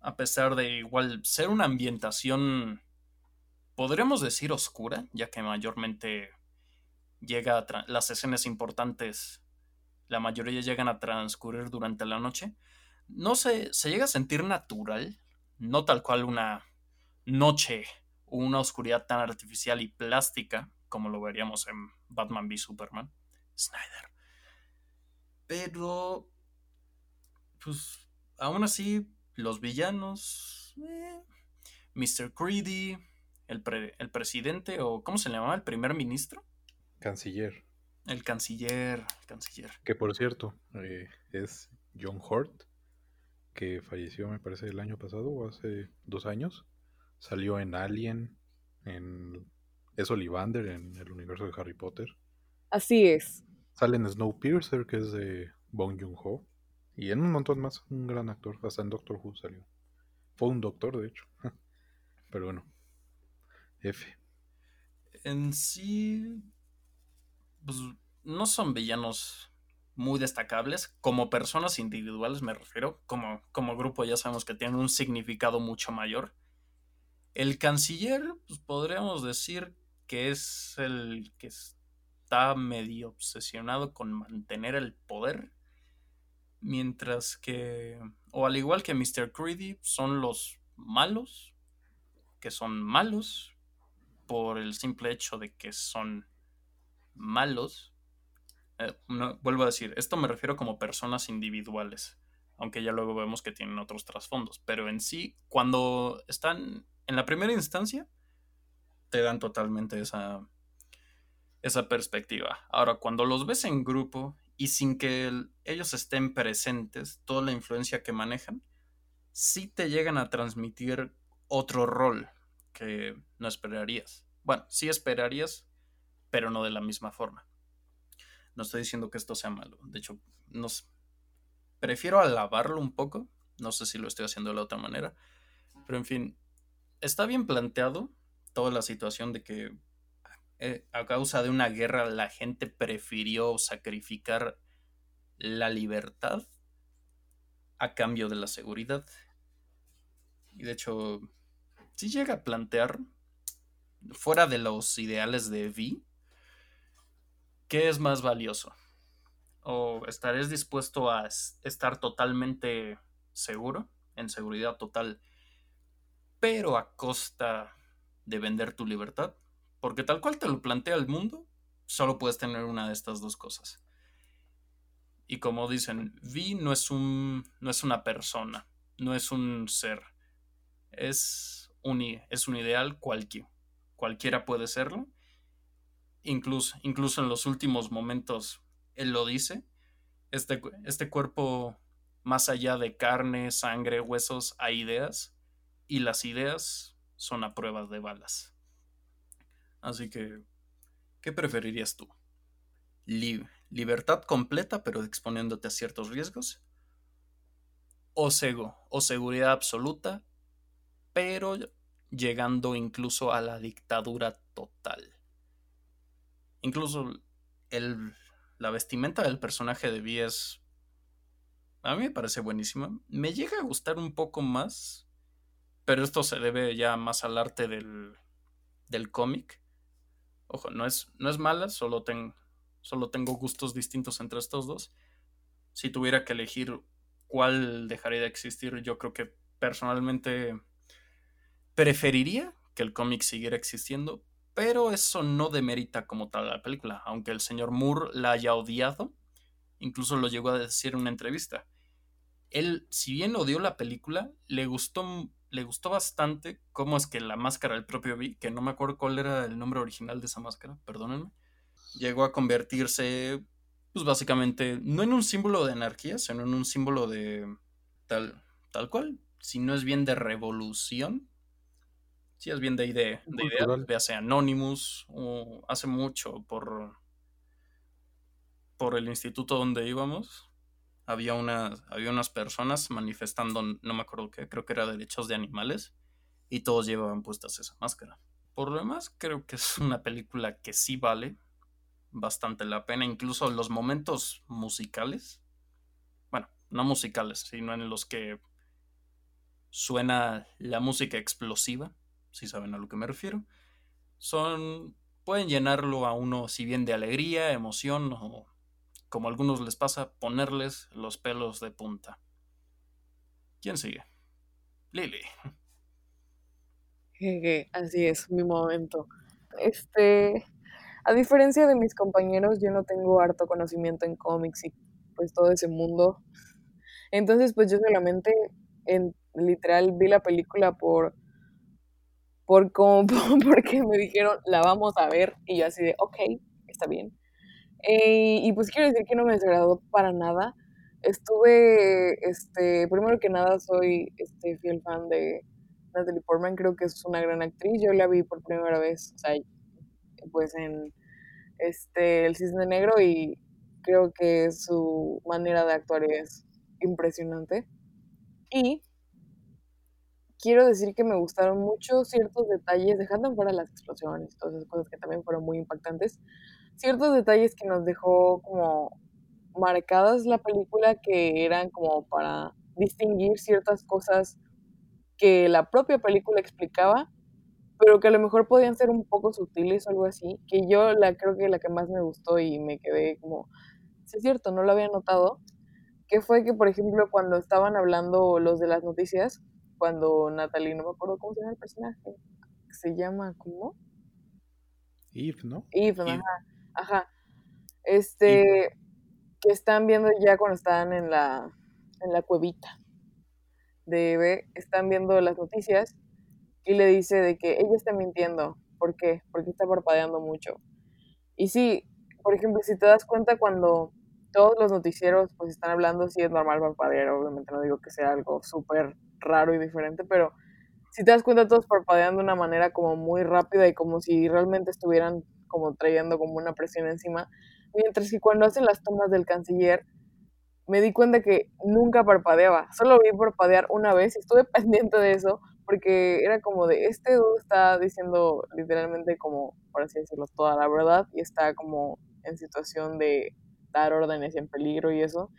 a 0.00 0.16
pesar 0.16 0.56
de 0.56 0.78
igual 0.78 1.20
ser 1.24 1.48
una 1.48 1.64
ambientación, 1.66 2.82
podríamos 3.76 4.20
decir 4.20 4.50
oscura, 4.50 5.06
ya 5.12 5.30
que 5.30 5.42
mayormente 5.42 6.30
llega 7.20 7.58
a 7.58 7.84
las 7.86 8.10
escenas 8.10 8.46
importantes, 8.46 9.42
la 10.08 10.20
mayoría 10.20 10.60
llegan 10.60 10.88
a 10.88 10.98
transcurrir 10.98 11.70
durante 11.70 12.04
la 12.06 12.18
noche, 12.18 12.54
no 13.08 13.34
se, 13.34 13.72
se 13.72 13.90
llega 13.90 14.04
a 14.04 14.08
sentir 14.08 14.44
natural, 14.44 15.20
no 15.58 15.84
tal 15.84 16.02
cual 16.02 16.24
una 16.24 16.64
noche 17.26 17.84
o 18.24 18.38
una 18.38 18.60
oscuridad 18.60 19.06
tan 19.06 19.20
artificial 19.20 19.80
y 19.80 19.88
plástica 19.88 20.70
como 20.90 21.08
lo 21.08 21.20
veríamos 21.20 21.66
en 21.68 21.90
Batman 22.08 22.46
v 22.46 22.58
Superman, 22.58 23.10
Snyder. 23.56 24.10
Pero, 25.46 26.28
pues, 27.64 28.08
aún 28.38 28.64
así, 28.64 29.08
los 29.36 29.60
villanos, 29.60 30.74
eh, 30.76 31.22
Mr. 31.94 32.34
Creedy, 32.34 32.98
el, 33.46 33.62
el 33.98 34.10
presidente, 34.10 34.80
o 34.80 35.02
¿cómo 35.02 35.16
se 35.16 35.28
le 35.28 35.36
llamaba? 35.36 35.54
¿El 35.54 35.62
primer 35.62 35.94
ministro? 35.94 36.44
Canciller. 37.00 37.64
El 38.06 38.22
canciller, 38.22 39.00
el 39.00 39.26
canciller. 39.26 39.70
Que 39.84 39.94
por 39.94 40.14
cierto, 40.14 40.54
eh, 40.74 41.08
es 41.32 41.70
John 41.98 42.20
Hurt, 42.20 42.62
que 43.54 43.82
falleció, 43.82 44.28
me 44.28 44.38
parece, 44.38 44.68
el 44.68 44.80
año 44.80 44.96
pasado 44.96 45.30
o 45.30 45.48
hace 45.48 45.88
dos 46.04 46.26
años. 46.26 46.66
Salió 47.18 47.58
en 47.58 47.74
Alien, 47.74 48.36
en 48.84 49.50
es 49.96 50.10
Ollivander 50.10 50.66
en 50.66 50.96
el 50.96 51.10
universo 51.10 51.44
de 51.44 51.52
Harry 51.56 51.74
Potter. 51.74 52.06
Así 52.70 53.06
es. 53.06 53.44
Sale 53.74 53.96
en 53.96 54.08
Snowpiercer, 54.08 54.86
que 54.86 54.96
es 54.98 55.12
de 55.12 55.50
Bong 55.72 56.00
Joon-ho. 56.00 56.46
Y 56.96 57.10
en 57.10 57.20
un 57.20 57.32
montón 57.32 57.60
más, 57.60 57.84
un 57.90 58.06
gran 58.06 58.30
actor. 58.30 58.58
Hasta 58.62 58.82
en 58.82 58.90
Doctor 58.90 59.20
Who 59.22 59.34
salió. 59.36 59.64
Fue 60.36 60.48
un 60.48 60.60
doctor, 60.60 61.00
de 61.00 61.08
hecho. 61.08 61.24
Pero 62.30 62.46
bueno. 62.46 62.64
F. 63.80 64.16
En 65.24 65.52
sí. 65.52 66.42
Pues 67.64 67.78
no 68.24 68.46
son 68.46 68.74
villanos 68.74 69.50
muy 69.94 70.18
destacables. 70.18 70.88
Como 71.00 71.30
personas 71.30 71.78
individuales 71.78 72.42
me 72.42 72.54
refiero. 72.54 73.00
Como, 73.06 73.42
como 73.52 73.76
grupo 73.76 74.04
ya 74.04 74.16
sabemos 74.16 74.44
que 74.44 74.54
tienen 74.54 74.76
un 74.76 74.88
significado 74.88 75.60
mucho 75.60 75.92
mayor. 75.92 76.34
El 77.34 77.58
canciller, 77.58 78.22
pues 78.46 78.58
podríamos 78.58 79.22
decir 79.22 79.74
que 80.06 80.30
es 80.30 80.74
el 80.78 81.32
que 81.38 81.46
está 81.46 82.54
medio 82.54 83.10
obsesionado 83.10 83.92
con 83.92 84.12
mantener 84.12 84.74
el 84.74 84.94
poder. 84.94 85.52
Mientras 86.60 87.36
que, 87.36 87.98
o 88.32 88.46
al 88.46 88.56
igual 88.56 88.82
que 88.82 88.94
Mr. 88.94 89.32
Creedy, 89.32 89.78
son 89.82 90.20
los 90.20 90.58
malos, 90.76 91.54
que 92.40 92.50
son 92.50 92.82
malos 92.82 93.52
por 94.26 94.58
el 94.58 94.74
simple 94.74 95.12
hecho 95.12 95.38
de 95.38 95.54
que 95.54 95.72
son 95.72 96.26
malos. 97.14 97.94
Eh, 98.78 98.96
vuelvo 99.40 99.62
a 99.62 99.66
decir, 99.66 99.94
esto 99.96 100.16
me 100.16 100.28
refiero 100.28 100.56
como 100.56 100.78
personas 100.78 101.28
individuales, 101.28 102.18
aunque 102.56 102.82
ya 102.82 102.92
luego 102.92 103.14
vemos 103.14 103.42
que 103.42 103.52
tienen 103.52 103.78
otros 103.78 104.04
trasfondos, 104.04 104.60
pero 104.64 104.88
en 104.88 105.00
sí, 105.00 105.36
cuando 105.48 106.22
están 106.28 106.86
en 107.06 107.16
la 107.16 107.24
primera 107.24 107.52
instancia, 107.52 108.06
te 109.10 109.20
dan 109.20 109.38
totalmente 109.38 110.00
esa, 110.00 110.48
esa 111.62 111.88
perspectiva. 111.88 112.60
Ahora, 112.70 112.96
cuando 112.96 113.24
los 113.24 113.46
ves 113.46 113.64
en 113.64 113.84
grupo 113.84 114.36
y 114.56 114.68
sin 114.68 114.98
que 114.98 115.32
ellos 115.64 115.94
estén 115.94 116.34
presentes, 116.34 117.20
toda 117.24 117.42
la 117.42 117.52
influencia 117.52 118.02
que 118.02 118.12
manejan, 118.12 118.62
sí 119.32 119.66
te 119.66 119.90
llegan 119.90 120.18
a 120.18 120.30
transmitir 120.30 121.14
otro 121.48 121.86
rol 121.86 122.28
que 122.72 123.16
no 123.38 123.48
esperarías. 123.48 124.26
Bueno, 124.42 124.64
sí 124.68 124.88
esperarías, 124.88 125.66
pero 126.30 126.50
no 126.50 126.62
de 126.64 126.70
la 126.70 126.80
misma 126.80 127.12
forma. 127.12 127.46
No 128.54 128.62
estoy 128.62 128.80
diciendo 128.80 129.10
que 129.10 129.18
esto 129.18 129.34
sea 129.34 129.50
malo. 129.50 129.78
De 129.84 129.98
hecho, 129.98 130.18
no 130.48 130.68
prefiero 131.78 132.20
alabarlo 132.20 132.80
un 132.80 132.92
poco. 132.92 133.28
No 133.58 133.72
sé 133.72 133.86
si 133.86 133.98
lo 133.98 134.08
estoy 134.08 134.24
haciendo 134.24 134.50
de 134.50 134.56
la 134.56 134.62
otra 134.62 134.78
manera. 134.78 135.14
Pero 135.86 135.98
en 135.98 136.04
fin, 136.04 136.36
está 137.00 137.26
bien 137.26 137.46
planteado 137.46 138.10
toda 138.52 138.70
la 138.70 138.82
situación 138.82 139.32
de 139.32 139.42
que 139.42 139.76
eh, 140.58 140.86
a 140.92 141.06
causa 141.06 141.42
de 141.42 141.50
una 141.50 141.68
guerra 141.68 142.08
la 142.10 142.28
gente 142.28 142.66
prefirió 142.66 143.56
sacrificar 143.58 144.58
la 145.38 145.70
libertad 145.70 146.42
a 147.78 147.94
cambio 147.94 148.28
de 148.28 148.36
la 148.36 148.46
seguridad. 148.46 149.06
Y 150.54 150.64
de 150.64 150.72
hecho, 150.72 151.22
si 151.94 152.10
llega 152.10 152.34
a 152.34 152.44
plantear, 152.44 152.98
fuera 154.12 154.46
de 154.46 154.58
los 154.58 154.98
ideales 154.98 155.50
de 155.50 155.68
Vi, 155.70 156.04
¿qué 157.70 157.88
es 157.88 157.98
más 157.98 158.20
valioso? 158.20 158.74
¿O 159.62 160.02
estarías 160.06 160.50
dispuesto 160.50 161.10
a 161.10 161.26
estar 161.62 161.98
totalmente 161.98 162.98
seguro, 163.32 163.88
en 164.16 164.28
seguridad 164.28 164.76
total, 164.76 165.20
pero 166.40 166.76
a 166.76 166.94
costa 166.96 167.74
de 168.26 168.38
vender 168.38 168.72
tu 168.74 168.86
libertad. 168.86 169.34
Porque 169.80 170.02
tal 170.02 170.20
cual 170.20 170.38
te 170.38 170.48
lo 170.48 170.60
plantea 170.60 170.94
el 170.94 171.06
mundo, 171.06 171.46
solo 171.86 172.18
puedes 172.18 172.38
tener 172.38 172.64
una 172.64 172.86
de 172.86 172.92
estas 172.92 173.20
dos 173.20 173.36
cosas. 173.36 173.82
Y 175.26 175.38
como 175.38 175.68
dicen, 175.68 176.18
Vi 176.22 176.54
no 176.54 176.72
es 176.72 176.90
un. 176.90 177.48
no 177.60 177.70
es 177.70 177.84
una 177.84 178.02
persona, 178.02 178.66
no 178.98 179.14
es 179.14 179.30
un 179.30 179.68
ser. 179.68 180.02
Es 180.90 181.72
un, 181.82 182.02
es 182.28 182.48
un 182.48 182.56
ideal 182.56 182.98
cualquiera. 182.98 183.48
Cualquiera 183.94 184.44
puede 184.44 184.66
serlo. 184.66 185.06
Incluso, 186.22 186.76
incluso 186.82 187.22
en 187.22 187.28
los 187.28 187.46
últimos 187.46 187.90
momentos 187.90 188.62
él 188.94 189.12
lo 189.12 189.26
dice. 189.26 189.64
Este, 190.30 190.60
este 190.84 191.08
cuerpo, 191.08 191.78
más 192.22 192.48
allá 192.48 192.76
de 192.76 192.96
carne, 192.96 193.50
sangre, 193.50 194.00
huesos, 194.00 194.54
hay 194.58 194.82
ideas. 194.82 195.34
Y 195.88 196.00
las 196.00 196.24
ideas 196.24 196.96
son 197.16 197.44
a 197.44 197.54
prueba 197.54 197.86
de 197.86 197.98
balas. 197.98 198.54
Así 199.80 200.10
que, 200.10 200.42
¿qué 201.20 201.32
preferirías 201.32 201.96
tú? 201.96 202.08
¿Libertad 203.06 204.22
completa 204.22 204.84
pero 204.84 205.02
exponiéndote 205.02 205.68
a 205.68 205.70
ciertos 205.70 206.10
riesgos? 206.10 206.62
¿O 208.14 208.30
cego? 208.30 208.76
¿O 208.90 209.00
seguridad 209.00 209.52
absoluta 209.52 210.22
pero 211.12 211.58
llegando 212.10 212.76
incluso 212.76 213.32
a 213.32 213.40
la 213.40 213.58
dictadura 213.58 214.38
total? 214.54 215.19
Incluso 216.62 217.12
el, 217.70 218.14
la 218.58 218.70
vestimenta 218.70 219.22
del 219.22 219.38
personaje 219.38 219.90
de 219.90 220.00
Vi 220.00 220.20
es... 220.20 220.60
A 221.82 221.96
mí 221.96 222.02
me 222.02 222.10
parece 222.10 222.40
buenísima. 222.40 222.98
Me 223.08 223.32
llega 223.32 223.58
a 223.58 223.62
gustar 223.62 223.98
un 223.98 224.14
poco 224.14 224.42
más 224.42 225.10
pero 225.90 226.04
esto 226.04 226.22
se 226.22 226.38
debe 226.38 226.76
ya 226.76 226.96
más 226.96 227.24
al 227.24 227.36
arte 227.36 227.66
del, 227.66 228.14
del 228.86 229.10
cómic. 229.10 229.60
Ojo, 230.46 230.70
no 230.70 230.86
es, 230.86 231.10
no 231.18 231.28
es 231.28 231.38
mala, 231.38 231.68
solo, 231.68 232.04
solo 232.80 233.10
tengo 233.10 233.32
gustos 233.32 233.74
distintos 233.74 234.20
entre 234.20 234.38
estos 234.38 234.68
dos. 234.68 234.92
Si 235.72 235.90
tuviera 235.90 236.24
que 236.24 236.32
elegir 236.32 236.80
cuál 237.26 237.88
dejaría 237.88 238.20
de 238.20 238.28
existir, 238.28 238.80
yo 238.82 238.98
creo 238.98 239.12
que 239.12 239.34
personalmente 239.58 240.60
preferiría 241.74 242.54
que 242.74 242.84
el 242.84 242.92
cómic 242.92 243.22
siguiera 243.22 243.56
existiendo, 243.56 244.24
pero 244.54 244.92
eso 244.92 245.22
no 245.22 245.48
demerita 245.48 246.06
como 246.06 246.28
tal 246.28 246.48
la 246.48 246.62
película, 246.62 247.02
aunque 247.04 247.30
el 247.30 247.40
señor 247.40 247.70
Moore 247.70 248.10
la 248.14 248.32
haya 248.32 248.54
odiado, 248.54 249.12
incluso 249.78 250.16
lo 250.16 250.28
llegó 250.28 250.50
a 250.50 250.58
decir 250.58 250.92
en 250.92 251.00
una 251.00 251.10
entrevista. 251.10 251.66
Él, 252.50 252.86
si 252.90 253.12
bien 253.12 253.36
odió 253.36 253.58
la 253.60 253.76
película, 253.76 254.30
le 254.48 254.66
gustó 254.66 255.30
le 255.50 255.64
gustó 255.64 255.90
bastante 255.90 256.60
cómo 256.72 256.96
es 256.96 257.06
que 257.06 257.20
la 257.20 257.36
máscara 257.36 257.74
del 257.74 257.84
propio 257.84 258.16
Vi, 258.16 258.36
que 258.36 258.50
no 258.50 258.60
me 258.60 258.70
acuerdo 258.70 258.96
cuál 258.96 259.18
era 259.18 259.44
el 259.44 259.58
nombre 259.58 259.80
original 259.80 260.20
de 260.20 260.26
esa 260.26 260.40
máscara, 260.40 260.78
perdónenme, 260.84 261.30
llegó 261.94 262.24
a 262.24 262.32
convertirse, 262.32 263.44
pues 263.92 264.04
básicamente, 264.04 264.78
no 264.82 265.02
en 265.02 265.12
un 265.12 265.22
símbolo 265.22 265.66
de 265.66 265.72
anarquía, 265.72 266.18
sino 266.18 266.42
en 266.42 266.54
un 266.54 266.64
símbolo 266.64 267.08
de 267.08 267.46
tal, 268.06 268.42
tal 268.70 268.88
cual, 268.88 269.18
si 269.40 269.58
no 269.58 269.74
es 269.74 269.84
bien 269.84 270.04
de 270.04 270.14
revolución, 270.14 271.28
si 272.40 272.48
es 272.48 272.58
bien 272.58 272.74
de 272.74 272.86
idea, 272.86 273.22
de 273.26 273.44
idea, 273.44 273.66
véase 273.86 274.14
Anonymous, 274.14 275.04
o 275.08 275.62
hace 275.68 275.86
mucho 275.86 276.42
por, 276.44 276.96
por 278.78 278.96
el 278.96 279.08
instituto 279.08 279.58
donde 279.58 279.86
íbamos, 279.86 280.50
había, 281.04 281.34
había 281.34 282.10
unas 282.10 282.30
personas 282.30 282.90
manifestando, 282.90 283.60
no 283.62 283.92
me 283.92 284.00
acuerdo 284.00 284.30
qué, 284.30 284.48
creo 284.48 284.64
que 284.64 284.72
era 284.72 284.86
derechos 284.86 285.28
de 285.28 285.34
animales, 285.34 285.92
y 286.48 286.60
todos 286.60 286.86
llevaban 286.86 287.22
puestas 287.22 287.58
esa 287.58 287.76
máscara. 287.78 288.18
Por 288.54 288.70
lo 288.70 288.78
demás, 288.78 289.14
creo 289.18 289.44
que 289.44 289.56
es 289.56 289.76
una 289.76 290.02
película 290.02 290.56
que 290.62 290.72
sí 290.72 290.96
vale 290.96 291.36
bastante 292.10 292.64
la 292.64 292.86
pena, 292.86 293.04
incluso 293.04 293.50
los 293.50 293.68
momentos 293.68 294.44
musicales, 294.46 295.42
bueno, 296.30 296.48
no 296.70 296.84
musicales, 296.84 297.40
sino 297.40 297.74
en 297.74 297.90
los 297.90 298.06
que 298.06 298.40
suena 299.68 300.48
la 300.56 300.80
música 300.80 301.18
explosiva, 301.18 301.92
si 302.30 302.46
saben 302.46 302.74
a 302.74 302.78
lo 302.78 302.88
que 302.88 302.96
me 302.96 303.06
refiero. 303.06 303.44
Son 304.18 304.94
pueden 305.24 305.48
llenarlo 305.48 306.06
a 306.06 306.12
uno 306.12 306.48
si 306.48 306.64
bien 306.64 306.84
de 306.84 306.92
alegría, 306.92 307.52
emoción 307.52 308.12
o 308.12 308.46
como 309.08 309.28
a 309.28 309.30
algunos 309.30 309.60
les 309.60 309.76
pasa, 309.76 310.12
ponerles 310.18 310.88
los 310.92 311.18
pelos 311.18 311.60
de 311.60 311.70
punta. 311.70 312.18
¿Quién 313.60 313.76
sigue? 313.76 314.04
Lily. 314.92 315.20
Así 317.72 318.06
es, 318.06 318.30
mi 318.30 318.44
momento. 318.44 319.08
Este, 319.58 320.46
a 321.04 321.12
diferencia 321.12 321.66
de 321.66 321.74
mis 321.74 321.94
compañeros, 321.94 322.60
yo 322.62 322.70
no 322.70 322.84
tengo 322.84 323.20
harto 323.20 323.46
conocimiento 323.46 324.06
en 324.06 324.16
cómics 324.16 324.64
y 324.64 324.72
pues 325.16 325.32
todo 325.34 325.50
ese 325.50 325.68
mundo. 325.68 326.22
Entonces, 327.10 327.52
pues 327.52 327.70
yo 327.70 327.78
solamente 327.78 328.32
en 328.86 329.14
literal 329.34 329.92
vi 329.92 330.08
la 330.08 330.22
película 330.22 330.76
por 330.76 331.14
por 332.50 332.72
como 332.72 333.06
porque 333.44 333.80
me 333.80 333.96
dijeron 333.96 334.38
la 334.44 334.60
vamos 334.60 334.94
a 334.96 335.08
ver 335.08 335.36
y 335.46 335.58
yo 335.58 335.66
así 335.66 335.84
de 335.84 335.94
ok, 335.98 336.16
está 336.66 336.88
bien. 336.88 337.16
Eh, 337.88 338.40
y 338.42 338.52
pues 338.54 338.72
quiero 338.72 338.88
decir 338.88 339.06
que 339.06 339.14
no 339.14 339.24
me 339.24 339.34
desagradó 339.34 339.80
para 339.92 340.12
nada. 340.12 340.56
Estuve, 341.02 342.18
este, 342.28 342.88
primero 342.88 343.20
que 343.20 343.28
nada 343.28 343.60
soy 343.60 344.12
este, 344.16 344.58
fiel 344.58 344.82
fan 344.82 345.08
de 345.08 345.42
Natalie 345.94 346.22
Portman, 346.22 346.56
creo 346.56 346.74
que 346.74 346.86
es 346.86 347.04
una 347.04 347.20
gran 347.20 347.40
actriz. 347.40 347.80
Yo 347.80 347.92
la 347.92 348.08
vi 348.08 348.24
por 348.24 348.42
primera 348.42 348.80
vez, 348.80 349.14
o 350.24 350.30
pues 350.32 350.52
en 350.56 350.92
este, 351.58 352.26
El 352.26 352.34
Cisne 352.34 352.66
Negro 352.66 353.00
y 353.00 353.38
creo 353.82 354.12
que 354.12 354.50
su 354.50 355.22
manera 355.24 355.64
de 355.66 355.74
actuar 355.74 356.02
es 356.02 356.44
impresionante. 356.80 357.64
Y 358.50 358.82
quiero 360.40 360.66
decir 360.66 360.94
que 360.94 361.04
me 361.04 361.16
gustaron 361.16 361.58
mucho 361.58 362.04
ciertos 362.04 362.48
detalles, 362.48 362.98
dejando 362.98 363.34
fuera 363.34 363.52
las 363.52 363.70
explosiones, 363.70 364.36
todas 364.36 364.56
esas 364.56 364.68
cosas 364.68 364.88
que 364.88 364.96
también 364.96 365.22
fueron 365.22 365.44
muy 365.44 365.58
impactantes, 365.58 366.18
ciertos 366.76 367.14
detalles 367.14 367.54
que 367.54 367.68
nos 367.68 367.84
dejó 367.84 368.40
como 368.42 368.90
marcadas 369.56 370.24
la 370.26 370.38
película 370.38 370.94
que 370.96 371.44
eran 371.44 371.70
como 371.70 372.06
para 372.08 372.54
distinguir 372.76 373.38
ciertas 373.38 373.84
cosas 373.84 374.38
que 375.18 375.48
la 375.48 375.70
propia 375.70 375.98
película 375.98 376.40
explicaba, 376.40 377.10
pero 377.78 378.00
que 378.00 378.08
a 378.08 378.10
lo 378.10 378.18
mejor 378.18 378.48
podían 378.48 378.76
ser 378.76 378.90
un 378.90 379.04
poco 379.04 379.32
sutiles 379.32 379.86
o 379.86 379.90
algo 379.90 380.06
así, 380.06 380.40
que 380.46 380.66
yo 380.68 380.92
la 380.94 381.16
creo 381.16 381.36
que 381.36 381.48
la 381.48 381.58
que 381.58 381.68
más 381.68 381.88
me 381.88 382.00
gustó 382.00 382.38
y 382.38 382.58
me 382.58 382.78
quedé 382.78 383.18
como, 383.20 383.48
sí 384.06 384.16
es 384.18 384.22
cierto, 384.22 384.52
no 384.52 384.62
lo 384.62 384.72
había 384.72 384.88
notado, 384.88 385.40
que 386.08 386.20
fue 386.20 386.44
que, 386.44 386.54
por 386.54 386.68
ejemplo, 386.68 387.08
cuando 387.10 387.36
estaban 387.36 387.76
hablando 387.76 388.38
los 388.38 388.60
de 388.60 388.66
las 388.66 388.82
noticias, 388.82 389.42
cuando 389.80 390.30
Natalie, 390.30 390.74
no 390.74 390.84
me 390.84 390.90
acuerdo 390.90 391.16
cómo 391.16 391.32
se 391.32 391.40
llama 391.40 391.52
el 391.52 391.58
personaje, 391.58 392.14
se 392.70 392.94
llama, 392.94 393.34
¿cómo? 393.38 393.74
Eve, 395.12 395.38
¿no? 395.44 395.66
Eve, 395.70 396.02
ajá, 396.02 396.22
ajá. 396.74 397.10
Este, 397.84 398.76
que 399.40 399.48
están 399.48 399.86
viendo 399.86 400.10
ya 400.20 400.36
cuando 400.36 400.54
están 400.54 400.92
en 400.92 401.08
la, 401.10 401.50
en 402.02 402.12
la 402.12 402.20
cuevita 402.20 402.78
de 403.86 404.12
Eve, 404.12 404.50
están 404.54 404.90
viendo 404.90 405.18
las 405.22 405.38
noticias 405.38 405.96
y 406.64 406.74
le 406.74 406.86
dice 406.86 407.16
de 407.16 407.38
que 407.38 407.54
ella 407.54 407.74
está 407.74 407.94
mintiendo. 407.94 408.58
¿Por 408.78 408.96
qué? 408.96 409.22
Porque 409.32 409.50
está 409.50 409.66
parpadeando 409.66 410.20
mucho. 410.20 410.60
Y 411.36 411.48
sí, 411.48 411.88
por 412.22 412.34
ejemplo, 412.34 412.60
si 412.62 412.76
te 412.76 412.84
das 412.84 413.06
cuenta 413.06 413.38
cuando 413.38 413.92
todos 414.30 414.54
los 414.60 414.70
noticieros 414.70 415.34
pues 415.38 415.52
están 415.52 415.70
hablando, 415.70 416.06
sí 416.08 416.20
es 416.20 416.30
normal 416.30 416.60
parpadear, 416.60 417.08
obviamente 417.08 417.50
no 417.52 417.62
digo 417.62 417.78
que 417.78 417.90
sea 417.90 418.10
algo 418.10 418.42
súper 418.42 418.94
raro 419.20 419.54
y 419.54 419.58
diferente, 419.58 420.04
pero 420.04 420.32
si 420.90 421.04
te 421.04 421.12
das 421.12 421.22
cuenta 421.22 421.46
todos 421.46 421.66
parpadean 421.66 422.16
de 422.16 422.22
una 422.22 422.34
manera 422.34 422.70
como 422.72 422.96
muy 422.96 423.22
rápida 423.22 423.68
y 423.68 423.74
como 423.74 424.00
si 424.00 424.28
realmente 424.28 424.70
estuvieran 424.70 425.22
como 425.46 425.74
trayendo 425.74 426.18
como 426.18 426.34
una 426.34 426.54
presión 426.54 426.88
encima, 426.88 427.28
mientras 427.74 428.10
que 428.10 428.20
cuando 428.20 428.46
hacen 428.46 428.64
las 428.64 428.82
tomas 428.82 429.10
del 429.10 429.24
canciller 429.24 429.84
me 430.66 430.80
di 430.80 430.92
cuenta 430.92 431.20
que 431.20 431.50
nunca 431.64 432.04
parpadeaba, 432.04 432.68
solo 432.72 432.98
vi 432.98 433.16
parpadear 433.16 433.66
una 433.70 433.92
vez 433.94 434.16
y 434.16 434.20
estuve 434.20 434.44
pendiente 434.52 434.98
de 434.98 435.12
eso 435.12 435.40
porque 435.66 436.24
era 436.24 436.40
como 436.40 436.66
de 436.66 436.86
este 436.86 437.14
dude 437.14 437.38
está 437.38 437.78
diciendo 437.78 438.44
literalmente 438.56 439.16
como, 439.16 439.54
por 439.70 439.82
así 439.82 440.00
decirlo, 440.00 440.24
toda 440.36 440.56
la 440.56 440.66
verdad 440.66 441.06
y 441.12 441.20
está 441.20 441.54
como 441.54 441.98
en 442.24 442.36
situación 442.36 442.98
de 442.98 443.36
dar 443.70 443.92
órdenes 443.92 444.34
en 444.34 444.48
peligro 444.48 444.90
y 444.90 445.00
eso. 445.00 445.30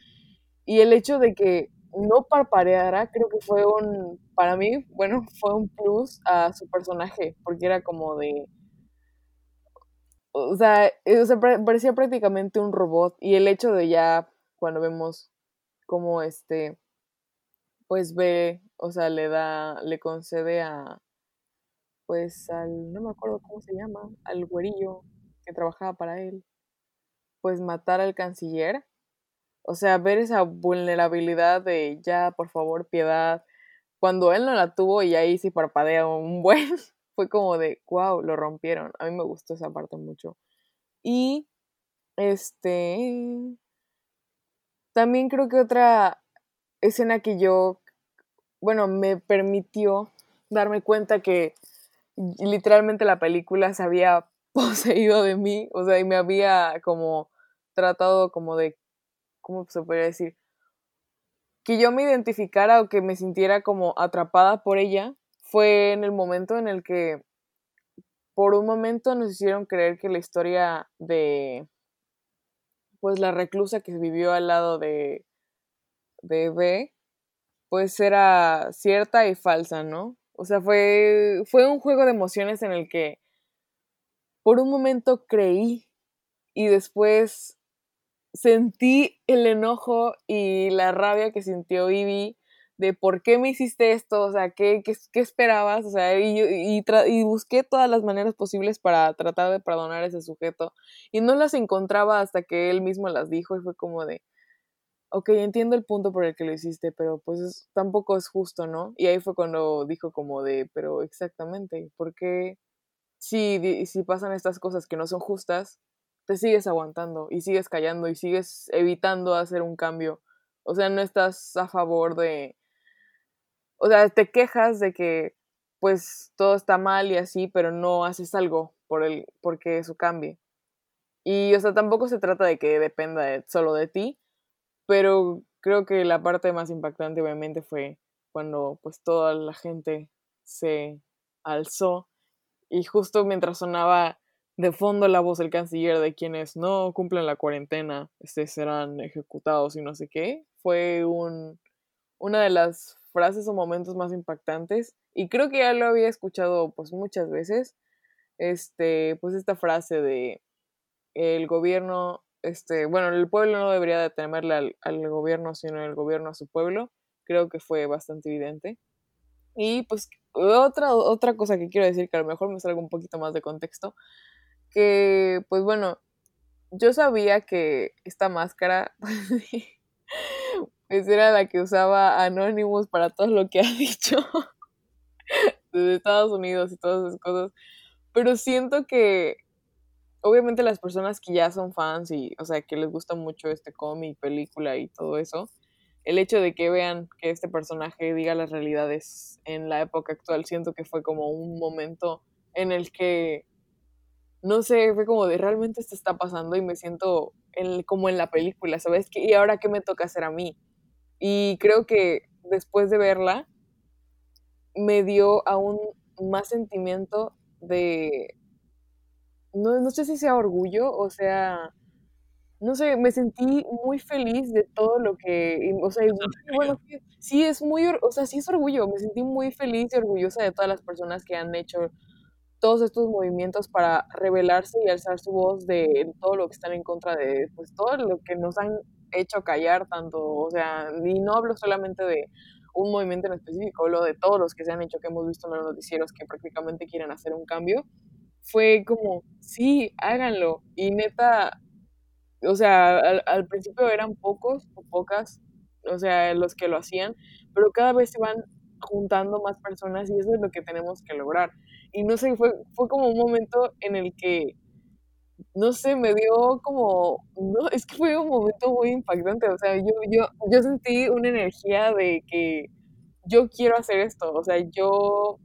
Y 0.66 0.80
el 0.80 0.94
hecho 0.94 1.20
de 1.20 1.34
que 1.34 1.70
no 1.98 2.24
parpadeara, 2.30 3.12
creo 3.12 3.28
que 3.30 3.39
fue 3.46 3.66
un, 3.66 4.20
para 4.36 4.56
mí, 4.56 4.86
bueno, 4.89 5.22
fue 5.39 5.56
un 5.56 5.70
plus 5.70 6.20
a 6.26 6.54
su 6.54 6.70
personaje, 6.70 7.36
porque 7.44 7.66
era 7.66 7.82
como 7.82 8.18
de, 8.18 8.48
o 10.34 10.56
sea, 10.56 10.88
eh, 11.06 11.20
o 11.20 11.26
sea, 11.26 11.39
parecía 11.39 11.94
prácticamente 11.94 12.60
un 12.60 12.72
robot 12.72 13.16
y 13.20 13.36
el 13.36 13.48
hecho 13.48 13.74
de 13.74 13.89
ya, 13.89 14.30
cuando 14.58 14.80
vemos 14.80 15.32
cómo 15.88 16.22
este, 16.22 16.80
pues 17.88 18.16
ve, 18.16 18.62
o 18.78 18.92
sea, 18.92 19.10
le 19.10 19.28
da, 19.28 19.82
le 19.84 20.00
concede 20.00 20.62
a, 20.62 21.02
pues 22.06 22.50
al, 22.50 22.94
no 22.94 23.02
me 23.02 23.10
acuerdo 23.10 23.39
cómo 23.39 23.62
se 23.62 23.74
llama, 23.74 24.10
al 24.24 24.46
güerillo 24.46 25.02
que 25.46 25.54
trabajaba 25.54 25.94
para 25.94 26.22
él, 26.22 26.46
pues 27.42 27.60
matar 27.60 28.00
al 28.00 28.16
canciller, 28.16 28.86
o 29.64 29.76
sea, 29.76 29.97
ver 29.97 30.18
esa 30.18 30.41
vulnerabilidad 30.43 31.62
de 31.62 31.99
ya, 32.01 32.32
por 32.32 32.49
favor, 32.49 32.88
piedad, 32.88 33.43
cuando 33.99 34.34
él 34.34 34.45
no 34.45 34.53
la 34.53 34.74
tuvo 34.74 35.03
y 35.03 35.16
ahí 35.16 35.38
sí 35.38 35.51
parpadea 35.51 36.07
un 36.07 36.41
buen, 36.43 36.70
fue 37.16 37.30
como 37.30 37.57
de, 37.57 37.82
wow, 37.89 38.22
lo 38.22 38.36
rompieron. 38.36 38.91
A 38.99 39.05
mí 39.05 39.12
me 39.12 39.24
gustó 39.24 39.53
esa 39.53 39.70
parte 39.70 39.97
mucho. 39.97 40.38
Y, 41.03 41.47
este, 42.18 43.57
también 44.93 45.30
creo 45.30 45.47
que 45.47 45.59
otra 45.59 46.22
escena 46.82 47.20
que 47.20 47.39
yo, 47.39 47.80
bueno, 48.59 48.88
me 48.88 49.18
permitió 49.18 50.12
darme 50.49 50.82
cuenta 50.82 51.22
que 51.22 51.53
literalmente 52.39 53.05
la 53.05 53.20
película 53.20 53.74
se 53.74 53.84
había 53.84 54.28
poseído 54.53 55.24
de 55.24 55.38
mí, 55.38 55.70
o 55.74 55.86
sea, 55.86 55.99
y 55.99 56.03
me 56.03 56.16
había 56.16 56.82
como 56.84 57.30
tratado 57.74 58.32
como 58.32 58.57
de 58.57 58.78
¿cómo 59.42 59.66
se 59.70 59.82
podría 59.82 60.06
decir? 60.06 60.38
Que 61.64 61.80
yo 61.80 61.92
me 61.92 62.04
identificara 62.04 62.82
o 62.82 62.89
que 62.89 63.02
me 63.02 63.16
sintiera 63.16 63.62
como 63.62 63.94
atrapada 63.98 64.64
por 64.64 64.78
ella 64.78 65.16
fue 65.44 65.92
en 65.92 66.04
el 66.04 66.12
momento 66.12 66.58
en 66.58 66.68
el 66.68 66.84
que 66.84 67.22
por 68.34 68.54
un 68.56 68.66
momento 68.66 69.16
nos 69.16 69.32
hicieron 69.32 69.66
creer 69.66 70.00
que 70.00 70.10
la 70.10 70.18
historia 70.18 70.89
de 70.98 71.68
pues 73.00 73.20
la 73.20 73.32
reclusa 73.32 73.82
que 73.82 73.98
vivió 73.98 74.32
al 74.32 74.48
lado 74.48 74.80
de 74.80 75.26
de 76.22 76.50
B 76.50 76.94
pues 77.70 78.00
era 78.00 78.70
cierta 78.74 79.28
y 79.28 79.36
falsa, 79.36 79.84
¿no? 79.84 80.18
O 80.34 80.46
sea, 80.46 80.62
fue 80.62 81.44
fue 81.46 81.68
un 81.68 81.80
juego 81.80 82.06
de 82.06 82.12
emociones 82.12 82.62
en 82.64 82.72
el 82.72 82.89
que 82.89 83.20
por 84.44 84.60
un 84.60 84.70
momento 84.70 85.26
creí 85.26 85.88
y 86.54 86.68
después 86.68 87.58
sentí 88.34 89.20
el 89.28 89.46
enojo 89.48 90.14
y 90.28 90.70
la 90.72 90.92
rabia 90.92 91.32
que 91.32 91.42
sintió 91.42 91.90
Ivy 91.90 92.38
de 92.78 92.94
por 92.94 93.22
qué 93.22 93.38
me 93.38 93.50
hiciste 93.50 93.92
esto, 93.92 94.24
o 94.24 94.32
sea, 94.32 94.50
qué, 94.52 94.82
qué, 94.84 94.96
qué 95.14 95.20
esperabas, 95.20 95.86
o 95.86 95.92
sea, 95.92 96.20
y, 96.20 96.40
y, 96.40 96.84
y, 97.08 97.24
busqué 97.24 97.64
todas 97.64 97.88
las 97.90 98.02
maneras 98.04 98.34
posibles 98.34 98.80
para 98.80 99.14
tratar 99.14 99.52
de 99.52 99.60
perdonar 99.60 100.04
a 100.04 100.08
ese 100.08 100.22
sujeto 100.22 100.74
y 101.12 101.22
no 101.22 101.36
las 101.36 101.54
encontraba 101.54 102.22
hasta 102.22 102.42
que 102.42 102.72
él 102.72 102.82
mismo 102.82 103.08
las 103.10 103.30
dijo 103.30 103.56
y 103.56 103.62
fue 103.62 103.76
como 103.76 104.06
de, 104.06 104.24
ok, 105.12 105.30
entiendo 105.30 105.76
el 105.76 105.86
punto 105.86 106.12
por 106.12 106.26
el 106.26 106.36
que 106.36 106.46
lo 106.46 106.54
hiciste, 106.54 106.92
pero 106.92 107.20
pues 107.24 107.70
tampoco 107.74 108.18
es 108.18 108.28
justo, 108.30 108.68
¿no? 108.68 108.94
Y 108.98 109.08
ahí 109.08 109.20
fue 109.20 109.36
cuando 109.36 109.86
dijo 109.86 110.12
como 110.12 110.44
de, 110.44 110.70
pero 110.74 111.04
exactamente, 111.04 111.92
¿por 111.98 112.16
qué 112.16 112.58
si, 113.20 113.86
si 113.86 114.04
pasan 114.04 114.34
estas 114.34 114.60
cosas 114.60 114.88
que 114.88 114.98
no 114.98 115.08
son 115.08 115.20
justas, 115.20 115.80
te 116.32 116.38
sigues 116.38 116.66
aguantando 116.66 117.28
y 117.30 117.42
sigues 117.42 117.68
callando 117.68 118.08
y 118.08 118.16
sigues 118.16 118.70
evitando 118.72 119.36
hacer 119.36 119.62
un 119.62 119.76
cambio. 119.76 120.22
O 120.64 120.74
sea, 120.74 120.88
no 120.88 121.02
estás 121.02 121.58
a 121.58 121.68
favor 121.68 122.16
de... 122.16 122.56
O 123.76 123.88
sea, 123.88 124.08
te 124.08 124.32
quejas 124.32 124.80
de 124.80 124.94
que 124.94 125.36
pues 125.82 126.32
todo 126.38 126.56
está 126.56 126.78
mal 126.78 127.12
y 127.12 127.18
así, 127.18 127.48
pero 127.48 127.74
no 127.74 128.06
haces 128.06 128.34
algo 128.34 128.74
por 128.88 129.04
el, 129.04 129.26
porque 129.42 129.80
eso 129.80 129.96
cambie. 129.96 130.40
Y, 131.26 131.54
o 131.54 131.60
sea, 131.60 131.74
tampoco 131.74 132.08
se 132.08 132.20
trata 132.20 132.46
de 132.46 132.58
que 132.58 132.80
dependa 132.80 133.44
solo 133.50 133.74
de 133.74 133.90
ti, 133.90 134.18
pero 134.86 135.42
creo 135.60 135.86
que 135.86 136.06
la 136.06 136.24
parte 136.24 136.54
más 136.54 136.70
impactante 136.70 137.22
obviamente 137.22 137.62
fue 137.62 138.00
cuando 138.32 138.80
pues 138.82 139.02
toda 139.04 139.34
la 139.34 139.54
gente 139.54 140.10
se 140.44 141.02
alzó 141.44 142.08
y 142.70 142.86
justo 142.86 143.26
mientras 143.26 143.58
sonaba 143.58 144.21
de 144.62 144.72
fondo 144.72 145.07
la 145.07 145.20
voz 145.22 145.39
del 145.39 145.49
canciller 145.49 145.99
de 145.99 146.14
quienes 146.14 146.55
no 146.55 146.93
cumplen 146.93 147.26
la 147.26 147.36
cuarentena 147.36 148.12
este, 148.20 148.45
serán 148.45 148.99
ejecutados 148.99 149.76
y 149.76 149.82
no 149.82 149.95
sé 149.95 150.07
qué, 150.07 150.45
fue 150.62 151.03
un, 151.03 151.59
una 152.20 152.41
de 152.43 152.51
las 152.51 152.95
frases 153.12 153.47
o 153.47 153.53
momentos 153.53 153.95
más 153.95 154.14
impactantes. 154.14 154.95
Y 155.14 155.30
creo 155.30 155.49
que 155.49 155.59
ya 155.59 155.74
lo 155.74 155.88
había 155.88 156.07
escuchado 156.07 156.72
pues 156.72 156.93
muchas 156.93 157.30
veces. 157.30 157.76
Este, 158.38 159.18
pues 159.20 159.34
esta 159.34 159.55
frase 159.55 160.01
de 160.01 160.41
el 161.16 161.47
gobierno, 161.47 162.24
este, 162.43 162.86
bueno, 162.86 163.09
el 163.09 163.30
pueblo 163.30 163.59
no 163.59 163.72
debería 163.72 163.99
de 163.99 164.09
temerle 164.12 164.53
al, 164.53 164.76
al 164.82 165.09
gobierno, 165.09 165.55
sino 165.55 165.84
el 165.84 165.95
gobierno 165.95 166.30
a 166.30 166.36
su 166.36 166.47
pueblo. 166.47 166.91
Creo 167.26 167.49
que 167.49 167.59
fue 167.59 167.88
bastante 167.88 168.30
evidente. 168.30 168.78
Y 169.55 169.84
pues 169.84 170.09
otra, 170.34 170.95
otra 170.95 171.36
cosa 171.36 171.57
que 171.57 171.70
quiero 171.70 171.88
decir, 171.88 172.09
que 172.09 172.18
a 172.18 172.22
lo 172.22 172.28
mejor 172.28 172.49
me 172.49 172.59
salga 172.59 172.80
un 172.80 172.89
poquito 172.89 173.20
más 173.20 173.34
de 173.34 173.41
contexto, 173.41 173.95
que 174.72 175.46
pues 175.50 175.64
bueno, 175.64 176.00
yo 176.72 176.94
sabía 176.94 177.42
que 177.42 177.94
esta 178.04 178.30
máscara 178.30 178.96
pues 180.88 181.08
era 181.08 181.32
la 181.32 181.48
que 181.48 181.62
usaba 181.62 182.24
Anonymous 182.24 182.88
para 182.88 183.10
todo 183.10 183.28
lo 183.28 183.50
que 183.50 183.60
ha 183.60 183.64
dicho 183.78 184.18
desde 185.72 185.96
Estados 185.96 186.32
Unidos 186.32 186.72
y 186.72 186.78
todas 186.78 187.08
esas 187.08 187.20
cosas, 187.20 187.52
pero 188.14 188.36
siento 188.36 188.86
que 188.86 189.38
obviamente 190.22 190.64
las 190.64 190.80
personas 190.80 191.20
que 191.20 191.34
ya 191.34 191.52
son 191.52 191.74
fans 191.74 192.12
y, 192.12 192.36
o 192.40 192.46
sea, 192.46 192.62
que 192.62 192.76
les 192.76 192.90
gusta 192.90 193.16
mucho 193.16 193.50
este 193.50 193.72
cómic, 193.72 194.20
película 194.20 194.78
y 194.78 194.88
todo 194.88 195.18
eso, 195.18 195.50
el 196.04 196.18
hecho 196.18 196.40
de 196.40 196.54
que 196.54 196.70
vean 196.70 197.10
que 197.20 197.30
este 197.30 197.48
personaje 197.48 198.14
diga 198.14 198.34
las 198.34 198.50
realidades 198.50 199.40
en 199.46 199.70
la 199.70 199.82
época 199.82 200.14
actual, 200.14 200.46
siento 200.46 200.74
que 200.74 200.84
fue 200.84 201.04
como 201.04 201.30
un 201.30 201.60
momento 201.60 202.22
en 202.54 202.72
el 202.72 202.92
que, 202.92 203.46
no 204.42 204.64
sé, 204.64 204.94
fue 204.94 205.06
como 205.06 205.28
de 205.28 205.38
realmente 205.38 205.82
esto 205.82 205.96
está 205.96 206.18
pasando 206.18 206.56
y 206.56 206.62
me 206.62 206.76
siento 206.76 207.34
como 207.86 208.10
en 208.10 208.18
la 208.18 208.32
película, 208.32 208.80
¿sabes? 208.80 209.08
¿Y 209.14 209.34
ahora 209.34 209.58
qué 209.58 209.70
me 209.70 209.82
toca 209.82 210.06
hacer 210.06 210.24
a 210.24 210.32
mí? 210.32 210.58
Y 211.20 211.58
creo 211.60 211.86
que 211.86 212.24
después 212.44 212.89
de 212.89 212.98
verla, 212.98 213.48
me 214.76 215.04
dio 215.04 215.48
aún 215.48 215.80
más 216.20 216.50
sentimiento 216.50 217.36
de, 217.60 218.36
no, 219.54 219.80
no 219.80 219.92
sé 219.92 220.06
si 220.06 220.18
sea 220.18 220.36
orgullo 220.36 220.92
o 220.92 221.10
sea 221.10 221.74
no 222.62 222.76
sé, 222.76 222.96
me 222.96 223.12
sentí 223.12 223.66
muy 223.84 223.98
feliz 223.98 224.54
de 224.54 224.64
todo 224.76 225.00
lo 225.00 225.18
que, 225.18 225.76
o 225.82 225.89
sea, 225.89 226.06
bueno, 226.56 226.80
sí, 227.18 227.44
es 227.44 227.62
muy, 227.64 227.86
o 228.02 228.12
sea, 228.12 228.28
sí 228.28 228.38
es 228.38 228.48
orgullo, 228.50 228.88
me 228.88 229.00
sentí 229.00 229.24
muy 229.24 229.52
feliz 229.52 229.88
y 229.92 229.98
orgullosa 229.98 230.44
de 230.44 230.52
todas 230.52 230.70
las 230.70 230.84
personas 230.84 231.26
que 231.26 231.36
han 231.36 231.56
hecho 231.56 231.92
todos 232.62 232.82
estos 232.84 233.09
movimientos 233.09 233.68
para 233.68 234.07
rebelarse 234.14 234.78
y 234.86 234.89
alzar 234.89 235.20
su 235.20 235.32
voz 235.32 235.66
de 235.66 236.14
todo 236.22 236.36
lo 236.36 236.47
que 236.47 236.53
están 236.53 236.74
en 236.74 236.84
contra 236.84 237.16
de, 237.16 237.47
pues 237.55 237.74
todo 237.74 237.97
lo 237.97 238.20
que 238.20 238.36
nos 238.36 238.57
han 238.57 238.78
hecho 239.12 239.43
callar 239.43 239.88
tanto, 239.88 240.24
o 240.24 240.49
sea, 240.51 240.89
y 241.03 241.20
no 241.20 241.34
hablo 241.34 241.57
solamente 241.57 242.05
de 242.05 242.30
un 242.74 242.91
movimiento 242.91 243.28
en 243.28 243.34
específico, 243.34 243.86
hablo 243.86 244.03
de 244.03 244.14
todos 244.14 244.39
los 244.39 244.53
que 244.53 244.64
se 244.64 244.72
han 244.72 244.82
hecho, 244.82 244.99
que 244.99 245.07
hemos 245.07 245.28
visto 245.28 245.47
en 245.47 245.55
los 245.55 245.66
noticieros 245.66 246.14
que 246.14 246.26
prácticamente 246.26 246.86
quieren 246.86 247.12
hacer 247.12 247.34
un 247.34 247.45
cambio, 247.45 247.84
fue 248.43 248.84
como, 248.86 249.24
sí, 249.39 249.93
háganlo, 249.97 250.62
y 250.76 250.91
neta, 250.91 251.59
o 252.43 252.55
sea, 252.55 252.99
al, 252.99 253.47
principio 253.47 253.89
eran 253.89 254.16
pocos 254.16 254.70
o 254.76 254.84
pocas, 254.84 255.41
o 255.91 255.97
sea, 255.97 256.34
los 256.36 256.53
que 256.53 256.68
lo 256.68 256.78
hacían, 256.78 257.16
pero 257.55 257.72
cada 257.72 257.93
vez 257.93 258.12
se 258.12 258.20
van 258.20 258.38
juntando 258.82 259.41
más 259.41 259.57
personas 259.59 260.09
y 260.09 260.18
eso 260.18 260.34
es 260.34 260.41
lo 260.41 260.51
que 260.51 260.62
tenemos 260.62 261.01
que 261.01 261.16
lograr. 261.16 261.51
Y 261.94 262.04
no 262.04 262.18
sé, 262.18 262.36
fue, 262.38 262.54
fue 262.76 262.88
como 262.88 263.10
un 263.10 263.18
momento 263.18 263.74
en 263.82 263.96
el 263.96 264.14
que, 264.16 264.56
no 265.56 265.74
sé, 265.74 265.96
me 265.96 266.14
dio 266.14 266.60
como, 266.64 267.26
no, 267.36 267.70
es 267.72 267.86
que 267.86 267.96
fue 267.96 268.18
un 268.18 268.30
momento 268.30 268.72
muy 268.72 268.92
impactante, 268.92 269.50
o 269.50 269.58
sea, 269.58 269.76
yo, 269.78 269.86
yo, 270.10 270.28
yo 270.52 270.64
sentí 270.64 271.10
una 271.10 271.30
energía 271.30 271.94
de 271.94 272.24
que 272.28 272.68
yo 273.26 273.50
quiero 273.50 273.78
hacer 273.78 274.00
esto, 274.00 274.32
o 274.34 274.44
sea, 274.44 274.58
yo, 274.72 275.39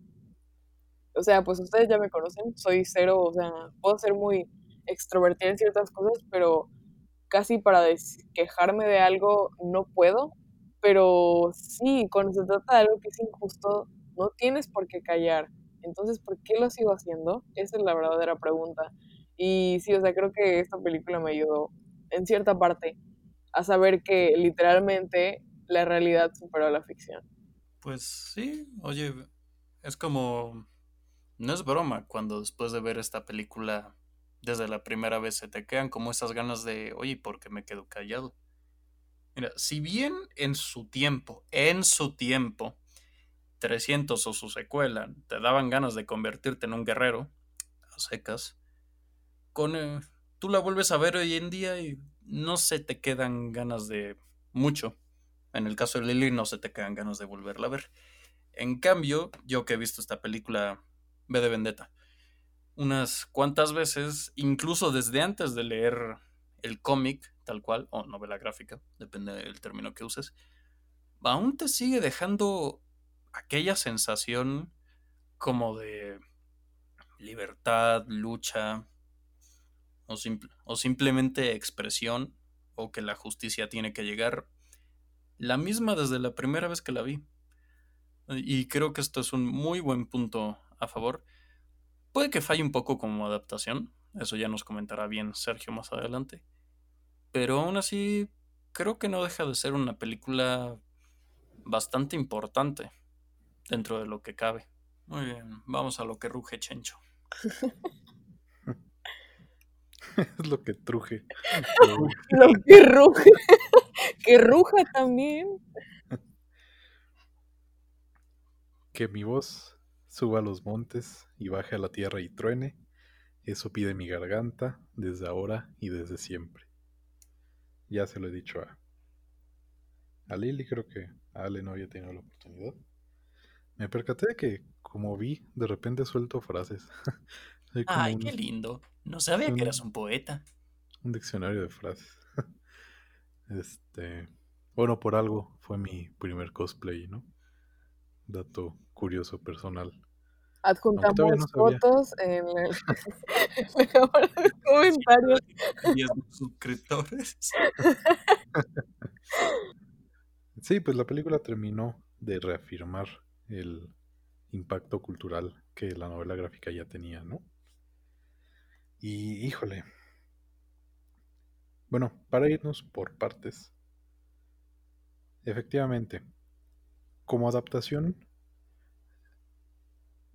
o 1.14 1.22
sea, 1.22 1.42
pues 1.42 1.60
ustedes 1.60 1.88
ya 1.88 1.98
me 1.98 2.10
conocen, 2.10 2.56
soy 2.56 2.84
cero, 2.84 3.22
o 3.22 3.32
sea, 3.32 3.50
puedo 3.80 3.98
ser 3.98 4.14
muy 4.14 4.48
extrovertida 4.86 5.50
en 5.50 5.58
ciertas 5.58 5.90
cosas, 5.90 6.22
pero 6.30 6.68
casi 7.28 7.58
para 7.58 7.84
quejarme 8.34 8.86
de 8.86 9.00
algo 9.00 9.50
no 9.64 9.86
puedo, 9.94 10.32
pero 10.80 11.50
sí, 11.54 12.08
cuando 12.10 12.32
se 12.32 12.46
trata 12.46 12.76
de 12.76 12.80
algo 12.82 13.00
que 13.00 13.08
es 13.08 13.20
injusto, 13.20 13.88
no 14.16 14.30
tienes 14.36 14.68
por 14.68 14.86
qué 14.86 15.02
callar. 15.02 15.48
Entonces, 15.86 16.18
¿por 16.18 16.38
qué 16.42 16.54
lo 16.60 16.68
sigo 16.68 16.92
haciendo? 16.92 17.44
Esa 17.54 17.76
es 17.76 17.82
la 17.82 17.94
verdadera 17.94 18.36
pregunta. 18.36 18.92
Y 19.36 19.78
sí, 19.80 19.94
o 19.94 20.00
sea, 20.00 20.14
creo 20.14 20.32
que 20.32 20.60
esta 20.60 20.78
película 20.78 21.20
me 21.20 21.30
ayudó 21.30 21.70
en 22.10 22.26
cierta 22.26 22.58
parte 22.58 22.96
a 23.52 23.64
saber 23.64 24.02
que 24.02 24.34
literalmente 24.36 25.42
la 25.68 25.84
realidad 25.84 26.32
superó 26.34 26.66
a 26.66 26.70
la 26.70 26.82
ficción. 26.82 27.22
Pues 27.80 28.02
sí, 28.02 28.68
oye, 28.82 29.14
es 29.82 29.96
como... 29.96 30.66
No 31.38 31.52
es 31.52 31.64
broma 31.64 32.06
cuando 32.06 32.40
después 32.40 32.72
de 32.72 32.80
ver 32.80 32.98
esta 32.98 33.26
película 33.26 33.94
desde 34.40 34.68
la 34.68 34.82
primera 34.82 35.18
vez 35.18 35.36
se 35.36 35.48
te 35.48 35.66
quedan 35.66 35.90
como 35.90 36.10
esas 36.10 36.32
ganas 36.32 36.64
de, 36.64 36.94
oye, 36.96 37.16
¿por 37.16 37.40
qué 37.40 37.50
me 37.50 37.64
quedo 37.64 37.86
callado? 37.86 38.34
Mira, 39.34 39.52
si 39.56 39.80
bien 39.80 40.14
en 40.34 40.54
su 40.54 40.86
tiempo, 40.86 41.44
en 41.50 41.84
su 41.84 42.16
tiempo, 42.16 42.78
300 43.58 44.26
o 44.26 44.32
su 44.32 44.48
secuela 44.48 45.10
te 45.28 45.40
daban 45.40 45.70
ganas 45.70 45.94
de 45.94 46.06
convertirte 46.06 46.66
en 46.66 46.74
un 46.74 46.84
guerrero, 46.84 47.30
a 47.90 47.98
secas, 47.98 48.58
con, 49.52 49.76
eh, 49.76 50.00
tú 50.38 50.48
la 50.48 50.58
vuelves 50.58 50.90
a 50.90 50.96
ver 50.96 51.16
hoy 51.16 51.34
en 51.34 51.50
día 51.50 51.80
y 51.80 51.98
no 52.22 52.56
se 52.56 52.80
te 52.80 53.00
quedan 53.00 53.52
ganas 53.52 53.88
de 53.88 54.18
mucho. 54.52 54.96
En 55.52 55.66
el 55.66 55.76
caso 55.76 55.98
de 55.98 56.06
Lily 56.06 56.30
no 56.30 56.44
se 56.44 56.58
te 56.58 56.72
quedan 56.72 56.94
ganas 56.94 57.18
de 57.18 57.24
volverla 57.24 57.68
a 57.68 57.70
ver. 57.70 57.90
En 58.52 58.78
cambio, 58.78 59.30
yo 59.44 59.64
que 59.64 59.74
he 59.74 59.78
visto 59.78 60.00
esta 60.00 60.20
película 60.20 60.82
B 61.28 61.40
de 61.40 61.48
Vendetta, 61.48 61.90
unas 62.74 63.26
cuantas 63.26 63.72
veces, 63.72 64.32
incluso 64.34 64.92
desde 64.92 65.22
antes 65.22 65.54
de 65.54 65.64
leer 65.64 66.16
el 66.62 66.80
cómic 66.80 67.34
tal 67.46 67.62
cual, 67.62 67.86
o 67.90 68.04
novela 68.04 68.36
gráfica, 68.36 68.80
depende 68.98 69.32
del 69.32 69.60
término 69.60 69.94
que 69.94 70.04
uses, 70.04 70.34
aún 71.22 71.56
te 71.56 71.68
sigue 71.68 72.00
dejando 72.00 72.82
aquella 73.36 73.76
sensación 73.76 74.72
como 75.38 75.78
de 75.78 76.18
libertad, 77.18 78.04
lucha, 78.08 78.86
o, 80.06 80.16
o 80.64 80.76
simplemente 80.76 81.52
expresión, 81.54 82.34
o 82.74 82.92
que 82.92 83.02
la 83.02 83.14
justicia 83.14 83.68
tiene 83.68 83.92
que 83.92 84.04
llegar, 84.04 84.46
la 85.38 85.56
misma 85.56 85.94
desde 85.94 86.18
la 86.18 86.34
primera 86.34 86.68
vez 86.68 86.82
que 86.82 86.92
la 86.92 87.02
vi. 87.02 87.22
Y 88.28 88.66
creo 88.68 88.92
que 88.92 89.00
esto 89.00 89.20
es 89.20 89.32
un 89.32 89.46
muy 89.46 89.80
buen 89.80 90.06
punto 90.06 90.58
a 90.78 90.88
favor 90.88 91.24
Puede 92.16 92.30
que 92.30 92.40
falle 92.40 92.62
un 92.62 92.72
poco 92.72 92.96
como 92.96 93.26
adaptación, 93.26 93.92
eso 94.18 94.36
ya 94.36 94.48
nos 94.48 94.64
comentará 94.64 95.06
bien 95.06 95.34
Sergio 95.34 95.70
más 95.70 95.92
adelante. 95.92 96.42
Pero 97.30 97.60
aún 97.60 97.76
así, 97.76 98.30
creo 98.72 98.98
que 98.98 99.10
no 99.10 99.22
deja 99.22 99.44
de 99.44 99.54
ser 99.54 99.74
una 99.74 99.98
película 99.98 100.78
bastante 101.66 102.16
importante 102.16 102.90
dentro 103.68 103.98
de 104.00 104.06
lo 104.06 104.22
que 104.22 104.34
cabe. 104.34 104.68
Muy 105.06 105.24
bien, 105.24 105.62
vamos 105.66 106.00
a 106.00 106.04
lo 106.04 106.18
que 106.18 106.28
ruge 106.28 106.58
Chencho. 106.58 106.98
es 110.16 110.46
lo 110.46 110.62
que 110.62 110.74
truje. 110.74 111.24
lo 112.30 112.52
que 112.64 112.82
ruge. 112.82 113.30
que 114.24 114.38
ruja 114.38 114.84
también. 114.92 115.58
Que 118.92 119.08
mi 119.08 119.24
voz 119.24 119.78
suba 120.08 120.38
a 120.38 120.42
los 120.42 120.64
montes 120.64 121.26
y 121.36 121.48
baje 121.48 121.74
a 121.74 121.78
la 121.78 121.90
tierra 121.90 122.20
y 122.22 122.30
truene, 122.30 122.78
eso 123.44 123.70
pide 123.70 123.94
mi 123.94 124.08
garganta 124.08 124.80
desde 124.94 125.28
ahora 125.28 125.68
y 125.78 125.90
desde 125.90 126.16
siempre. 126.16 126.64
Ya 127.88 128.06
se 128.06 128.18
lo 128.18 128.28
he 128.28 128.32
dicho 128.32 128.60
a, 128.60 128.78
a 130.28 130.36
Lili, 130.36 130.66
creo 130.66 130.88
que 130.88 131.06
a 131.34 131.44
Ale 131.44 131.62
no 131.62 131.72
había 131.72 131.88
tenido 131.88 132.12
la 132.14 132.20
oportunidad. 132.20 132.74
Me 133.76 133.88
percaté 133.88 134.28
de 134.28 134.36
que, 134.36 134.64
como 134.82 135.16
vi, 135.16 135.46
de 135.54 135.66
repente 135.66 136.04
suelto 136.04 136.40
frases. 136.40 136.88
Ay, 137.86 138.16
qué 138.18 138.32
lindo. 138.32 138.80
No 139.04 139.20
sabía 139.20 139.54
que 139.54 139.62
eras 139.62 139.80
un 139.80 139.92
poeta. 139.92 140.42
Un 141.02 141.12
diccionario 141.12 141.62
de 141.62 141.68
frases. 141.68 142.18
este. 143.50 144.28
Bueno, 144.74 144.98
por 145.00 145.14
algo 145.14 145.56
fue 145.60 145.78
mi 145.78 146.08
primer 146.18 146.52
cosplay, 146.52 147.06
¿no? 147.06 147.24
Dato 148.26 148.76
curioso 148.94 149.42
personal 149.42 149.92
adjuntamos 150.66 151.50
fotos 151.52 152.12
en, 152.18 152.44
el, 152.46 152.70
en 153.76 154.50
comentarios. 154.64 155.40
suscriptores. 156.30 157.38
Sí, 160.60 160.80
pues 160.80 160.96
la 160.96 161.04
película 161.04 161.38
terminó 161.38 162.02
de 162.18 162.40
reafirmar 162.40 163.06
el 163.48 163.92
impacto 164.50 165.00
cultural 165.00 165.62
que 165.74 165.90
la 165.92 166.08
novela 166.08 166.34
gráfica 166.36 166.70
ya 166.70 166.84
tenía, 166.84 167.22
¿no? 167.22 167.42
Y 168.98 169.46
híjole. 169.46 169.84
Bueno, 171.88 172.12
para 172.30 172.50
irnos 172.50 172.82
por 172.82 173.16
partes. 173.16 173.72
Efectivamente, 175.44 176.22
como 177.24 177.48
adaptación, 177.48 178.26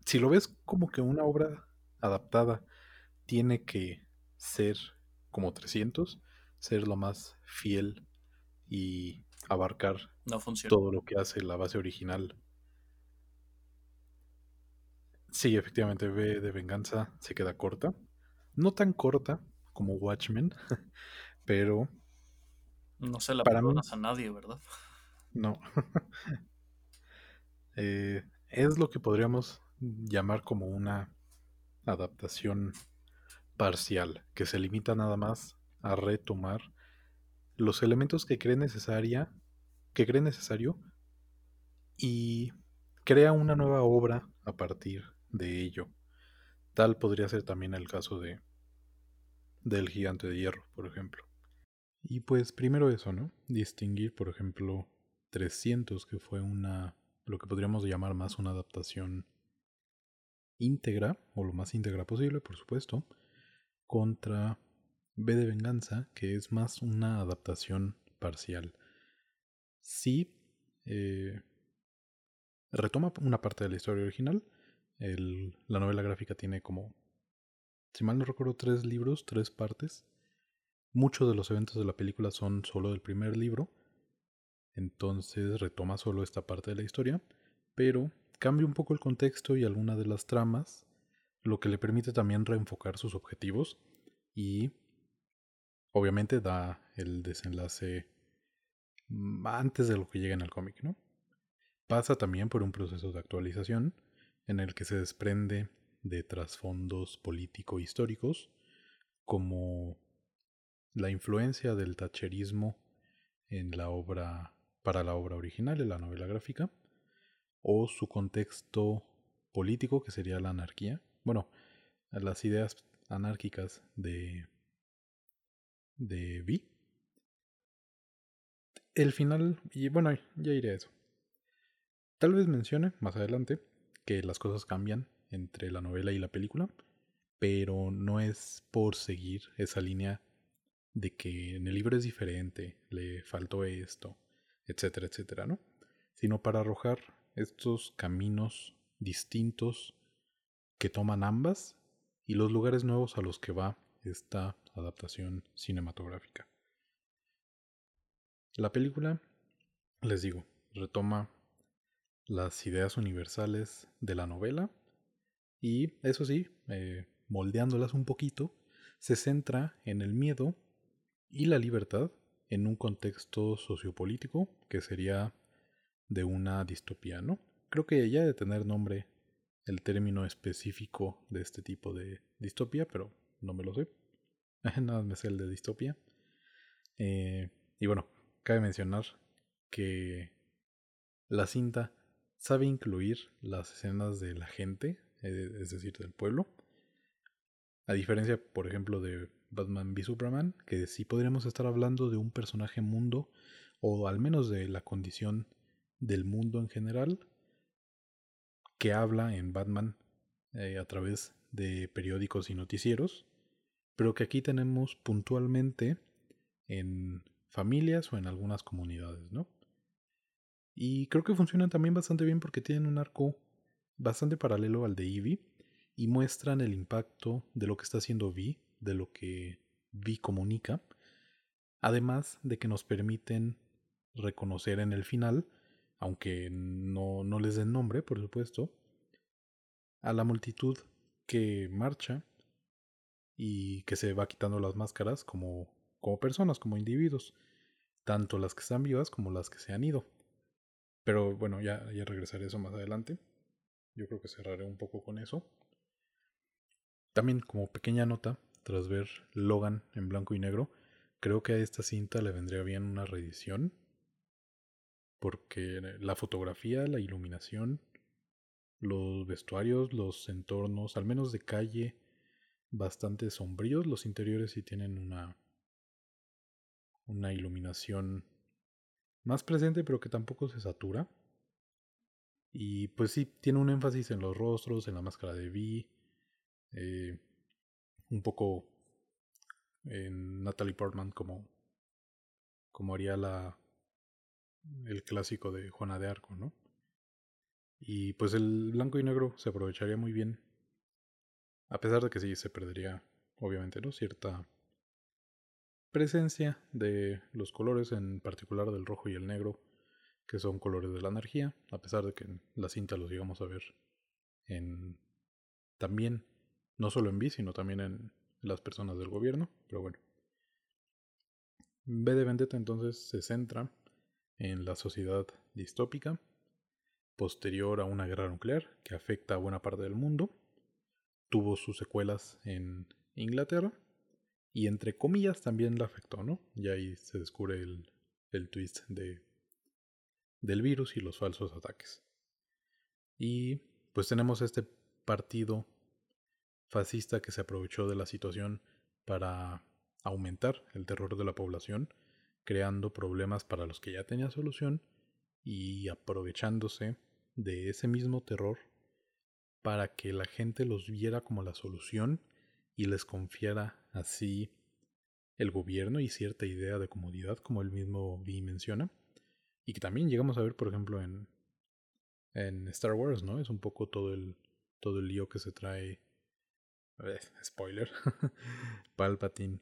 si 0.05 0.19
lo 0.19 0.29
ves 0.29 0.47
como 0.65 0.89
que 0.89 1.01
una 1.01 1.23
obra 1.23 1.67
adaptada 1.99 2.63
tiene 3.25 3.63
que 3.63 4.05
ser 4.37 4.77
como 5.31 5.53
300, 5.53 6.21
ser 6.59 6.87
lo 6.87 6.95
más 6.95 7.37
fiel 7.45 8.05
y 8.67 9.23
abarcar 9.49 9.97
No 10.25 10.39
todo 10.69 10.91
lo 10.91 11.03
que 11.03 11.17
hace 11.17 11.41
la 11.41 11.55
base 11.55 11.77
original. 11.77 12.35
Sí, 15.31 15.55
efectivamente, 15.55 16.07
V 16.09 16.39
de 16.41 16.51
Venganza 16.51 17.13
se 17.19 17.33
queda 17.33 17.55
corta. 17.57 17.93
No 18.55 18.73
tan 18.73 18.93
corta 18.93 19.39
como 19.73 19.93
Watchmen, 19.95 20.53
pero 21.45 21.87
No 22.99 23.19
se 23.19 23.33
la 23.33 23.43
Para 23.43 23.61
mí- 23.61 23.67
perdonas 23.67 23.93
a 23.93 23.95
nadie, 23.95 24.29
¿verdad? 24.29 24.59
no. 25.33 25.59
Eh, 27.77 28.23
es 28.49 28.77
lo 28.77 28.89
que 28.89 28.99
podríamos 28.99 29.61
llamar 29.79 30.43
como 30.43 30.67
una 30.67 31.09
adaptación 31.85 32.73
parcial, 33.55 34.25
que 34.33 34.45
se 34.45 34.59
limita 34.59 34.93
nada 34.93 35.15
más 35.15 35.57
a 35.81 35.95
retomar 35.95 36.59
los 37.55 37.81
elementos 37.81 38.25
que 38.25 38.37
cree 38.37 38.57
necesaria, 38.57 39.31
que 39.93 40.05
cree 40.05 40.21
necesario 40.21 40.77
y 41.97 42.51
crea 43.05 43.31
una 43.31 43.55
nueva 43.55 43.83
obra 43.83 44.27
a 44.43 44.53
partir 44.57 45.03
de 45.31 45.61
ello. 45.61 45.89
Tal 46.73 46.97
podría 46.97 47.27
ser 47.27 47.43
también 47.43 47.73
el 47.73 47.87
caso 47.87 48.19
de 48.19 48.39
del 49.63 49.89
gigante 49.89 50.27
de 50.27 50.37
hierro, 50.37 50.65
por 50.75 50.87
ejemplo. 50.87 51.23
Y 52.03 52.21
pues 52.21 52.51
primero 52.51 52.89
eso, 52.89 53.13
¿no? 53.13 53.31
Distinguir, 53.47 54.15
por 54.15 54.27
ejemplo, 54.29 54.89
300, 55.29 56.05
que 56.05 56.19
fue 56.19 56.41
una, 56.41 56.95
lo 57.25 57.37
que 57.37 57.47
podríamos 57.47 57.83
llamar 57.85 58.13
más 58.13 58.39
una 58.39 58.51
adaptación 58.51 59.25
íntegra, 60.57 61.17
o 61.33 61.43
lo 61.43 61.53
más 61.53 61.73
íntegra 61.73 62.05
posible, 62.05 62.41
por 62.41 62.55
supuesto, 62.55 63.05
contra 63.87 64.57
B 65.15 65.35
de 65.35 65.45
Venganza, 65.45 66.07
que 66.13 66.35
es 66.35 66.51
más 66.51 66.81
una 66.81 67.19
adaptación 67.19 67.95
parcial. 68.19 68.73
Sí, 69.81 70.33
eh, 70.85 71.41
retoma 72.71 73.13
una 73.21 73.41
parte 73.41 73.63
de 73.63 73.69
la 73.71 73.75
historia 73.75 74.03
original. 74.03 74.43
La 75.01 75.79
novela 75.79 76.03
gráfica 76.03 76.35
tiene 76.35 76.61
como, 76.61 76.93
si 77.91 78.03
mal 78.03 78.19
no 78.19 78.25
recuerdo, 78.25 78.53
tres 78.53 78.85
libros, 78.85 79.25
tres 79.25 79.49
partes. 79.49 80.05
Muchos 80.93 81.27
de 81.27 81.33
los 81.33 81.49
eventos 81.49 81.75
de 81.75 81.85
la 81.85 81.97
película 81.97 82.29
son 82.29 82.63
solo 82.65 82.91
del 82.91 83.01
primer 83.01 83.35
libro. 83.35 83.67
Entonces 84.75 85.59
retoma 85.59 85.97
solo 85.97 86.21
esta 86.21 86.45
parte 86.45 86.69
de 86.69 86.75
la 86.75 86.83
historia. 86.83 87.19
Pero 87.73 88.11
cambia 88.37 88.67
un 88.67 88.75
poco 88.75 88.93
el 88.93 88.99
contexto 88.99 89.57
y 89.57 89.63
alguna 89.63 89.95
de 89.95 90.05
las 90.05 90.27
tramas. 90.27 90.85
Lo 91.43 91.59
que 91.59 91.69
le 91.69 91.79
permite 91.79 92.13
también 92.13 92.45
reenfocar 92.45 92.99
sus 92.99 93.15
objetivos. 93.15 93.79
Y 94.35 94.71
obviamente 95.93 96.41
da 96.41 96.79
el 96.93 97.23
desenlace 97.23 98.05
antes 99.45 99.87
de 99.87 99.97
lo 99.97 100.07
que 100.07 100.19
llega 100.19 100.35
en 100.35 100.41
el 100.41 100.51
cómic, 100.51 100.83
¿no? 100.83 100.95
Pasa 101.87 102.15
también 102.15 102.49
por 102.49 102.61
un 102.61 102.71
proceso 102.71 103.11
de 103.11 103.19
actualización 103.19 103.95
en 104.51 104.59
el 104.59 104.75
que 104.75 104.83
se 104.85 104.97
desprende 104.97 105.69
de 106.03 106.23
trasfondos 106.23 107.17
político-históricos 107.17 108.49
como 109.23 109.97
la 110.93 111.09
influencia 111.09 111.73
del 111.73 111.95
tacherismo 111.95 112.77
en 113.49 113.71
la 113.71 113.89
obra 113.89 114.53
para 114.83 115.03
la 115.03 115.15
obra 115.15 115.37
original, 115.37 115.79
en 115.79 115.87
la 115.87 115.99
novela 115.99 116.27
gráfica, 116.27 116.69
o 117.61 117.87
su 117.87 118.07
contexto 118.07 119.05
político, 119.53 120.03
que 120.03 120.11
sería 120.11 120.39
la 120.41 120.49
anarquía. 120.49 120.99
Bueno, 121.23 121.47
las 122.11 122.43
ideas 122.43 122.75
anárquicas 123.07 123.81
de 123.95 124.47
de 125.95 126.41
Vi. 126.41 126.67
El 128.95 129.13
final, 129.13 129.57
y 129.73 129.87
bueno, 129.87 130.11
ya 130.35 130.51
iré 130.51 130.71
a 130.71 130.75
eso. 130.75 130.89
Tal 132.17 132.33
vez 132.33 132.47
mencione 132.47 132.91
más 132.99 133.15
adelante 133.15 133.70
que 134.05 134.21
las 134.23 134.39
cosas 134.39 134.65
cambian 134.65 135.07
entre 135.29 135.71
la 135.71 135.81
novela 135.81 136.11
y 136.11 136.19
la 136.19 136.27
película, 136.27 136.69
pero 137.39 137.91
no 137.91 138.19
es 138.19 138.63
por 138.71 138.95
seguir 138.95 139.43
esa 139.57 139.81
línea 139.81 140.21
de 140.93 141.15
que 141.15 141.55
en 141.55 141.67
el 141.67 141.75
libro 141.75 141.97
es 141.97 142.03
diferente, 142.03 142.77
le 142.89 143.23
faltó 143.23 143.63
esto, 143.63 144.17
etcétera, 144.67 145.07
etcétera, 145.07 145.47
¿no? 145.47 145.59
Sino 146.15 146.41
para 146.41 146.59
arrojar 146.59 146.99
estos 147.35 147.93
caminos 147.95 148.75
distintos 148.99 149.93
que 150.77 150.89
toman 150.89 151.23
ambas 151.23 151.75
y 152.27 152.35
los 152.35 152.51
lugares 152.51 152.83
nuevos 152.83 153.17
a 153.17 153.21
los 153.21 153.39
que 153.39 153.51
va 153.51 153.77
esta 154.03 154.55
adaptación 154.73 155.43
cinematográfica. 155.55 156.47
La 158.55 158.71
película, 158.71 159.21
les 160.01 160.21
digo, 160.21 160.45
retoma 160.73 161.29
las 162.31 162.65
ideas 162.65 162.95
universales 162.95 163.87
de 163.99 164.15
la 164.15 164.25
novela 164.25 164.69
y, 165.59 165.93
eso 166.01 166.23
sí, 166.23 166.47
eh, 166.69 167.05
moldeándolas 167.27 167.93
un 167.93 168.05
poquito, 168.05 168.55
se 168.99 169.17
centra 169.17 169.75
en 169.83 170.01
el 170.01 170.13
miedo 170.13 170.55
y 171.29 171.45
la 171.45 171.59
libertad 171.59 172.09
en 172.49 172.67
un 172.67 172.77
contexto 172.77 173.57
sociopolítico 173.57 174.47
que 174.69 174.79
sería 174.79 175.33
de 176.07 176.23
una 176.23 176.63
distopía, 176.63 177.21
¿no? 177.21 177.37
Creo 177.69 177.85
que 177.85 178.09
ya 178.09 178.23
de 178.23 178.33
tener 178.33 178.65
nombre 178.65 179.07
el 179.65 179.81
término 179.81 180.25
específico 180.25 181.21
de 181.29 181.41
este 181.41 181.61
tipo 181.61 181.93
de 181.93 182.21
distopía, 182.39 182.87
pero 182.87 183.11
no 183.41 183.53
me 183.53 183.63
lo 183.63 183.73
sé. 183.73 183.89
Nada 184.81 185.03
me 185.03 185.17
sé 185.17 185.27
el 185.27 185.37
de 185.37 185.49
distopía. 185.49 185.97
Eh, 186.97 187.49
y 187.79 187.87
bueno, 187.87 188.07
cabe 188.43 188.61
mencionar 188.61 189.05
que 189.69 190.31
la 191.27 191.45
cinta 191.45 191.91
sabe 192.41 192.65
incluir 192.65 193.29
las 193.41 193.71
escenas 193.71 194.19
de 194.19 194.33
la 194.33 194.47
gente, 194.47 194.99
eh, 195.21 195.51
es 195.61 195.69
decir, 195.69 195.95
del 195.97 196.11
pueblo. 196.11 196.47
A 197.85 197.93
diferencia, 197.93 198.41
por 198.51 198.67
ejemplo, 198.67 198.99
de 198.99 199.29
Batman 199.51 199.93
v 199.93 200.03
Superman, 200.03 200.55
que 200.65 200.87
sí 200.87 201.05
podríamos 201.05 201.45
estar 201.45 201.67
hablando 201.67 202.09
de 202.09 202.17
un 202.17 202.31
personaje 202.31 202.81
mundo, 202.81 203.29
o 203.79 204.07
al 204.07 204.19
menos 204.19 204.49
de 204.49 204.67
la 204.67 204.81
condición 204.81 205.45
del 205.99 206.25
mundo 206.25 206.59
en 206.59 206.67
general, 206.67 207.19
que 208.79 208.91
habla 208.91 209.35
en 209.35 209.53
Batman 209.53 209.95
eh, 210.53 210.79
a 210.79 210.85
través 210.85 211.35
de 211.51 211.87
periódicos 211.89 212.49
y 212.49 212.55
noticieros, 212.55 213.27
pero 213.95 214.15
que 214.15 214.23
aquí 214.23 214.41
tenemos 214.41 214.95
puntualmente 214.95 215.97
en 216.67 217.21
familias 217.49 218.11
o 218.11 218.17
en 218.17 218.25
algunas 218.25 218.63
comunidades, 218.63 219.31
¿no? 219.31 219.45
Y 220.75 221.07
creo 221.07 221.23
que 221.23 221.35
funcionan 221.35 221.69
también 221.69 221.93
bastante 221.93 222.25
bien 222.25 222.39
porque 222.39 222.61
tienen 222.61 222.85
un 222.85 222.97
arco 222.97 223.37
bastante 223.97 224.37
paralelo 224.37 224.85
al 224.85 224.95
de 224.95 225.05
Eevee 225.05 225.39
y 225.95 226.07
muestran 226.07 226.61
el 226.61 226.73
impacto 226.73 227.43
de 227.53 227.67
lo 227.67 227.77
que 227.77 227.83
está 227.83 227.97
haciendo 227.99 228.31
Vi, 228.31 228.59
de 228.79 228.93
lo 228.93 229.11
que 229.11 229.59
Vi 229.91 230.17
comunica, 230.17 230.81
además 231.81 232.39
de 232.43 232.57
que 232.57 232.67
nos 232.67 232.83
permiten 232.83 233.57
reconocer 234.15 234.79
en 234.79 234.93
el 234.93 235.03
final, 235.03 235.45
aunque 235.99 236.49
no, 236.51 237.23
no 237.23 237.39
les 237.39 237.55
den 237.55 237.71
nombre, 237.71 238.01
por 238.01 238.19
supuesto, 238.19 238.71
a 240.01 240.13
la 240.13 240.23
multitud 240.23 240.77
que 241.25 241.69
marcha 241.71 242.23
y 243.37 243.83
que 243.83 243.95
se 243.95 244.13
va 244.13 244.27
quitando 244.27 244.59
las 244.59 244.75
máscaras 244.75 245.23
como, 245.23 245.67
como 245.99 246.19
personas, 246.19 246.59
como 246.59 246.77
individuos, 246.77 247.33
tanto 248.03 248.39
las 248.39 248.55
que 248.55 248.61
están 248.61 248.83
vivas 248.83 249.09
como 249.09 249.31
las 249.31 249.49
que 249.49 249.59
se 249.59 249.73
han 249.73 249.83
ido. 249.83 250.05
Pero 251.03 251.35
bueno, 251.35 251.61
ya, 251.61 251.91
ya 251.91 252.05
regresaré 252.05 252.45
a 252.45 252.47
eso 252.47 252.59
más 252.59 252.73
adelante. 252.73 253.17
Yo 253.95 254.07
creo 254.07 254.21
que 254.21 254.27
cerraré 254.27 254.63
un 254.63 254.77
poco 254.77 255.03
con 255.03 255.17
eso. 255.17 255.45
También 257.13 257.39
como 257.39 257.71
pequeña 257.71 258.05
nota, 258.05 258.39
tras 258.63 258.87
ver 258.87 259.09
Logan 259.33 259.83
en 259.93 260.07
blanco 260.09 260.33
y 260.33 260.39
negro, 260.39 260.69
creo 261.19 261.43
que 261.43 261.53
a 261.53 261.57
esta 261.57 261.83
cinta 261.83 262.21
le 262.21 262.31
vendría 262.31 262.63
bien 262.63 262.83
una 262.83 263.05
reedición. 263.05 263.73
Porque 265.19 265.81
la 265.99 266.15
fotografía, 266.15 266.87
la 266.87 266.99
iluminación, 266.99 267.79
los 268.79 269.27
vestuarios, 269.27 269.93
los 269.93 270.27
entornos, 270.29 270.97
al 270.97 271.05
menos 271.05 271.31
de 271.31 271.39
calle, 271.39 271.95
bastante 272.71 273.29
sombríos. 273.29 273.85
Los 273.85 274.05
interiores 274.05 274.51
sí 274.51 274.63
tienen 274.63 274.97
una, 274.97 275.37
una 277.05 277.33
iluminación 277.33 278.23
más 279.23 279.43
presente, 279.43 279.83
pero 279.83 279.99
que 279.99 280.09
tampoco 280.09 280.47
se 280.47 280.59
satura. 280.59 281.07
Y 282.53 282.89
pues 282.89 283.11
sí, 283.11 283.25
tiene 283.25 283.59
un 283.59 283.69
énfasis 283.69 284.11
en 284.11 284.19
los 284.19 284.35
rostros, 284.35 284.87
en 284.87 284.95
la 284.95 285.01
máscara 285.01 285.33
de 285.33 285.49
Vi, 285.49 285.89
eh, 286.73 287.17
un 288.09 288.21
poco 288.21 288.65
en 289.85 290.43
Natalie 290.43 290.73
Portman 290.73 291.11
como, 291.11 291.47
como 292.71 292.93
haría 292.93 293.15
la, 293.15 293.57
el 294.85 295.03
clásico 295.03 295.51
de 295.51 295.69
Juana 295.69 295.97
de 295.99 296.07
Arco, 296.07 296.35
¿no? 296.35 296.53
Y 297.79 298.13
pues 298.13 298.33
el 298.33 298.71
blanco 298.71 298.99
y 298.99 299.03
negro 299.03 299.33
se 299.37 299.49
aprovecharía 299.49 299.97
muy 299.97 300.11
bien. 300.11 300.39
A 301.69 301.79
pesar 301.79 302.03
de 302.03 302.09
que 302.09 302.19
sí 302.19 302.35
se 302.35 302.49
perdería, 302.49 303.03
obviamente, 303.39 303.81
¿no? 303.81 303.91
Cierta 303.91 304.45
presencia 305.91 306.57
de 306.71 307.21
los 307.33 307.51
colores, 307.51 307.91
en 307.91 308.19
particular 308.19 308.71
del 308.71 308.85
rojo 308.85 309.09
y 309.09 309.15
el 309.15 309.27
negro, 309.27 309.59
que 310.27 310.39
son 310.39 310.59
colores 310.59 310.93
de 310.93 311.01
la 311.01 311.09
energía, 311.09 311.53
a 311.71 311.77
pesar 311.77 312.05
de 312.05 312.13
que 312.13 312.23
en 312.23 312.41
la 312.55 312.69
cinta 312.69 312.97
los 312.97 313.11
llegamos 313.11 313.41
a 313.41 313.45
ver 313.45 313.61
en 314.47 314.97
también, 315.77 316.23
no 316.77 316.89
solo 316.89 317.09
en 317.09 317.19
B, 317.19 317.29
sino 317.29 317.53
también 317.53 317.79
en 317.79 318.11
las 318.41 318.61
personas 318.61 318.97
del 318.97 319.09
gobierno, 319.09 319.49
pero 319.67 319.81
bueno. 319.81 319.97
B 321.85 322.13
de 322.13 322.23
Vendetta 322.23 322.55
entonces 322.55 323.09
se 323.09 323.21
centra 323.21 323.69
en 324.37 324.63
la 324.63 324.75
sociedad 324.75 325.25
distópica 325.53 326.19
posterior 327.15 327.81
a 327.81 327.85
una 327.85 328.05
guerra 328.07 328.29
nuclear 328.29 328.67
que 328.83 328.95
afecta 328.95 329.33
a 329.33 329.37
buena 329.37 329.61
parte 329.61 329.83
del 329.83 329.95
mundo. 329.95 330.29
Tuvo 331.29 331.55
sus 331.55 331.77
secuelas 331.77 332.39
en 332.43 332.87
Inglaterra 333.15 333.73
y 334.53 334.67
entre 334.67 334.97
comillas 334.97 335.41
también 335.41 335.77
la 335.77 335.85
afectó, 335.85 336.23
¿no? 336.23 336.39
Y 336.55 336.67
ahí 336.69 336.95
se 336.95 337.19
descubre 337.19 337.55
el, 337.61 337.89
el 338.31 338.49
twist 338.49 338.81
de, 338.87 339.21
del 340.41 340.61
virus 340.61 340.97
y 340.97 341.01
los 341.01 341.17
falsos 341.17 341.53
ataques. 341.53 342.03
Y 343.17 343.61
pues 343.93 344.07
tenemos 344.07 344.41
este 344.41 344.67
partido 345.05 345.67
fascista 346.67 347.21
que 347.21 347.31
se 347.31 347.41
aprovechó 347.41 347.87
de 347.87 347.95
la 347.95 348.05
situación 348.05 348.61
para 349.05 349.63
aumentar 350.03 350.63
el 350.73 350.85
terror 350.85 351.17
de 351.17 351.25
la 351.25 351.35
población, 351.35 351.93
creando 352.43 352.93
problemas 352.93 353.43
para 353.43 353.65
los 353.65 353.79
que 353.79 353.93
ya 353.93 354.03
tenía 354.03 354.31
solución 354.31 354.81
y 355.43 355.89
aprovechándose 355.89 356.97
de 357.35 357.69
ese 357.69 357.87
mismo 357.87 358.21
terror 358.21 358.59
para 359.61 359.89
que 359.89 360.11
la 360.13 360.25
gente 360.25 360.65
los 360.65 360.89
viera 360.89 361.21
como 361.21 361.43
la 361.43 361.53
solución 361.53 362.21
y 362.75 362.85
les 362.85 363.05
confiara 363.05 363.80
así 363.91 364.51
el 365.37 365.51
gobierno 365.51 365.99
y 365.99 366.09
cierta 366.09 366.45
idea 366.45 366.77
de 366.77 366.87
comodidad, 366.87 367.37
como 367.37 367.61
el 367.61 367.71
mismo 367.71 368.19
Vi 368.23 368.41
menciona. 368.41 368.89
Y 369.65 369.73
que 369.73 369.79
también 369.79 370.09
llegamos 370.09 370.37
a 370.37 370.41
ver, 370.41 370.55
por 370.55 370.67
ejemplo, 370.67 371.01
en, 371.01 371.27
en 372.33 372.67
Star 372.69 372.93
Wars, 372.93 373.23
¿no? 373.23 373.39
Es 373.39 373.49
un 373.49 373.59
poco 373.59 373.87
todo 373.87 374.13
el, 374.13 374.35
todo 374.79 374.99
el 374.99 375.07
lío 375.07 375.29
que 375.29 375.39
se 375.39 375.51
trae. 375.51 375.99
Eh, 377.03 377.19
spoiler. 377.43 377.89
Palpatine 378.95 379.59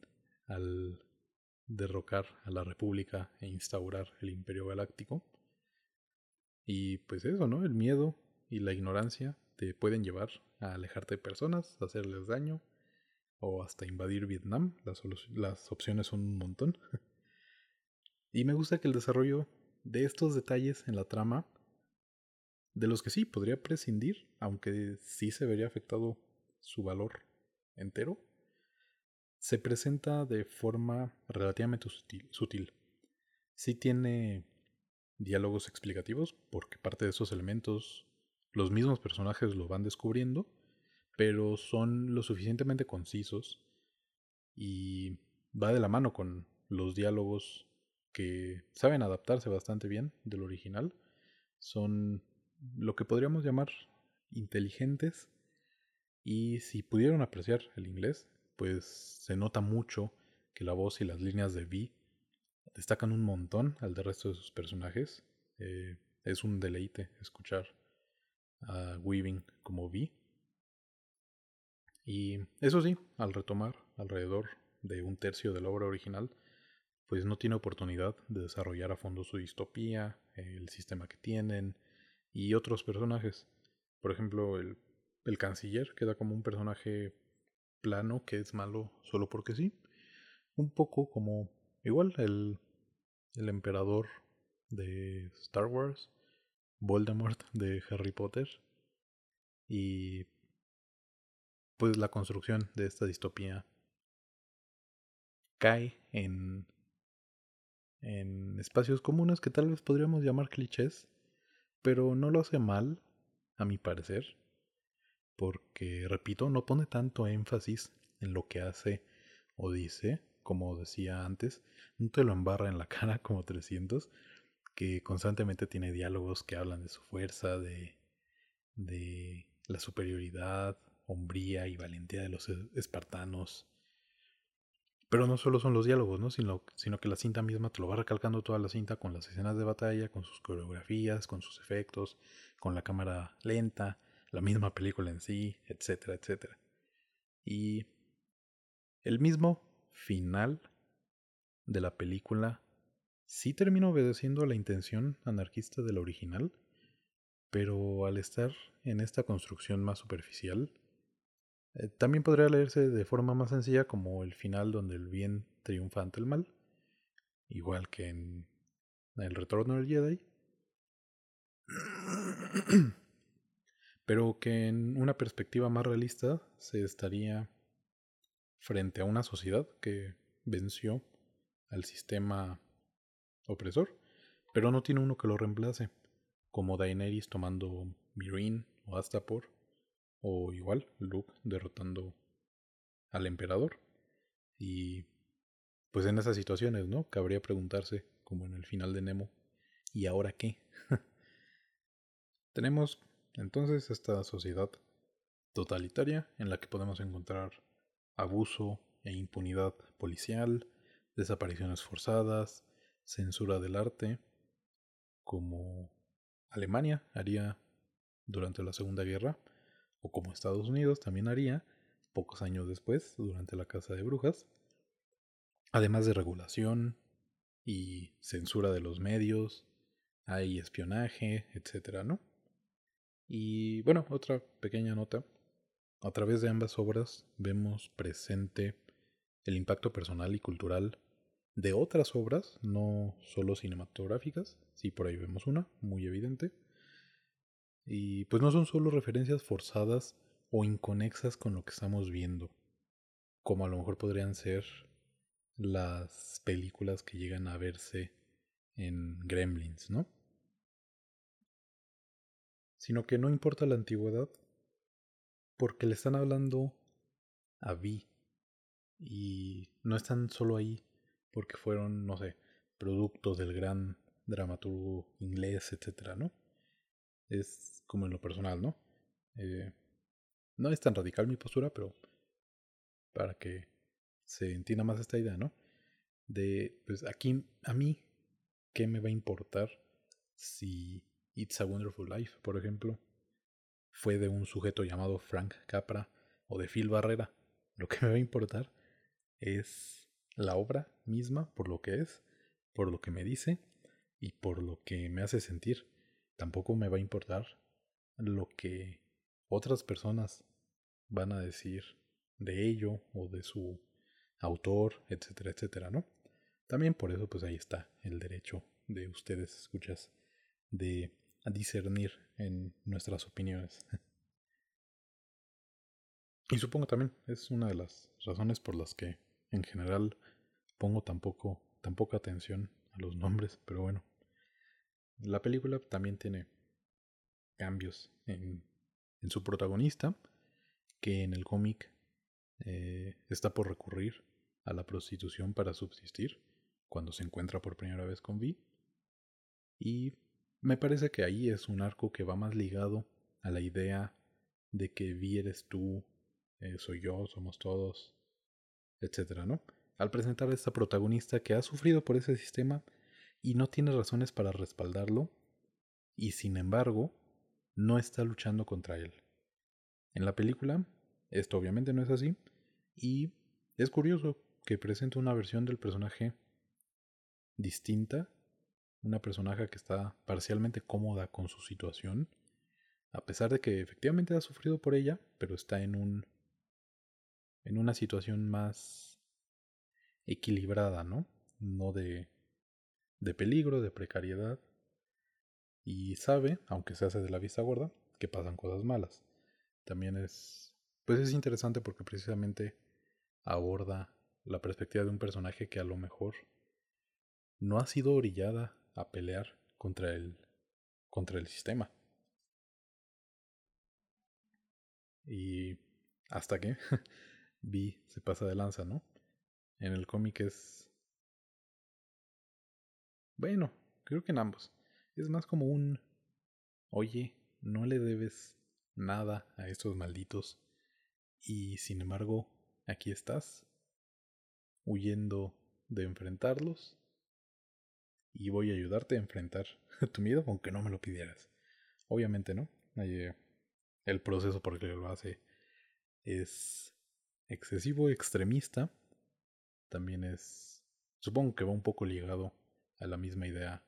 al 0.47 0.99
derrocar 1.67 2.25
a 2.43 2.51
la 2.51 2.63
República 2.63 3.31
e 3.39 3.47
instaurar 3.47 4.11
el 4.21 4.31
Imperio 4.31 4.67
Galáctico. 4.67 5.23
Y 6.65 6.97
pues 6.99 7.23
eso, 7.25 7.47
¿no? 7.47 7.63
El 7.63 7.73
miedo 7.73 8.15
y 8.49 8.59
la 8.59 8.73
ignorancia 8.73 9.37
te 9.55 9.73
pueden 9.73 10.03
llevar 10.03 10.29
a 10.59 10.73
alejarte 10.73 11.15
de 11.15 11.21
personas, 11.21 11.77
a 11.81 11.85
hacerles 11.85 12.27
daño 12.27 12.61
o 13.39 13.63
hasta 13.63 13.85
invadir 13.85 14.25
Vietnam. 14.25 14.75
Las, 14.83 15.71
opciones 15.71 16.07
son 16.07 16.21
un 16.21 16.37
montón. 16.37 16.77
y 18.31 18.43
me 18.45 18.53
gusta 18.53 18.79
que 18.79 18.87
el 18.87 18.93
desarrollo 18.93 19.47
de 19.83 20.03
estos 20.05 20.35
detalles 20.35 20.87
en 20.87 20.95
la 20.95 21.05
trama, 21.05 21.45
de 22.73 22.87
los 22.87 23.01
que 23.01 23.09
sí 23.09 23.25
podría 23.25 23.61
prescindir, 23.61 24.27
aunque 24.39 24.97
sí 25.01 25.31
se 25.31 25.45
vería 25.45 25.67
afectado 25.67 26.17
su 26.59 26.83
valor 26.83 27.23
entero, 27.75 28.19
se 29.37 29.57
presenta 29.57 30.25
de 30.25 30.45
forma 30.45 31.13
relativamente 31.27 31.89
sutil. 31.89 32.27
sutil. 32.31 32.73
Sí 33.55 33.73
tiene 33.73 34.45
diálogos 35.17 35.67
explicativos, 35.67 36.35
porque 36.49 36.77
parte 36.77 37.05
de 37.05 37.11
esos 37.11 37.31
elementos 37.31 38.05
los 38.51 38.71
mismos 38.71 38.99
personajes 38.99 39.55
lo 39.55 39.67
van 39.67 39.83
descubriendo, 39.83 40.47
pero 41.19 41.57
son 41.57 42.15
lo 42.15 42.23
suficientemente 42.23 42.85
concisos 42.85 43.59
y 44.55 45.17
va 45.53 45.73
de 45.73 45.81
la 45.81 45.89
mano 45.89 46.13
con 46.13 46.47
los 46.69 46.95
diálogos 46.95 47.67
que 48.13 48.63
saben 48.71 49.01
adaptarse 49.01 49.49
bastante 49.49 49.89
bien 49.89 50.13
del 50.23 50.43
original. 50.43 50.93
Son 51.57 52.23
lo 52.77 52.95
que 52.95 53.03
podríamos 53.03 53.43
llamar 53.43 53.67
inteligentes 54.31 55.27
y 56.23 56.61
si 56.61 56.83
pudieron 56.83 57.21
apreciar 57.21 57.63
el 57.75 57.87
inglés, 57.87 58.25
pues 58.55 58.85
se 58.85 59.35
nota 59.35 59.59
mucho 59.59 60.13
que 60.53 60.63
la 60.63 60.71
voz 60.71 61.01
y 61.01 61.03
las 61.03 61.19
líneas 61.19 61.53
de 61.53 61.65
Vi 61.65 61.91
destacan 62.73 63.11
un 63.11 63.23
montón 63.23 63.75
al 63.81 63.93
del 63.93 64.05
resto 64.05 64.29
de 64.29 64.35
sus 64.35 64.53
personajes. 64.53 65.21
Eh, 65.57 65.97
es 66.23 66.45
un 66.45 66.61
deleite 66.61 67.09
escuchar 67.19 67.67
a 68.61 68.97
Weaving 69.03 69.43
como 69.63 69.89
Vi. 69.89 70.13
Y 72.09 72.39
eso 72.59 72.81
sí, 72.81 72.97
al 73.17 73.33
retomar 73.33 73.75
alrededor 73.95 74.49
de 74.81 75.03
un 75.03 75.15
tercio 75.15 75.53
de 75.53 75.61
la 75.61 75.69
obra 75.69 75.85
original, 75.85 76.31
pues 77.05 77.23
no 77.23 77.37
tiene 77.37 77.55
oportunidad 77.55 78.15
de 78.29 78.41
desarrollar 78.41 78.91
a 78.91 78.97
fondo 78.97 79.23
su 79.23 79.37
distopía, 79.37 80.17
el 80.33 80.69
sistema 80.69 81.07
que 81.07 81.17
tienen 81.17 81.77
y 82.33 82.55
otros 82.55 82.83
personajes. 82.83 83.45
Por 84.01 84.11
ejemplo, 84.11 84.57
el, 84.57 84.79
el 85.25 85.37
canciller 85.37 85.93
queda 85.95 86.15
como 86.15 86.33
un 86.33 86.41
personaje 86.41 87.13
plano 87.79 88.23
que 88.25 88.39
es 88.39 88.55
malo 88.55 88.91
solo 89.03 89.29
porque 89.29 89.53
sí. 89.53 89.71
Un 90.55 90.71
poco 90.71 91.11
como 91.11 91.51
igual 91.83 92.15
el, 92.17 92.57
el 93.35 93.49
emperador 93.49 94.07
de 94.71 95.27
Star 95.43 95.67
Wars, 95.67 96.09
Voldemort 96.79 97.43
de 97.53 97.83
Harry 97.91 98.11
Potter 98.11 98.49
y 99.67 100.25
pues 101.79 101.95
la 101.95 102.09
construcción 102.09 102.69
de 102.75 102.85
esta 102.85 103.05
distopía 103.05 103.65
cae 105.57 105.97
en 106.11 106.67
en 108.01 108.59
espacios 108.59 109.01
comunes 109.01 109.39
que 109.39 109.49
tal 109.49 109.69
vez 109.69 109.81
podríamos 109.81 110.23
llamar 110.23 110.49
clichés, 110.49 111.07
pero 111.81 112.15
no 112.15 112.31
lo 112.31 112.41
hace 112.41 112.59
mal, 112.59 113.01
a 113.57 113.65
mi 113.65 113.77
parecer, 113.77 114.37
porque, 115.35 116.05
repito, 116.07 116.49
no 116.49 116.65
pone 116.65 116.85
tanto 116.85 117.27
énfasis 117.27 117.91
en 118.19 118.33
lo 118.33 118.47
que 118.47 118.61
hace 118.61 119.03
o 119.55 119.71
dice, 119.71 120.21
como 120.43 120.77
decía 120.77 121.25
antes, 121.25 121.61
no 121.97 122.09
te 122.09 122.23
lo 122.25 122.33
embarra 122.33 122.67
en 122.67 122.77
la 122.77 122.85
cara 122.87 123.19
como 123.19 123.43
300, 123.45 124.09
que 124.75 125.01
constantemente 125.01 125.65
tiene 125.65 125.93
diálogos 125.93 126.43
que 126.43 126.57
hablan 126.57 126.83
de 126.83 126.89
su 126.89 127.01
fuerza, 127.03 127.57
de, 127.57 127.95
de 128.75 129.45
la 129.67 129.79
superioridad, 129.79 130.77
hombría 131.09 131.67
y 131.67 131.75
valentía 131.75 132.21
de 132.21 132.29
los 132.29 132.47
espartanos, 132.75 133.67
pero 135.09 135.25
no 135.25 135.37
solo 135.37 135.59
son 135.59 135.73
los 135.73 135.85
diálogos, 135.85 136.19
¿no? 136.19 136.29
Sino, 136.29 136.61
sino 136.75 136.99
que 136.99 137.09
la 137.09 137.15
cinta 137.15 137.41
misma 137.41 137.71
te 137.71 137.81
lo 137.81 137.87
va 137.87 137.95
recalcando 137.95 138.43
toda 138.43 138.59
la 138.59 138.69
cinta 138.69 138.95
con 138.95 139.13
las 139.13 139.27
escenas 139.27 139.57
de 139.57 139.63
batalla, 139.63 140.09
con 140.09 140.23
sus 140.23 140.39
coreografías, 140.41 141.25
con 141.25 141.41
sus 141.41 141.59
efectos, 141.59 142.15
con 142.59 142.75
la 142.75 142.83
cámara 142.83 143.35
lenta, 143.41 143.97
la 144.29 144.41
misma 144.41 144.73
película 144.75 145.09
en 145.09 145.19
sí, 145.19 145.57
etcétera, 145.65 146.13
etcétera. 146.13 146.59
Y 147.43 147.87
el 149.03 149.19
mismo 149.19 149.63
final 149.91 150.61
de 151.65 151.81
la 151.81 151.97
película 151.97 152.61
sí 153.25 153.55
termina 153.55 153.89
obedeciendo 153.89 154.43
a 154.43 154.47
la 154.47 154.53
intención 154.53 155.17
anarquista 155.25 155.81
de 155.81 155.93
la 155.93 156.01
original, 156.01 156.51
pero 157.49 158.05
al 158.05 158.17
estar 158.17 158.51
en 158.83 159.01
esta 159.01 159.23
construcción 159.23 159.83
más 159.83 159.97
superficial, 159.97 160.71
eh, 161.79 161.87
también 161.97 162.23
podría 162.23 162.49
leerse 162.49 162.89
de 162.89 163.05
forma 163.05 163.33
más 163.33 163.51
sencilla 163.51 163.85
como 163.85 164.23
el 164.23 164.33
final 164.33 164.73
donde 164.73 164.95
el 164.95 165.07
bien 165.07 165.45
triunfa 165.63 166.01
ante 166.01 166.19
el 166.19 166.25
mal, 166.25 166.49
igual 167.47 167.87
que 167.87 168.09
en 168.09 168.45
el 169.15 169.33
retorno 169.33 169.75
del 169.75 169.87
Jedi, 169.87 170.19
pero 174.05 174.39
que 174.39 174.67
en 174.67 175.01
una 175.01 175.17
perspectiva 175.17 175.69
más 175.69 175.85
realista 175.85 176.41
se 176.57 176.83
estaría 176.83 177.49
frente 178.57 178.99
a 178.99 179.05
una 179.05 179.23
sociedad 179.23 179.65
que 179.79 180.15
venció 180.43 181.01
al 181.69 181.85
sistema 181.85 182.59
opresor, 183.45 183.97
pero 184.53 184.71
no 184.71 184.83
tiene 184.83 184.99
uno 185.01 185.15
que 185.15 185.29
lo 185.29 185.37
reemplace, 185.37 185.89
como 186.51 186.75
Daenerys 186.75 187.29
tomando 187.29 187.87
Mirin 188.15 188.65
o 188.85 188.97
Astapor, 188.97 189.49
o 190.21 190.51
igual, 190.53 190.87
Luke 190.99 191.33
derrotando 191.43 192.13
al 193.11 193.25
emperador. 193.27 193.79
Y 194.57 195.05
pues 195.91 196.05
en 196.05 196.17
esas 196.17 196.35
situaciones, 196.35 196.87
¿no? 196.87 197.09
Cabría 197.09 197.41
preguntarse, 197.41 198.05
como 198.23 198.45
en 198.45 198.53
el 198.53 198.65
final 198.65 198.93
de 198.93 199.01
Nemo, 199.01 199.29
¿y 199.93 200.05
ahora 200.05 200.31
qué? 200.31 200.57
Tenemos 202.53 202.99
entonces 203.33 203.89
esta 203.89 204.23
sociedad 204.23 204.69
totalitaria 205.53 206.27
en 206.37 206.49
la 206.49 206.59
que 206.59 206.67
podemos 206.67 206.99
encontrar 206.99 207.51
abuso 208.15 208.79
e 209.03 209.13
impunidad 209.13 209.73
policial, 209.97 210.67
desapariciones 211.15 211.81
forzadas, 211.81 212.63
censura 213.03 213.59
del 213.59 213.75
arte, 213.75 214.19
como 215.23 215.89
Alemania 216.49 217.03
haría 217.13 217.57
durante 218.25 218.63
la 218.63 218.73
Segunda 218.73 219.03
Guerra, 219.03 219.37
o 220.01 220.11
como 220.11 220.31
Estados 220.31 220.67
Unidos 220.67 220.99
también 220.99 221.27
haría 221.27 221.65
pocos 222.13 222.41
años 222.41 222.67
después, 222.67 223.15
durante 223.17 223.55
la 223.55 223.65
Casa 223.65 223.95
de 223.95 224.03
Brujas, 224.03 224.45
además 225.71 226.05
de 226.05 226.13
regulación 226.13 226.97
y 227.65 228.11
censura 228.19 228.71
de 228.71 228.79
los 228.79 228.99
medios, 228.99 229.65
hay 230.25 230.59
espionaje, 230.59 231.47
etcétera, 231.53 232.03
¿no? 232.03 232.19
Y 233.27 233.81
bueno, 233.83 234.05
otra 234.09 234.43
pequeña 234.59 234.95
nota. 234.95 235.23
A 236.01 236.11
través 236.11 236.41
de 236.41 236.49
ambas 236.49 236.79
obras 236.79 237.25
vemos 237.37 237.89
presente 237.95 238.75
el 239.45 239.55
impacto 239.55 239.91
personal 239.91 240.35
y 240.35 240.39
cultural 240.39 240.97
de 241.55 241.73
otras 241.73 242.15
obras, 242.15 242.57
no 242.61 243.15
solo 243.21 243.55
cinematográficas, 243.55 244.57
sí 244.75 244.91
por 244.91 245.07
ahí 245.07 245.17
vemos 245.17 245.45
una, 245.45 245.67
muy 245.81 246.05
evidente. 246.05 246.51
Y 247.91 248.25
pues 248.25 248.39
no 248.43 248.51
son 248.51 248.67
solo 248.67 248.91
referencias 248.91 249.41
forzadas 249.41 250.15
o 250.51 250.63
inconexas 250.63 251.37
con 251.37 251.55
lo 251.55 251.65
que 251.65 251.71
estamos 251.71 252.11
viendo, 252.11 252.51
como 253.41 253.65
a 253.65 253.67
lo 253.67 253.77
mejor 253.77 253.97
podrían 253.97 254.35
ser 254.35 254.63
las 255.57 256.39
películas 256.45 257.01
que 257.01 257.17
llegan 257.17 257.47
a 257.47 257.57
verse 257.57 258.13
en 258.75 259.19
Gremlins, 259.21 259.89
¿no? 259.89 260.07
Sino 262.77 263.07
que 263.07 263.17
no 263.17 263.27
importa 263.27 263.65
la 263.65 263.73
antigüedad, 263.73 264.29
porque 265.57 265.87
le 265.87 265.95
están 265.95 266.15
hablando 266.15 266.75
a 267.59 267.73
Vi. 267.73 268.07
Y 268.99 269.67
no 269.81 269.95
están 269.95 270.29
solo 270.29 270.57
ahí 270.57 270.85
porque 271.31 271.57
fueron, 271.57 272.05
no 272.05 272.17
sé, 272.17 272.37
productos 272.77 273.39
del 273.39 273.51
gran 273.51 273.97
dramaturgo 274.27 275.07
inglés, 275.19 275.73
etcétera, 275.73 276.15
¿no? 276.15 276.31
Es 277.29 277.83
como 277.87 278.05
en 278.05 278.11
lo 278.11 278.19
personal, 278.19 278.61
¿no? 278.61 278.75
Eh, 279.37 279.71
no 280.57 280.69
es 280.69 280.79
tan 280.79 280.95
radical 280.95 281.27
mi 281.27 281.37
postura, 281.37 281.69
pero 281.69 281.95
para 283.13 283.33
que 283.33 283.67
se 284.25 284.53
entienda 284.53 284.83
más 284.83 284.99
esta 284.99 285.17
idea, 285.17 285.37
¿no? 285.37 285.51
De, 286.27 286.79
pues 286.85 287.05
aquí, 287.05 287.43
a 287.63 287.73
mí, 287.73 288.01
¿qué 288.73 288.85
me 288.87 288.99
va 288.99 289.09
a 289.09 289.11
importar 289.11 289.69
si 290.35 291.01
It's 291.35 291.61
a 291.61 291.65
Wonderful 291.65 292.09
Life, 292.09 292.37
por 292.41 292.57
ejemplo, 292.57 292.99
fue 293.91 294.17
de 294.17 294.27
un 294.27 294.45
sujeto 294.45 294.83
llamado 294.83 295.19
Frank 295.19 295.55
Capra 295.65 296.09
o 296.47 296.59
de 296.59 296.67
Phil 296.67 296.89
Barrera? 296.89 297.31
Lo 297.77 297.87
que 297.87 297.97
me 298.05 298.09
va 298.09 298.15
a 298.15 298.19
importar 298.19 298.71
es 299.39 300.07
la 300.35 300.55
obra 300.55 300.87
misma 301.05 301.49
por 301.55 301.67
lo 301.67 301.81
que 301.81 302.01
es, 302.01 302.23
por 302.73 302.91
lo 302.91 303.01
que 303.01 303.11
me 303.11 303.23
dice 303.23 303.57
y 304.19 304.33
por 304.33 304.61
lo 304.61 304.81
que 304.83 305.09
me 305.09 305.21
hace 305.21 305.41
sentir. 305.41 305.87
Tampoco 306.39 306.73
me 306.73 306.87
va 306.87 306.95
a 306.95 307.01
importar 307.01 307.45
lo 308.15 308.47
que 308.55 309.01
otras 309.49 309.83
personas 309.83 310.41
van 311.09 311.33
a 311.33 311.41
decir 311.41 311.83
de 312.37 312.65
ello 312.65 313.01
o 313.11 313.27
de 313.27 313.43
su 313.43 313.77
autor, 314.39 315.03
etcétera, 315.09 315.51
etcétera, 315.51 315.91
¿no? 315.91 316.05
También 316.65 316.93
por 316.93 317.11
eso 317.11 317.27
pues 317.27 317.43
ahí 317.43 317.55
está 317.55 317.89
el 318.03 318.19
derecho 318.19 318.63
de 318.87 319.09
ustedes, 319.09 319.53
escuchas, 319.53 320.11
de 320.71 321.11
discernir 321.43 322.13
en 322.37 322.73
nuestras 322.85 323.27
opiniones. 323.27 323.85
Y 326.49 326.57
supongo 326.57 326.87
también 326.87 327.11
es 327.27 327.51
una 327.51 327.67
de 327.67 327.75
las 327.75 328.09
razones 328.23 328.61
por 328.61 328.75
las 328.75 328.95
que 328.95 329.17
en 329.51 329.63
general 329.63 330.15
pongo 330.77 331.01
tan, 331.03 331.19
poco, 331.19 331.61
tan 331.81 331.95
poca 331.95 332.15
atención 332.15 332.69
a 332.93 332.99
los 332.99 333.17
nombres, 333.17 333.59
pero 333.65 333.81
bueno. 333.81 334.01
La 335.23 335.41
película 335.41 335.79
también 335.79 336.17
tiene 336.17 336.47
cambios 337.57 338.09
en, 338.25 338.63
su 339.27 339.43
protagonista, 339.43 340.15
que 341.01 341.23
en 341.23 341.33
el 341.33 341.43
cómic 341.43 341.91
eh, 342.59 343.15
está 343.29 343.53
por 343.53 343.67
recurrir 343.67 344.23
a 344.63 344.73
la 344.73 344.85
prostitución 344.85 345.53
para 345.53 345.73
subsistir 345.73 346.39
cuando 346.87 347.11
se 347.11 347.23
encuentra 347.23 347.61
por 347.61 347.75
primera 347.75 348.05
vez 348.05 348.21
con 348.21 348.39
Vi. 348.39 348.57
Y 349.77 350.13
me 350.61 350.77
parece 350.77 351.11
que 351.11 351.23
ahí 351.23 351.49
es 351.49 351.67
un 351.67 351.81
arco 351.81 352.11
que 352.11 352.23
va 352.23 352.35
más 352.35 352.55
ligado 352.55 353.05
a 353.41 353.51
la 353.51 353.61
idea 353.61 354.13
de 354.71 354.91
que 354.91 355.13
Vi 355.13 355.37
eres 355.37 355.65
tú, 355.65 356.03
eh, 356.61 356.75
soy 356.77 357.01
yo, 357.01 357.25
somos 357.27 357.57
todos, 357.59 358.13
etcétera, 359.01 359.45
¿no? 359.45 359.61
Al 359.97 360.11
presentar 360.11 360.49
a 360.49 360.53
esta 360.53 360.71
protagonista 360.71 361.41
que 361.41 361.53
ha 361.53 361.61
sufrido 361.61 362.03
por 362.03 362.15
ese 362.15 362.37
sistema 362.37 362.83
y 363.41 363.55
no 363.55 363.67
tiene 363.67 363.91
razones 363.91 364.31
para 364.31 364.51
respaldarlo, 364.51 365.29
y 366.15 366.31
sin 366.31 366.57
embargo, 366.57 367.13
no 367.75 367.97
está 367.97 368.23
luchando 368.23 368.65
contra 368.65 368.97
él. 368.97 369.13
En 370.13 370.25
la 370.25 370.35
película, 370.35 370.83
esto 371.31 371.57
obviamente 371.57 371.93
no 371.93 372.01
es 372.03 372.09
así, 372.09 372.35
y 372.97 373.31
es 373.77 373.89
curioso 373.89 374.37
que 374.65 374.77
presenta 374.77 375.19
una 375.19 375.33
versión 375.33 375.65
del 375.65 375.77
personaje 375.77 376.33
distinta, 377.57 378.29
una 379.01 379.19
personaje 379.19 379.69
que 379.69 379.77
está 379.77 380.15
parcialmente 380.25 380.81
cómoda 380.81 381.27
con 381.27 381.47
su 381.47 381.61
situación, 381.61 382.27
a 383.13 383.21
pesar 383.21 383.49
de 383.49 383.61
que 383.61 383.81
efectivamente 383.81 384.35
ha 384.35 384.41
sufrido 384.41 384.77
por 384.79 384.95
ella, 384.95 385.19
pero 385.37 385.55
está 385.55 385.81
en 385.81 385.95
un 385.95 386.25
en 387.65 387.77
una 387.77 387.93
situación 387.93 388.49
más 388.49 389.19
equilibrada, 390.25 391.03
¿no? 391.03 391.25
No 391.59 391.91
de 391.91 392.29
de 393.19 393.33
peligro, 393.33 393.81
de 393.81 393.91
precariedad 393.91 394.59
y 395.83 396.15
sabe, 396.15 396.59
aunque 396.67 396.95
se 396.95 397.05
hace 397.05 397.19
de 397.19 397.29
la 397.29 397.39
vista 397.39 397.61
gorda, 397.61 397.91
que 398.17 398.27
pasan 398.27 398.57
cosas 398.57 398.83
malas. 398.83 399.23
También 399.85 400.17
es 400.17 400.73
pues 401.05 401.19
es 401.21 401.33
interesante 401.33 401.81
porque 401.81 402.03
precisamente 402.03 402.77
aborda 403.43 404.13
la 404.45 404.61
perspectiva 404.61 405.03
de 405.03 405.09
un 405.09 405.17
personaje 405.17 405.67
que 405.67 405.79
a 405.79 405.83
lo 405.83 405.97
mejor 405.97 406.35
no 407.59 407.79
ha 407.79 407.87
sido 407.87 408.13
orillada 408.13 408.77
a 408.93 409.09
pelear 409.09 409.57
contra 409.77 410.13
el 410.13 410.37
contra 411.09 411.39
el 411.39 411.47
sistema. 411.47 411.91
Y 415.25 415.77
hasta 416.29 416.59
que 416.59 416.77
Vi 417.61 418.01
se 418.07 418.21
pasa 418.21 418.45
de 418.45 418.55
lanza, 418.55 418.85
¿no? 418.85 419.03
En 419.79 419.93
el 419.93 420.05
cómic 420.07 420.41
es 420.41 420.88
bueno, 423.39 423.71
creo 424.03 424.21
que 424.21 424.33
en 424.33 424.37
ambos. 424.37 424.69
Es 425.15 425.29
más 425.29 425.45
como 425.45 425.65
un 425.65 425.99
oye, 426.89 427.33
no 427.61 427.85
le 427.85 427.97
debes 427.97 428.53
nada 428.95 429.47
a 429.55 429.69
estos 429.69 429.95
malditos 429.95 430.59
y 431.41 431.77
sin 431.77 432.01
embargo, 432.01 432.49
aquí 432.85 433.11
estás, 433.11 433.65
huyendo 434.85 435.55
de 435.87 436.03
enfrentarlos. 436.03 436.97
Y 438.33 438.49
voy 438.49 438.71
a 438.71 438.73
ayudarte 438.73 439.15
a 439.15 439.19
enfrentar 439.19 439.65
tu 440.13 440.21
miedo, 440.21 440.43
aunque 440.47 440.71
no 440.71 440.81
me 440.81 440.89
lo 440.89 440.99
pidieras. 440.99 441.49
Obviamente, 442.09 442.53
¿no? 442.53 442.67
Eh, 442.97 443.33
el 444.05 444.21
proceso 444.21 444.61
por 444.61 444.73
el 444.73 444.79
que 444.79 444.87
lo 444.87 445.07
hace 445.07 445.39
es 446.25 446.93
excesivo, 447.47 448.09
extremista. 448.09 448.89
También 449.87 450.25
es, 450.25 450.83
supongo 451.21 451.55
que 451.55 451.63
va 451.63 451.71
un 451.71 451.81
poco 451.81 452.05
ligado 452.05 452.53
a 452.99 453.07
la 453.07 453.17
misma 453.17 453.47
idea 453.47 453.83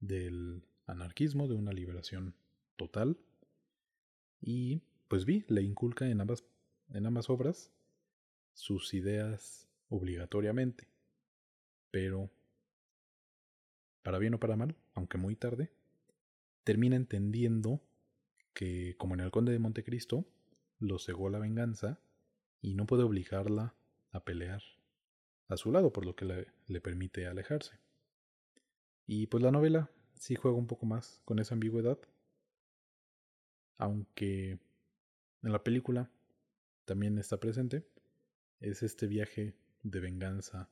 del 0.00 0.64
anarquismo, 0.86 1.48
de 1.48 1.54
una 1.54 1.72
liberación 1.72 2.34
total. 2.76 3.18
Y 4.40 4.82
pues 5.08 5.24
vi, 5.24 5.44
le 5.48 5.62
inculca 5.62 6.08
en 6.08 6.20
ambas 6.20 6.44
en 6.92 7.06
ambas 7.06 7.30
obras 7.30 7.70
sus 8.54 8.94
ideas 8.94 9.68
obligatoriamente. 9.88 10.88
Pero, 11.90 12.30
para 14.02 14.18
bien 14.18 14.34
o 14.34 14.40
para 14.40 14.56
mal, 14.56 14.76
aunque 14.94 15.18
muy 15.18 15.36
tarde, 15.36 15.72
termina 16.64 16.96
entendiendo 16.96 17.80
que, 18.54 18.96
como 18.98 19.14
en 19.14 19.20
el 19.20 19.30
Conde 19.30 19.52
de 19.52 19.58
Montecristo, 19.58 20.26
lo 20.78 20.98
cegó 20.98 21.30
la 21.30 21.38
venganza 21.38 22.00
y 22.60 22.74
no 22.74 22.86
puede 22.86 23.02
obligarla 23.02 23.74
a 24.12 24.24
pelear 24.24 24.62
a 25.48 25.56
su 25.56 25.72
lado, 25.72 25.92
por 25.92 26.04
lo 26.04 26.14
que 26.14 26.24
le, 26.24 26.46
le 26.66 26.80
permite 26.80 27.26
alejarse. 27.26 27.78
Y 29.12 29.26
pues 29.26 29.42
la 29.42 29.50
novela 29.50 29.90
sí 30.14 30.36
juega 30.36 30.56
un 30.56 30.68
poco 30.68 30.86
más 30.86 31.20
con 31.24 31.40
esa 31.40 31.54
ambigüedad, 31.54 31.98
aunque 33.76 34.52
en 35.42 35.52
la 35.52 35.64
película 35.64 36.08
también 36.84 37.18
está 37.18 37.40
presente 37.40 37.84
es 38.60 38.84
este 38.84 39.08
viaje 39.08 39.56
de 39.82 39.98
venganza 39.98 40.70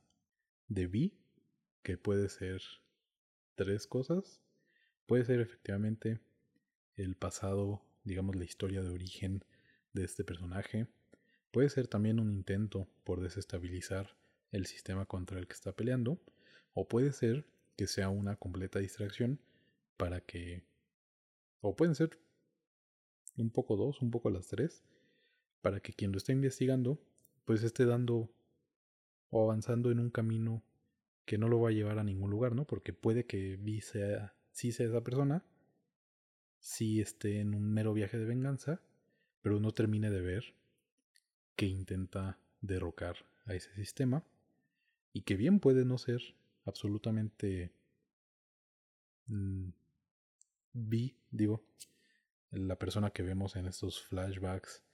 de 0.69 0.86
Vi, 0.86 1.19
que 1.82 1.98
puede 1.98 2.28
ser 2.28 2.62
tres 3.56 3.89
cosas. 3.89 4.40
Puede 5.06 5.24
ser 5.24 5.40
efectivamente 5.40 6.20
el 6.94 7.16
pasado, 7.16 7.82
digamos 8.05 8.36
la 8.36 8.44
historia 8.44 8.85
de 8.85 8.90
origen 8.90 9.44
de 9.94 10.05
este 10.05 10.23
personaje. 10.23 10.86
Puede 11.51 11.70
ser 11.70 11.89
también 11.89 12.20
un 12.20 12.31
intento 12.31 12.86
por 13.02 13.20
desestabilizar 13.20 14.16
el 14.52 14.66
sistema 14.66 15.06
contra 15.06 15.40
el 15.40 15.48
que 15.48 15.55
está 15.55 15.74
peleando. 15.74 16.20
O 16.73 16.86
puede 16.86 17.12
ser 17.12 17.44
que 17.78 17.86
sea 17.86 18.09
una 18.09 18.34
completa 18.34 18.80
distracción 18.80 19.38
para 19.96 20.20
que... 20.20 20.64
O 21.60 21.76
pueden 21.76 21.94
ser 21.94 22.18
un 23.36 23.50
poco 23.50 23.76
dos, 23.76 24.02
un 24.02 24.10
poco 24.10 24.30
las 24.30 24.48
tres, 24.48 24.82
para 25.62 25.78
que 25.78 25.92
quien 25.92 26.10
lo 26.10 26.18
está 26.18 26.32
investigando, 26.32 27.00
pues 27.44 27.62
esté 27.62 27.86
dando 27.86 28.28
o 29.30 29.44
avanzando 29.44 29.92
en 29.92 30.00
un 30.00 30.10
camino 30.10 30.64
que 31.24 31.38
no 31.38 31.46
lo 31.48 31.60
va 31.60 31.68
a 31.68 31.72
llevar 31.72 32.00
a 32.00 32.05
ningún 32.05 32.30
lugar, 32.30 32.56
¿no? 32.56 32.64
Porque 32.64 32.92
puede 32.92 33.26
que 33.26 33.56
Vi 33.56 33.80
sea, 33.80 34.34
sí 34.50 34.72
sea 34.72 34.88
esa 34.88 35.05
persona, 35.05 35.44
sí 36.59 37.00
esté 37.00 37.38
en 37.38 37.55
un 37.55 37.72
mero 37.72 37.92
viaje 37.92 38.18
de 38.18 38.24
venganza, 38.24 38.80
pero 39.40 39.60
no 39.60 39.70
termine 39.70 40.10
de 40.10 40.20
ver 40.20 40.55
que 41.55 41.66
intenta 41.66 42.40
derrocar 42.60 43.24
a 43.44 43.55
ese 43.55 43.72
sistema 43.76 44.24
y 45.12 45.22
que 45.22 45.36
bien 45.36 45.60
puede 45.60 45.84
no 45.84 45.96
ser 45.96 46.34
absolutamente 46.69 47.73
mm, 49.27 49.70
Vi, 50.73 51.16
digo, 51.31 51.65
la 52.51 52.77
persona 52.77 53.11
que 53.11 53.23
vemos 53.23 53.57
en 53.57 53.66
estos 53.66 54.01
flashbacks 54.03 54.85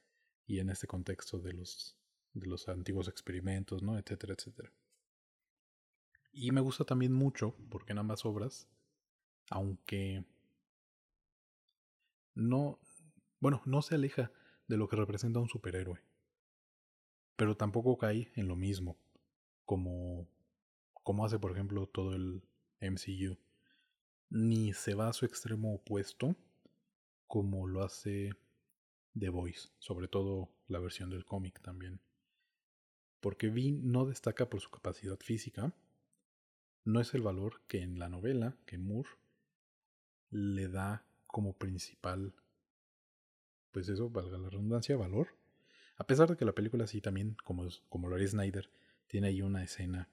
y 0.46 0.60
en 0.60 0.70
este 0.70 0.86
contexto 0.86 1.38
de 1.38 1.52
los 1.52 1.96
de 2.32 2.46
los 2.46 2.68
antiguos 2.68 3.08
experimentos, 3.08 3.82
¿no? 3.82 3.96
etcétera, 3.96 4.34
etcétera. 4.34 4.72
Y 6.32 6.50
me 6.50 6.60
gusta 6.60 6.84
también 6.84 7.12
mucho, 7.12 7.54
porque 7.70 7.92
en 7.92 7.98
ambas 7.98 8.24
obras, 8.24 8.68
aunque 9.50 10.24
no, 12.34 12.80
bueno, 13.38 13.62
no 13.66 13.82
se 13.82 13.94
aleja 13.94 14.32
de 14.66 14.76
lo 14.76 14.88
que 14.88 14.96
representa 14.96 15.38
un 15.38 15.48
superhéroe, 15.48 16.00
pero 17.36 17.56
tampoco 17.56 17.98
cae 17.98 18.32
en 18.34 18.48
lo 18.48 18.56
mismo, 18.56 18.96
como, 19.64 20.26
como 21.04 21.24
hace 21.24 21.38
por 21.38 21.52
ejemplo 21.52 21.86
todo 21.86 22.14
el 22.14 22.42
MCU, 22.80 23.38
ni 24.30 24.72
se 24.72 24.94
va 24.94 25.08
a 25.08 25.12
su 25.12 25.26
extremo 25.26 25.74
opuesto, 25.74 26.34
como 27.28 27.66
lo 27.68 27.84
hace 27.84 28.32
The 29.16 29.28
Voice, 29.28 29.68
sobre 29.78 30.08
todo 30.08 30.50
la 30.66 30.80
versión 30.80 31.10
del 31.10 31.24
cómic 31.24 31.60
también. 31.60 32.00
Porque 33.20 33.48
Vi 33.48 33.72
no 33.72 34.06
destaca 34.06 34.50
por 34.50 34.60
su 34.60 34.70
capacidad 34.70 35.18
física, 35.18 35.72
no 36.84 37.00
es 37.00 37.14
el 37.14 37.22
valor 37.22 37.62
que 37.68 37.82
en 37.82 37.98
la 37.98 38.08
novela, 38.08 38.56
que 38.66 38.78
Moore 38.78 39.08
le 40.30 40.68
da 40.68 41.06
como 41.26 41.56
principal, 41.56 42.34
pues 43.72 43.88
eso, 43.88 44.10
valga 44.10 44.38
la 44.38 44.50
redundancia, 44.50 44.96
valor. 44.96 45.28
A 45.96 46.06
pesar 46.06 46.28
de 46.28 46.36
que 46.36 46.44
la 46.44 46.54
película 46.54 46.86
sí 46.86 47.00
también, 47.00 47.36
como, 47.44 47.66
como 47.88 48.08
lo 48.08 48.16
haría 48.16 48.28
Snyder, 48.28 48.70
tiene 49.06 49.28
ahí 49.28 49.42
una 49.42 49.62
escena 49.62 50.08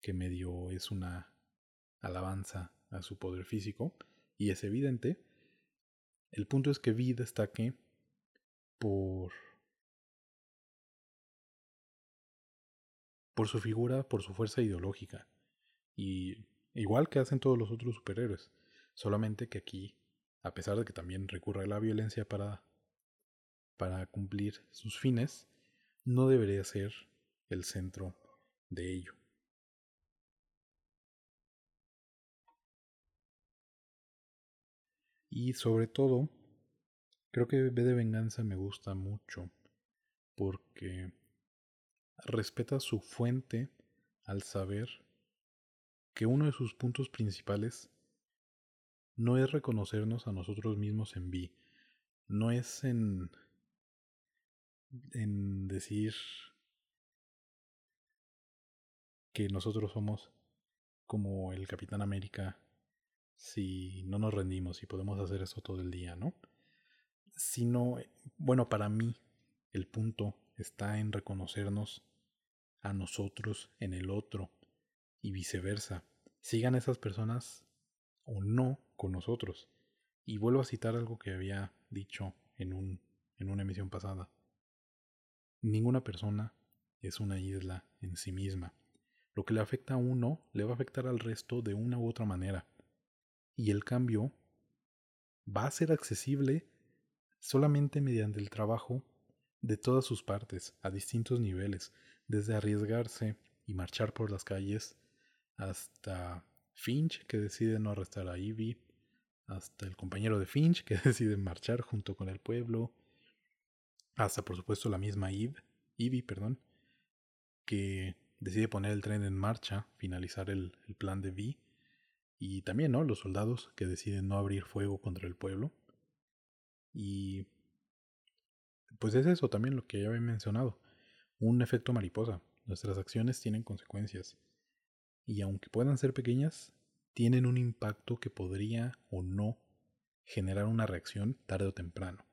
que 0.00 0.12
medio 0.12 0.70
es 0.70 0.90
una 0.90 1.32
alabanza 2.00 2.72
a 2.90 3.02
su 3.02 3.18
poder 3.18 3.44
físico, 3.44 3.94
y 4.38 4.50
es 4.50 4.64
evidente. 4.64 5.22
El 6.32 6.46
punto 6.46 6.70
es 6.70 6.78
que 6.78 6.92
Vi 6.92 7.12
destaque 7.12 7.74
por 8.78 9.32
por 13.34 13.48
su 13.48 13.60
figura, 13.60 14.02
por 14.02 14.22
su 14.22 14.34
fuerza 14.34 14.60
ideológica. 14.60 15.26
Y 15.96 16.44
igual 16.74 17.08
que 17.08 17.18
hacen 17.18 17.40
todos 17.40 17.58
los 17.58 17.70
otros 17.70 17.94
superhéroes, 17.94 18.50
solamente 18.94 19.48
que 19.48 19.58
aquí, 19.58 19.96
a 20.42 20.52
pesar 20.52 20.76
de 20.76 20.84
que 20.84 20.92
también 20.92 21.28
recurre 21.28 21.64
a 21.64 21.66
la 21.66 21.78
violencia 21.78 22.28
para 22.28 22.62
para 23.76 24.04
cumplir 24.06 24.62
sus 24.72 24.98
fines, 24.98 25.46
no 26.04 26.28
debería 26.28 26.62
ser 26.64 26.92
el 27.48 27.64
centro 27.64 28.14
de 28.68 28.92
ello. 28.92 29.19
Y 35.30 35.52
sobre 35.54 35.86
todo, 35.86 36.28
creo 37.30 37.46
que 37.46 37.70
B 37.70 37.84
de 37.84 37.94
Venganza 37.94 38.42
me 38.42 38.56
gusta 38.56 38.94
mucho 38.94 39.48
porque 40.34 41.12
respeta 42.18 42.80
su 42.80 43.00
fuente 43.00 43.70
al 44.24 44.42
saber 44.42 44.88
que 46.14 46.26
uno 46.26 46.46
de 46.46 46.52
sus 46.52 46.74
puntos 46.74 47.08
principales 47.08 47.90
no 49.14 49.38
es 49.38 49.52
reconocernos 49.52 50.26
a 50.26 50.32
nosotros 50.32 50.76
mismos 50.76 51.16
en 51.16 51.30
B, 51.30 51.52
no 52.26 52.50
es 52.50 52.84
en 52.84 53.30
en 55.12 55.68
decir 55.68 56.14
que 59.32 59.48
nosotros 59.48 59.92
somos 59.92 60.32
como 61.06 61.52
el 61.52 61.68
Capitán 61.68 62.02
América 62.02 62.58
si 63.40 64.02
no 64.04 64.18
nos 64.18 64.34
rendimos 64.34 64.82
y 64.82 64.86
podemos 64.86 65.18
hacer 65.18 65.40
eso 65.40 65.62
todo 65.62 65.80
el 65.80 65.90
día, 65.90 66.14
¿no? 66.14 66.34
Sino, 67.34 67.96
bueno, 68.36 68.68
para 68.68 68.90
mí 68.90 69.16
el 69.72 69.86
punto 69.86 70.34
está 70.58 70.98
en 70.98 71.10
reconocernos 71.10 72.04
a 72.82 72.92
nosotros 72.92 73.70
en 73.80 73.94
el 73.94 74.10
otro 74.10 74.50
y 75.22 75.32
viceversa. 75.32 76.04
Sigan 76.42 76.74
esas 76.74 76.98
personas 76.98 77.64
o 78.26 78.42
no 78.42 78.78
con 78.94 79.12
nosotros. 79.12 79.70
Y 80.26 80.36
vuelvo 80.36 80.60
a 80.60 80.66
citar 80.66 80.94
algo 80.94 81.18
que 81.18 81.32
había 81.32 81.72
dicho 81.88 82.34
en, 82.58 82.74
un, 82.74 83.00
en 83.38 83.48
una 83.48 83.62
emisión 83.62 83.88
pasada. 83.88 84.28
Ninguna 85.62 86.04
persona 86.04 86.52
es 87.00 87.20
una 87.20 87.40
isla 87.40 87.86
en 88.02 88.18
sí 88.18 88.32
misma. 88.32 88.74
Lo 89.34 89.46
que 89.46 89.54
le 89.54 89.60
afecta 89.60 89.94
a 89.94 89.96
uno 89.96 90.42
le 90.52 90.64
va 90.64 90.72
a 90.72 90.74
afectar 90.74 91.06
al 91.06 91.18
resto 91.18 91.62
de 91.62 91.72
una 91.72 91.96
u 91.96 92.06
otra 92.06 92.26
manera. 92.26 92.66
Y 93.60 93.70
el 93.72 93.84
cambio 93.84 94.32
va 95.46 95.66
a 95.66 95.70
ser 95.70 95.92
accesible 95.92 96.66
solamente 97.40 98.00
mediante 98.00 98.40
el 98.40 98.48
trabajo 98.48 99.04
de 99.60 99.76
todas 99.76 100.06
sus 100.06 100.22
partes, 100.22 100.72
a 100.80 100.88
distintos 100.88 101.40
niveles, 101.40 101.92
desde 102.26 102.54
arriesgarse 102.54 103.36
y 103.66 103.74
marchar 103.74 104.14
por 104.14 104.30
las 104.30 104.44
calles, 104.44 104.96
hasta 105.58 106.42
Finch, 106.72 107.26
que 107.26 107.36
decide 107.36 107.78
no 107.78 107.90
arrestar 107.90 108.28
a 108.28 108.38
Ivy, 108.38 108.78
hasta 109.46 109.84
el 109.84 109.94
compañero 109.94 110.38
de 110.38 110.46
Finch, 110.46 110.82
que 110.82 110.96
decide 111.04 111.36
marchar 111.36 111.82
junto 111.82 112.16
con 112.16 112.30
el 112.30 112.38
pueblo, 112.38 112.94
hasta 114.16 114.42
por 114.42 114.56
supuesto 114.56 114.88
la 114.88 114.96
misma 114.96 115.32
Ivy, 115.32 116.22
perdón, 116.22 116.58
que 117.66 118.16
decide 118.38 118.68
poner 118.68 118.92
el 118.92 119.02
tren 119.02 119.22
en 119.22 119.36
marcha, 119.36 119.86
finalizar 119.98 120.48
el, 120.48 120.74
el 120.88 120.94
plan 120.94 121.20
de 121.20 121.28
V, 121.28 121.58
y 122.40 122.62
también 122.62 122.92
¿no? 122.92 123.04
los 123.04 123.18
soldados 123.18 123.70
que 123.76 123.86
deciden 123.86 124.26
no 124.28 124.38
abrir 124.38 124.64
fuego 124.64 124.98
contra 124.98 125.28
el 125.28 125.36
pueblo. 125.36 125.72
Y 126.94 127.46
pues 128.98 129.14
es 129.14 129.26
eso 129.26 129.50
también 129.50 129.76
lo 129.76 129.86
que 129.86 130.00
ya 130.00 130.08
había 130.08 130.22
mencionado, 130.22 130.80
un 131.38 131.60
efecto 131.60 131.92
mariposa. 131.92 132.40
Nuestras 132.64 132.96
acciones 132.96 133.40
tienen 133.40 133.62
consecuencias. 133.62 134.38
Y 135.26 135.42
aunque 135.42 135.68
puedan 135.68 135.98
ser 135.98 136.14
pequeñas, 136.14 136.72
tienen 137.12 137.44
un 137.44 137.58
impacto 137.58 138.18
que 138.18 138.30
podría 138.30 138.98
o 139.10 139.22
no 139.22 139.58
generar 140.24 140.64
una 140.64 140.86
reacción 140.86 141.36
tarde 141.44 141.66
o 141.66 141.74
temprano. 141.74 142.24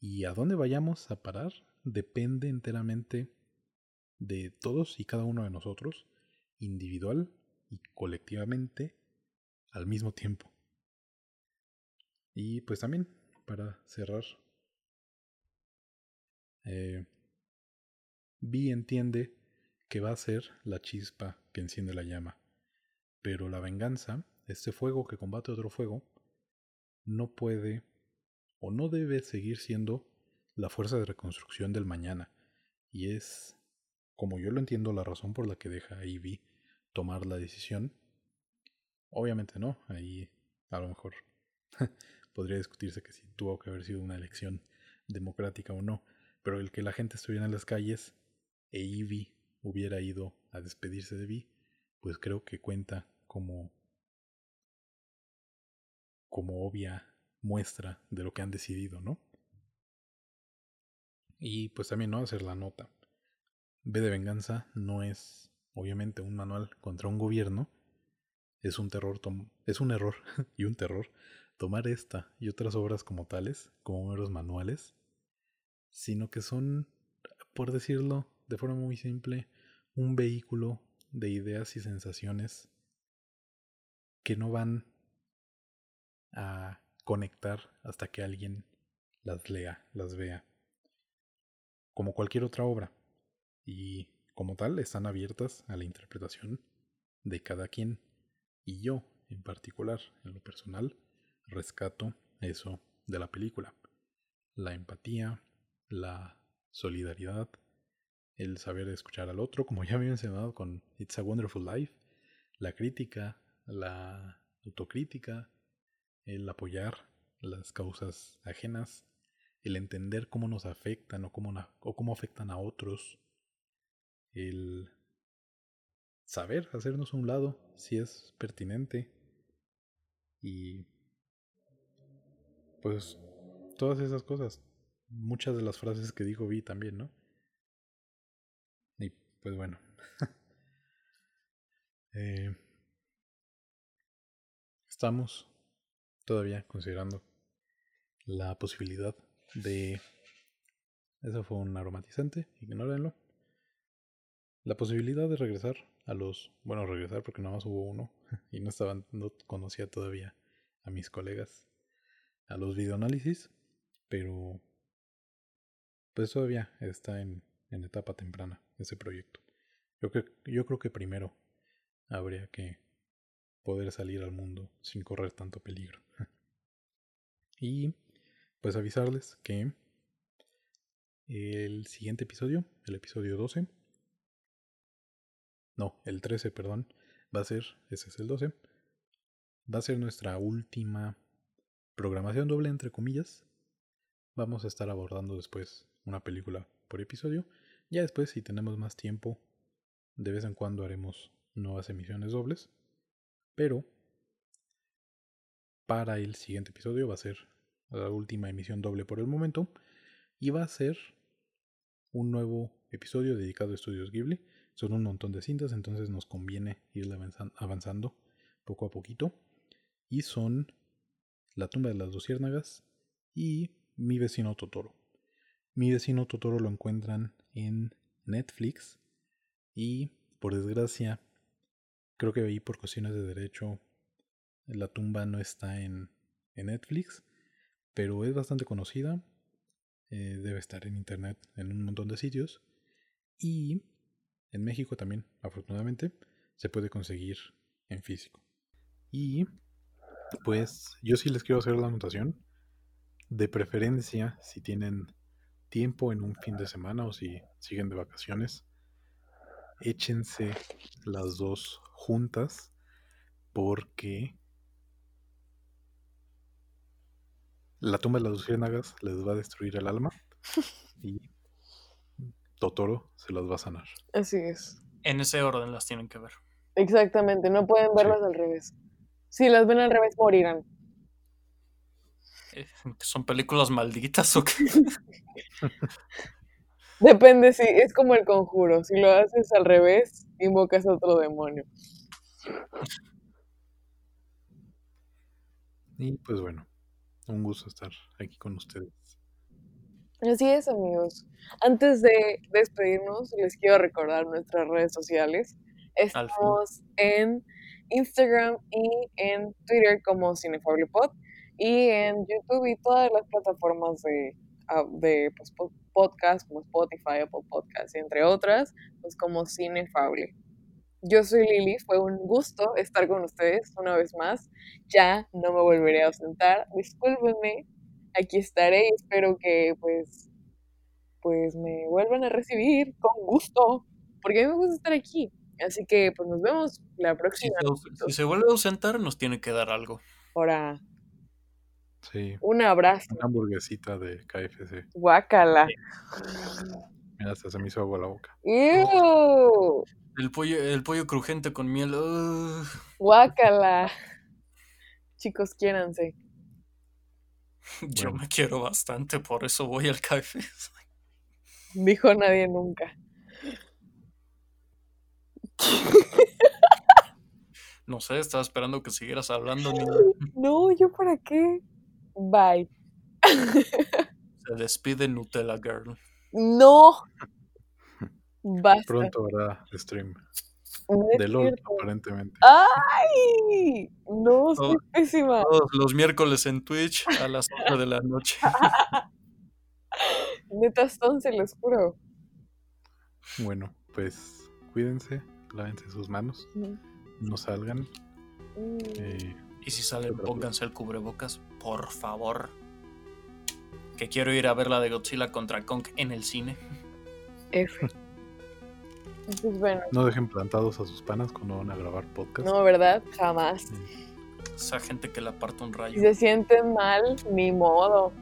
Y 0.00 0.24
a 0.24 0.32
dónde 0.32 0.56
vayamos 0.56 1.08
a 1.12 1.22
parar 1.22 1.52
depende 1.84 2.48
enteramente 2.48 3.32
de 4.18 4.50
todos 4.50 4.98
y 4.98 5.04
cada 5.04 5.22
uno 5.22 5.44
de 5.44 5.50
nosotros, 5.50 6.08
individual 6.58 7.30
y 7.68 7.78
colectivamente, 7.94 8.99
al 9.70 9.86
mismo 9.86 10.12
tiempo. 10.12 10.50
Y 12.34 12.60
pues 12.62 12.80
también, 12.80 13.08
para 13.44 13.80
cerrar, 13.86 14.24
eh, 16.64 17.04
Vi 18.42 18.70
entiende 18.70 19.36
que 19.88 20.00
va 20.00 20.12
a 20.12 20.16
ser 20.16 20.50
la 20.64 20.80
chispa 20.80 21.38
que 21.52 21.60
enciende 21.60 21.92
la 21.92 22.04
llama, 22.04 22.38
pero 23.20 23.50
la 23.50 23.60
venganza, 23.60 24.24
este 24.46 24.72
fuego 24.72 25.06
que 25.06 25.18
combate 25.18 25.52
otro 25.52 25.68
fuego, 25.68 26.02
no 27.04 27.34
puede 27.34 27.82
o 28.58 28.70
no 28.70 28.88
debe 28.88 29.20
seguir 29.20 29.58
siendo 29.58 30.06
la 30.54 30.70
fuerza 30.70 30.96
de 30.96 31.04
reconstrucción 31.04 31.74
del 31.74 31.84
mañana, 31.84 32.30
y 32.92 33.10
es, 33.10 33.58
como 34.16 34.38
yo 34.38 34.50
lo 34.50 34.58
entiendo, 34.58 34.94
la 34.94 35.04
razón 35.04 35.34
por 35.34 35.46
la 35.46 35.56
que 35.56 35.68
deja 35.68 35.98
a 35.98 36.06
Ivy 36.06 36.40
tomar 36.94 37.26
la 37.26 37.36
decisión. 37.36 37.92
Obviamente 39.10 39.58
no, 39.58 39.78
ahí 39.88 40.30
a 40.70 40.78
lo 40.80 40.88
mejor 40.88 41.14
podría 42.32 42.56
discutirse 42.56 43.02
que 43.02 43.12
si 43.12 43.26
tuvo 43.36 43.58
que 43.58 43.70
haber 43.70 43.84
sido 43.84 44.00
una 44.00 44.16
elección 44.16 44.62
democrática 45.08 45.72
o 45.72 45.82
no, 45.82 46.04
pero 46.42 46.60
el 46.60 46.70
que 46.70 46.82
la 46.82 46.92
gente 46.92 47.16
estuviera 47.16 47.44
en 47.44 47.52
las 47.52 47.64
calles 47.64 48.14
e 48.72 48.80
Ivy 48.80 49.34
hubiera 49.62 50.00
ido 50.00 50.34
a 50.52 50.60
despedirse 50.60 51.16
de 51.16 51.26
Vi, 51.26 51.50
pues 52.00 52.18
creo 52.18 52.44
que 52.44 52.60
cuenta 52.60 53.06
como 53.26 53.72
como 56.28 56.64
obvia 56.64 57.12
muestra 57.42 58.00
de 58.10 58.22
lo 58.22 58.32
que 58.32 58.42
han 58.42 58.52
decidido, 58.52 59.00
¿no? 59.00 59.18
Y 61.38 61.70
pues 61.70 61.88
también 61.88 62.10
no 62.12 62.22
hacer 62.22 62.42
la 62.42 62.54
nota. 62.54 62.88
B 63.82 64.00
de 64.00 64.10
venganza 64.10 64.68
no 64.74 65.02
es 65.02 65.50
obviamente 65.74 66.22
un 66.22 66.36
manual 66.36 66.70
contra 66.80 67.08
un 67.08 67.18
gobierno, 67.18 67.68
es 68.62 68.78
un 68.78 68.90
terror 68.90 69.20
es 69.66 69.80
un 69.80 69.90
error 69.90 70.16
y 70.56 70.64
un 70.64 70.74
terror 70.74 71.10
tomar 71.56 71.86
esta 71.88 72.32
y 72.38 72.48
otras 72.48 72.74
obras 72.74 73.04
como 73.04 73.26
tales, 73.26 73.70
como 73.82 74.08
meros 74.08 74.30
manuales, 74.30 74.94
sino 75.90 76.30
que 76.30 76.40
son, 76.40 76.86
por 77.52 77.72
decirlo 77.72 78.26
de 78.48 78.56
forma 78.56 78.76
muy 78.76 78.96
simple, 78.96 79.48
un 79.94 80.16
vehículo 80.16 80.80
de 81.12 81.28
ideas 81.28 81.76
y 81.76 81.80
sensaciones 81.80 82.68
que 84.22 84.36
no 84.36 84.50
van 84.50 84.84
a 86.32 86.80
conectar 87.04 87.70
hasta 87.82 88.06
que 88.08 88.22
alguien 88.22 88.64
las 89.22 89.50
lea, 89.50 89.84
las 89.92 90.16
vea. 90.16 90.44
Como 91.94 92.14
cualquier 92.14 92.44
otra 92.44 92.64
obra. 92.64 92.92
Y 93.66 94.08
como 94.34 94.56
tal 94.56 94.78
están 94.78 95.06
abiertas 95.06 95.64
a 95.68 95.76
la 95.76 95.84
interpretación 95.84 96.60
de 97.24 97.42
cada 97.42 97.68
quien. 97.68 97.98
Y 98.64 98.80
yo, 98.80 99.02
en 99.28 99.42
particular, 99.42 100.00
en 100.24 100.34
lo 100.34 100.40
personal, 100.40 100.96
rescato 101.46 102.14
eso 102.40 102.80
de 103.06 103.18
la 103.18 103.30
película. 103.30 103.74
La 104.54 104.74
empatía, 104.74 105.42
la 105.88 106.38
solidaridad, 106.70 107.48
el 108.36 108.58
saber 108.58 108.88
escuchar 108.88 109.28
al 109.28 109.40
otro, 109.40 109.66
como 109.66 109.84
ya 109.84 109.96
había 109.96 110.08
mencionado 110.08 110.54
con 110.54 110.82
It's 110.98 111.18
a 111.18 111.22
Wonderful 111.22 111.64
Life, 111.64 111.94
la 112.58 112.72
crítica, 112.72 113.40
la 113.66 114.40
autocrítica, 114.64 115.50
el 116.24 116.48
apoyar 116.48 117.08
las 117.40 117.72
causas 117.72 118.38
ajenas, 118.44 119.06
el 119.62 119.76
entender 119.76 120.28
cómo 120.28 120.48
nos 120.48 120.66
afectan 120.66 121.24
o 121.24 121.32
cómo, 121.32 121.54
o 121.80 121.96
cómo 121.96 122.12
afectan 122.12 122.50
a 122.50 122.58
otros, 122.58 123.18
el 124.32 124.90
saber 126.30 126.68
hacernos 126.72 127.12
a 127.12 127.16
un 127.16 127.26
lado 127.26 127.58
si 127.74 127.98
es 127.98 128.36
pertinente 128.38 129.10
y 130.40 130.86
pues 132.80 133.18
todas 133.76 133.98
esas 133.98 134.22
cosas, 134.22 134.62
muchas 135.08 135.56
de 135.56 135.62
las 135.62 135.76
frases 135.76 136.12
que 136.12 136.22
dijo 136.22 136.46
Vi 136.46 136.62
también, 136.62 136.98
¿no? 136.98 137.10
Y 139.00 139.10
pues 139.42 139.56
bueno. 139.56 139.80
eh, 142.14 142.54
estamos 144.88 145.48
todavía 146.24 146.64
considerando 146.68 147.24
la 148.24 148.56
posibilidad 148.56 149.16
de... 149.56 150.00
Eso 151.22 151.42
fue 151.42 151.58
un 151.58 151.76
aromatizante, 151.76 152.46
ignórenlo. 152.60 153.16
La 154.62 154.76
posibilidad 154.76 155.28
de 155.28 155.36
regresar 155.36 155.90
a 156.10 156.14
los... 156.14 156.50
Bueno, 156.64 156.86
regresar 156.86 157.22
porque 157.22 157.40
nada 157.40 157.54
más 157.54 157.64
hubo 157.66 157.84
uno 157.84 158.12
y 158.50 158.58
no 158.58 158.68
estaban, 158.68 159.06
no 159.12 159.32
conocía 159.46 159.86
todavía 159.88 160.34
a 160.82 160.90
mis 160.90 161.08
colegas 161.08 161.68
a 162.48 162.56
los 162.56 162.74
videoanálisis, 162.74 163.48
pero 164.08 164.60
pues 166.12 166.32
todavía 166.32 166.72
está 166.80 167.20
en, 167.20 167.44
en 167.70 167.84
etapa 167.84 168.14
temprana 168.14 168.60
ese 168.78 168.96
proyecto. 168.96 169.38
Yo, 170.02 170.10
que, 170.10 170.24
yo 170.46 170.66
creo 170.66 170.80
que 170.80 170.90
primero 170.90 171.32
habría 172.08 172.48
que 172.48 172.80
poder 173.62 173.92
salir 173.92 174.24
al 174.24 174.32
mundo 174.32 174.68
sin 174.80 175.02
correr 175.02 175.30
tanto 175.30 175.60
peligro. 175.60 176.00
y 177.60 177.94
pues 178.60 178.74
avisarles 178.74 179.36
que 179.44 179.72
el 181.28 181.86
siguiente 181.86 182.24
episodio, 182.24 182.64
el 182.86 182.96
episodio 182.96 183.36
12, 183.36 183.68
no, 185.76 186.00
el 186.04 186.20
13, 186.20 186.50
perdón, 186.50 186.92
va 187.34 187.40
a 187.40 187.44
ser, 187.44 187.64
ese 187.90 188.08
es 188.08 188.18
el 188.18 188.26
12, 188.26 188.52
va 189.72 189.78
a 189.78 189.82
ser 189.82 189.98
nuestra 189.98 190.36
última 190.38 191.16
programación 191.94 192.48
doble 192.48 192.68
entre 192.68 192.90
comillas. 192.90 193.44
Vamos 194.34 194.64
a 194.64 194.68
estar 194.68 194.88
abordando 194.88 195.36
después 195.36 195.86
una 196.04 196.20
película 196.20 196.66
por 196.88 197.00
episodio. 197.00 197.44
Ya 197.90 198.02
después, 198.02 198.30
si 198.30 198.42
tenemos 198.42 198.78
más 198.78 198.96
tiempo, 198.96 199.38
de 200.16 200.32
vez 200.32 200.44
en 200.44 200.54
cuando 200.54 200.84
haremos 200.84 201.30
nuevas 201.54 201.90
emisiones 201.90 202.32
dobles. 202.32 202.70
Pero 203.54 203.84
para 205.86 206.18
el 206.18 206.36
siguiente 206.36 206.70
episodio 206.70 207.08
va 207.08 207.14
a 207.14 207.18
ser 207.18 207.36
la 207.90 208.08
última 208.10 208.48
emisión 208.48 208.80
doble 208.80 209.04
por 209.04 209.18
el 209.18 209.26
momento. 209.26 209.68
Y 210.38 210.50
va 210.50 210.62
a 210.62 210.68
ser 210.68 210.96
un 212.12 212.30
nuevo 212.30 212.72
episodio 212.90 213.36
dedicado 213.36 213.72
a 213.72 213.74
estudios 213.74 214.10
Ghibli. 214.10 214.40
Son 214.74 214.92
un 214.92 215.02
montón 215.02 215.32
de 215.32 215.42
cintas, 215.42 215.72
entonces 215.72 216.08
nos 216.10 216.26
conviene 216.26 216.82
ir 216.92 217.08
avanzando 217.56 218.16
poco 218.64 218.86
a 218.86 218.90
poquito. 218.90 219.34
Y 220.08 220.22
son 220.22 220.72
La 221.54 221.68
tumba 221.68 221.90
de 221.90 221.96
las 221.96 222.12
luciérnagas 222.12 222.82
y 223.34 223.70
Mi 223.96 224.18
vecino 224.18 224.54
Totoro. 224.54 224.94
Mi 225.74 225.92
vecino 225.92 226.26
Totoro 226.26 226.58
lo 226.58 226.68
encuentran 226.68 227.34
en 227.54 227.94
Netflix 228.24 228.98
y 229.74 230.10
por 230.38 230.54
desgracia 230.54 231.20
creo 232.16 232.32
que 232.32 232.42
ahí 232.42 232.60
por 232.60 232.78
cuestiones 232.78 233.12
de 233.12 233.22
derecho 233.22 233.80
la 234.66 234.88
tumba 234.88 235.26
no 235.26 235.38
está 235.40 235.80
en, 235.80 236.10
en 236.54 236.66
Netflix 236.66 237.22
pero 237.94 238.24
es 238.24 238.34
bastante 238.34 238.64
conocida. 238.64 239.22
Eh, 240.10 240.38
debe 240.42 240.58
estar 240.58 240.86
en 240.86 240.96
internet 240.96 241.38
en 241.54 241.70
un 241.70 241.84
montón 241.84 242.08
de 242.08 242.16
sitios. 242.16 242.62
Y 243.38 243.82
en 244.52 244.64
México 244.64 244.96
también, 244.96 245.26
afortunadamente, 245.42 246.12
se 246.56 246.68
puede 246.68 246.90
conseguir 246.90 247.36
en 247.88 248.02
físico. 248.02 248.42
Y 249.10 249.46
pues 250.44 250.96
yo 251.02 251.16
sí 251.16 251.28
les 251.28 251.42
quiero 251.42 251.58
hacer 251.58 251.76
la 251.76 251.88
anotación. 251.88 252.36
De 253.28 253.48
preferencia, 253.48 254.38
si 254.42 254.60
tienen 254.60 255.06
tiempo 255.68 256.12
en 256.12 256.22
un 256.22 256.34
fin 256.34 256.56
de 256.56 256.66
semana 256.66 257.04
o 257.06 257.12
si 257.12 257.40
siguen 257.58 257.88
de 257.88 257.96
vacaciones, 257.96 258.64
échense 259.80 260.50
las 261.04 261.36
dos 261.36 261.80
juntas 261.92 262.72
porque 263.52 264.40
La 267.80 267.96
tumba 267.96 268.18
de 268.18 268.24
las 268.24 268.32
luciérnagas 268.32 268.94
les 269.00 269.26
va 269.26 269.32
a 269.32 269.36
destruir 269.36 269.74
el 269.76 269.86
alma 269.86 270.10
y 271.02 271.29
Totoro 272.60 273.10
se 273.16 273.32
las 273.32 273.50
va 273.50 273.56
a 273.56 273.58
sanar. 273.58 273.88
Así 274.12 274.36
es. 274.36 274.80
En 275.02 275.20
ese 275.20 275.42
orden 275.42 275.72
las 275.72 275.86
tienen 275.86 276.08
que 276.08 276.18
ver. 276.18 276.30
Exactamente, 276.76 277.50
no 277.50 277.66
pueden 277.66 277.92
verlas 277.96 278.22
al 278.22 278.34
revés. 278.34 278.74
Si 279.28 279.48
las 279.48 279.66
ven 279.66 279.78
al 279.78 279.90
revés, 279.90 280.14
morirán. 280.16 280.64
Eh, 282.52 282.66
¿Son 282.98 283.24
películas 283.24 283.70
malditas 283.70 284.36
o 284.36 284.44
qué? 284.44 284.52
Depende, 287.00 287.52
si 287.54 287.62
es 287.62 287.94
como 287.94 288.14
el 288.14 288.24
conjuro. 288.26 288.84
Si 288.84 289.00
lo 289.00 289.10
haces 289.10 289.50
al 289.52 289.64
revés, 289.64 290.26
invocas 290.38 290.86
a 290.86 290.92
otro 290.92 291.18
demonio. 291.18 291.64
Y 295.96 296.18
pues 296.18 296.40
bueno, 296.40 296.66
un 297.26 297.42
gusto 297.42 297.68
estar 297.68 297.90
aquí 298.18 298.36
con 298.36 298.56
ustedes. 298.56 298.92
Así 300.22 300.50
es, 300.50 300.68
amigos. 300.68 301.24
Antes 301.62 302.02
de 302.02 302.42
despedirnos, 302.52 303.32
les 303.38 303.56
quiero 303.56 303.78
recordar 303.78 304.26
nuestras 304.26 304.68
redes 304.68 304.92
sociales. 304.92 305.56
Estamos 305.94 306.82
en 306.98 307.42
Instagram 307.88 308.58
y 308.70 309.10
en 309.16 309.54
Twitter 309.66 310.02
como 310.04 310.36
CineFablePod 310.36 311.12
y 311.56 311.88
en 311.88 312.26
YouTube 312.26 312.66
y 312.66 312.76
todas 312.76 313.10
las 313.10 313.26
plataformas 313.28 314.02
de, 314.02 314.36
ah, 314.68 314.84
de 314.90 315.32
pues, 315.34 315.54
podcast 315.94 316.46
como 316.46 316.60
Spotify, 316.60 317.20
Apple 317.22 317.40
Podcasts, 317.48 317.94
entre 317.94 318.22
otras, 318.22 318.74
pues 319.00 319.16
como 319.16 319.46
Cinefable. 319.46 320.34
Yo 321.00 321.24
soy 321.24 321.46
Lili, 321.46 321.78
fue 321.78 321.98
un 321.98 322.18
gusto 322.18 322.76
estar 322.76 323.08
con 323.08 323.24
ustedes 323.24 323.72
una 323.78 323.96
vez 323.96 324.14
más. 324.14 324.50
Ya 324.86 325.26
no 325.32 325.54
me 325.54 325.62
volveré 325.62 326.02
a 326.02 326.08
ausentar, 326.08 326.68
discúlpenme, 326.76 327.66
aquí 328.18 328.38
estaré 328.38 328.88
y 328.88 328.94
espero 328.94 329.36
que 329.38 329.74
pues 329.80 330.30
pues 331.20 331.54
me 331.54 331.86
vuelvan 331.88 332.24
a 332.24 332.28
recibir 332.28 332.94
con 332.98 333.12
gusto, 333.26 333.86
porque 334.22 334.40
a 334.40 334.46
mí 334.46 334.48
me 334.48 334.56
gusta 334.56 334.74
estar 334.74 334.92
aquí. 334.92 335.32
Así 335.64 335.84
que 335.84 336.12
pues 336.16 336.28
nos 336.28 336.40
vemos 336.40 336.80
la 336.96 337.16
próxima. 337.16 337.54
Si 338.06 338.12
se, 338.12 338.24
vuelve 338.24 338.46
a 338.48 338.52
ausentar, 338.52 338.98
nos 338.98 339.18
tiene 339.18 339.40
que 339.40 339.50
dar 339.50 339.70
algo. 339.70 340.00
Ahora. 340.34 340.80
Sí. 342.10 342.36
Un 342.40 342.62
abrazo. 342.62 343.14
Una 343.14 343.26
hamburguesita 343.26 343.98
de 343.98 344.26
KFC. 344.26 344.86
Guácala. 344.94 345.68
Mira, 347.18 347.32
hasta 347.32 347.50
se 347.50 347.58
me 347.58 347.68
hizo 347.68 347.80
agua 347.80 347.98
la 347.98 348.06
boca. 348.06 348.38
El 348.42 350.30
pollo, 350.32 350.62
el 350.62 350.82
pollo 350.82 351.06
crujiente 351.06 351.52
con 351.52 351.70
miel. 351.70 351.94
Guácala. 352.98 353.90
Chicos, 355.16 355.54
quiéranse. 355.54 356.14
Yo 357.82 358.12
me 358.12 358.28
quiero 358.28 358.60
bastante, 358.60 359.20
por 359.20 359.44
eso 359.44 359.66
voy 359.66 359.88
al 359.88 360.00
café. 360.00 360.40
Dijo 361.74 362.12
nadie 362.14 362.48
nunca. 362.48 362.96
No 367.86 368.00
sé, 368.00 368.18
estaba 368.18 368.42
esperando 368.42 368.82
que 368.82 368.90
siguieras 368.90 369.30
hablando. 369.30 369.72
niña. 369.72 369.84
No, 370.34 370.70
¿yo 370.72 370.92
para 370.92 371.16
qué? 371.16 371.60
Bye. 372.14 372.68
Se 374.46 374.54
despide 374.56 375.08
Nutella 375.08 375.56
Girl. 375.56 375.98
No. 376.32 377.04
Basta. 378.42 378.84
Pronto 378.86 379.26
habrá 379.26 379.64
stream 379.72 380.14
No 380.90 381.06
de 381.18 381.28
LOL, 381.28 381.42
cierto. 381.48 381.72
aparentemente. 381.78 382.38
¡Ay! 382.42 383.88
No, 384.08 384.54
soy 384.54 384.74
Todo- 384.74 384.76
pésima. 384.92 385.42
Todos 385.42 385.70
los 385.72 385.94
miércoles 385.94 386.46
en 386.46 386.64
Twitch 386.64 387.04
a 387.20 387.28
las 387.28 387.46
8 387.66 387.76
de 387.78 387.86
la 387.86 388.00
noche. 388.00 388.38
Neta 390.50 390.88
son, 390.88 391.20
se 391.20 391.32
los 391.32 391.54
juro. 391.60 391.96
Bueno, 393.38 393.74
pues 393.94 394.50
cuídense, 394.72 395.22
lávense 395.54 395.88
sus 395.90 396.08
manos, 396.08 396.48
no 397.20 397.36
salgan. 397.36 397.80
Mm. 398.56 398.78
eh, 398.96 399.36
Y 399.64 399.70
si 399.70 399.82
salen, 399.82 400.16
pónganse 400.16 400.64
el 400.64 400.72
cubrebocas, 400.72 401.40
por 401.60 401.88
favor. 401.90 402.50
Que 403.96 404.08
quiero 404.08 404.32
ir 404.32 404.46
a 404.48 404.54
ver 404.54 404.68
la 404.70 404.80
de 404.80 404.88
Godzilla 404.90 405.30
contra 405.30 405.64
Kong 405.64 405.86
en 405.96 406.10
el 406.10 406.24
cine. 406.24 406.56
F. 407.52 407.86
Bueno, 409.42 409.80
no 409.92 410.04
dejen 410.04 410.28
plantados 410.28 410.80
a 410.80 410.86
sus 410.86 411.02
panas 411.02 411.30
cuando 411.32 411.58
van 411.58 411.70
a 411.70 411.76
grabar 411.76 412.04
podcast. 412.06 412.48
no, 412.48 412.62
¿verdad? 412.62 413.02
Jamás. 413.18 413.70
Esa 414.54 414.78
gente 414.80 415.10
que 415.10 415.20
le 415.20 415.28
aparta 415.30 415.64
un 415.64 415.72
Si 415.72 415.78
rayo. 415.78 416.00
se 416.00 416.14
sienten 416.14 416.74
mal, 416.74 417.16
ni 417.32 417.52
modo. 417.52 418.12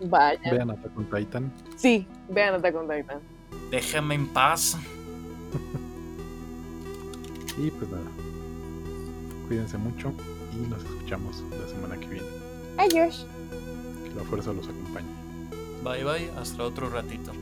Vayan. 0.00 0.54
Vean 0.54 0.70
Attack 0.70 0.96
on 0.98 1.04
Titan. 1.06 1.52
Sí, 1.76 2.06
vean 2.28 2.54
Attack 2.54 2.74
on 2.76 2.88
Titan. 2.88 3.20
Déjenme 3.70 4.14
en 4.14 4.26
paz. 4.28 4.76
Y 7.58 7.70
pues 7.70 7.90
nada. 7.90 8.04
Cuídense 9.48 9.78
mucho 9.78 10.12
y 10.52 10.68
nos 10.68 10.82
escuchamos 10.84 11.42
la 11.58 11.66
semana 11.68 11.96
que 11.98 12.06
viene. 12.06 12.26
Adiós. 12.76 13.26
Que 14.04 14.14
la 14.14 14.22
fuerza 14.24 14.52
los 14.52 14.68
acompañe. 14.68 15.08
Bye 15.82 16.04
bye, 16.04 16.30
hasta 16.38 16.62
otro 16.64 16.90
ratito. 16.90 17.32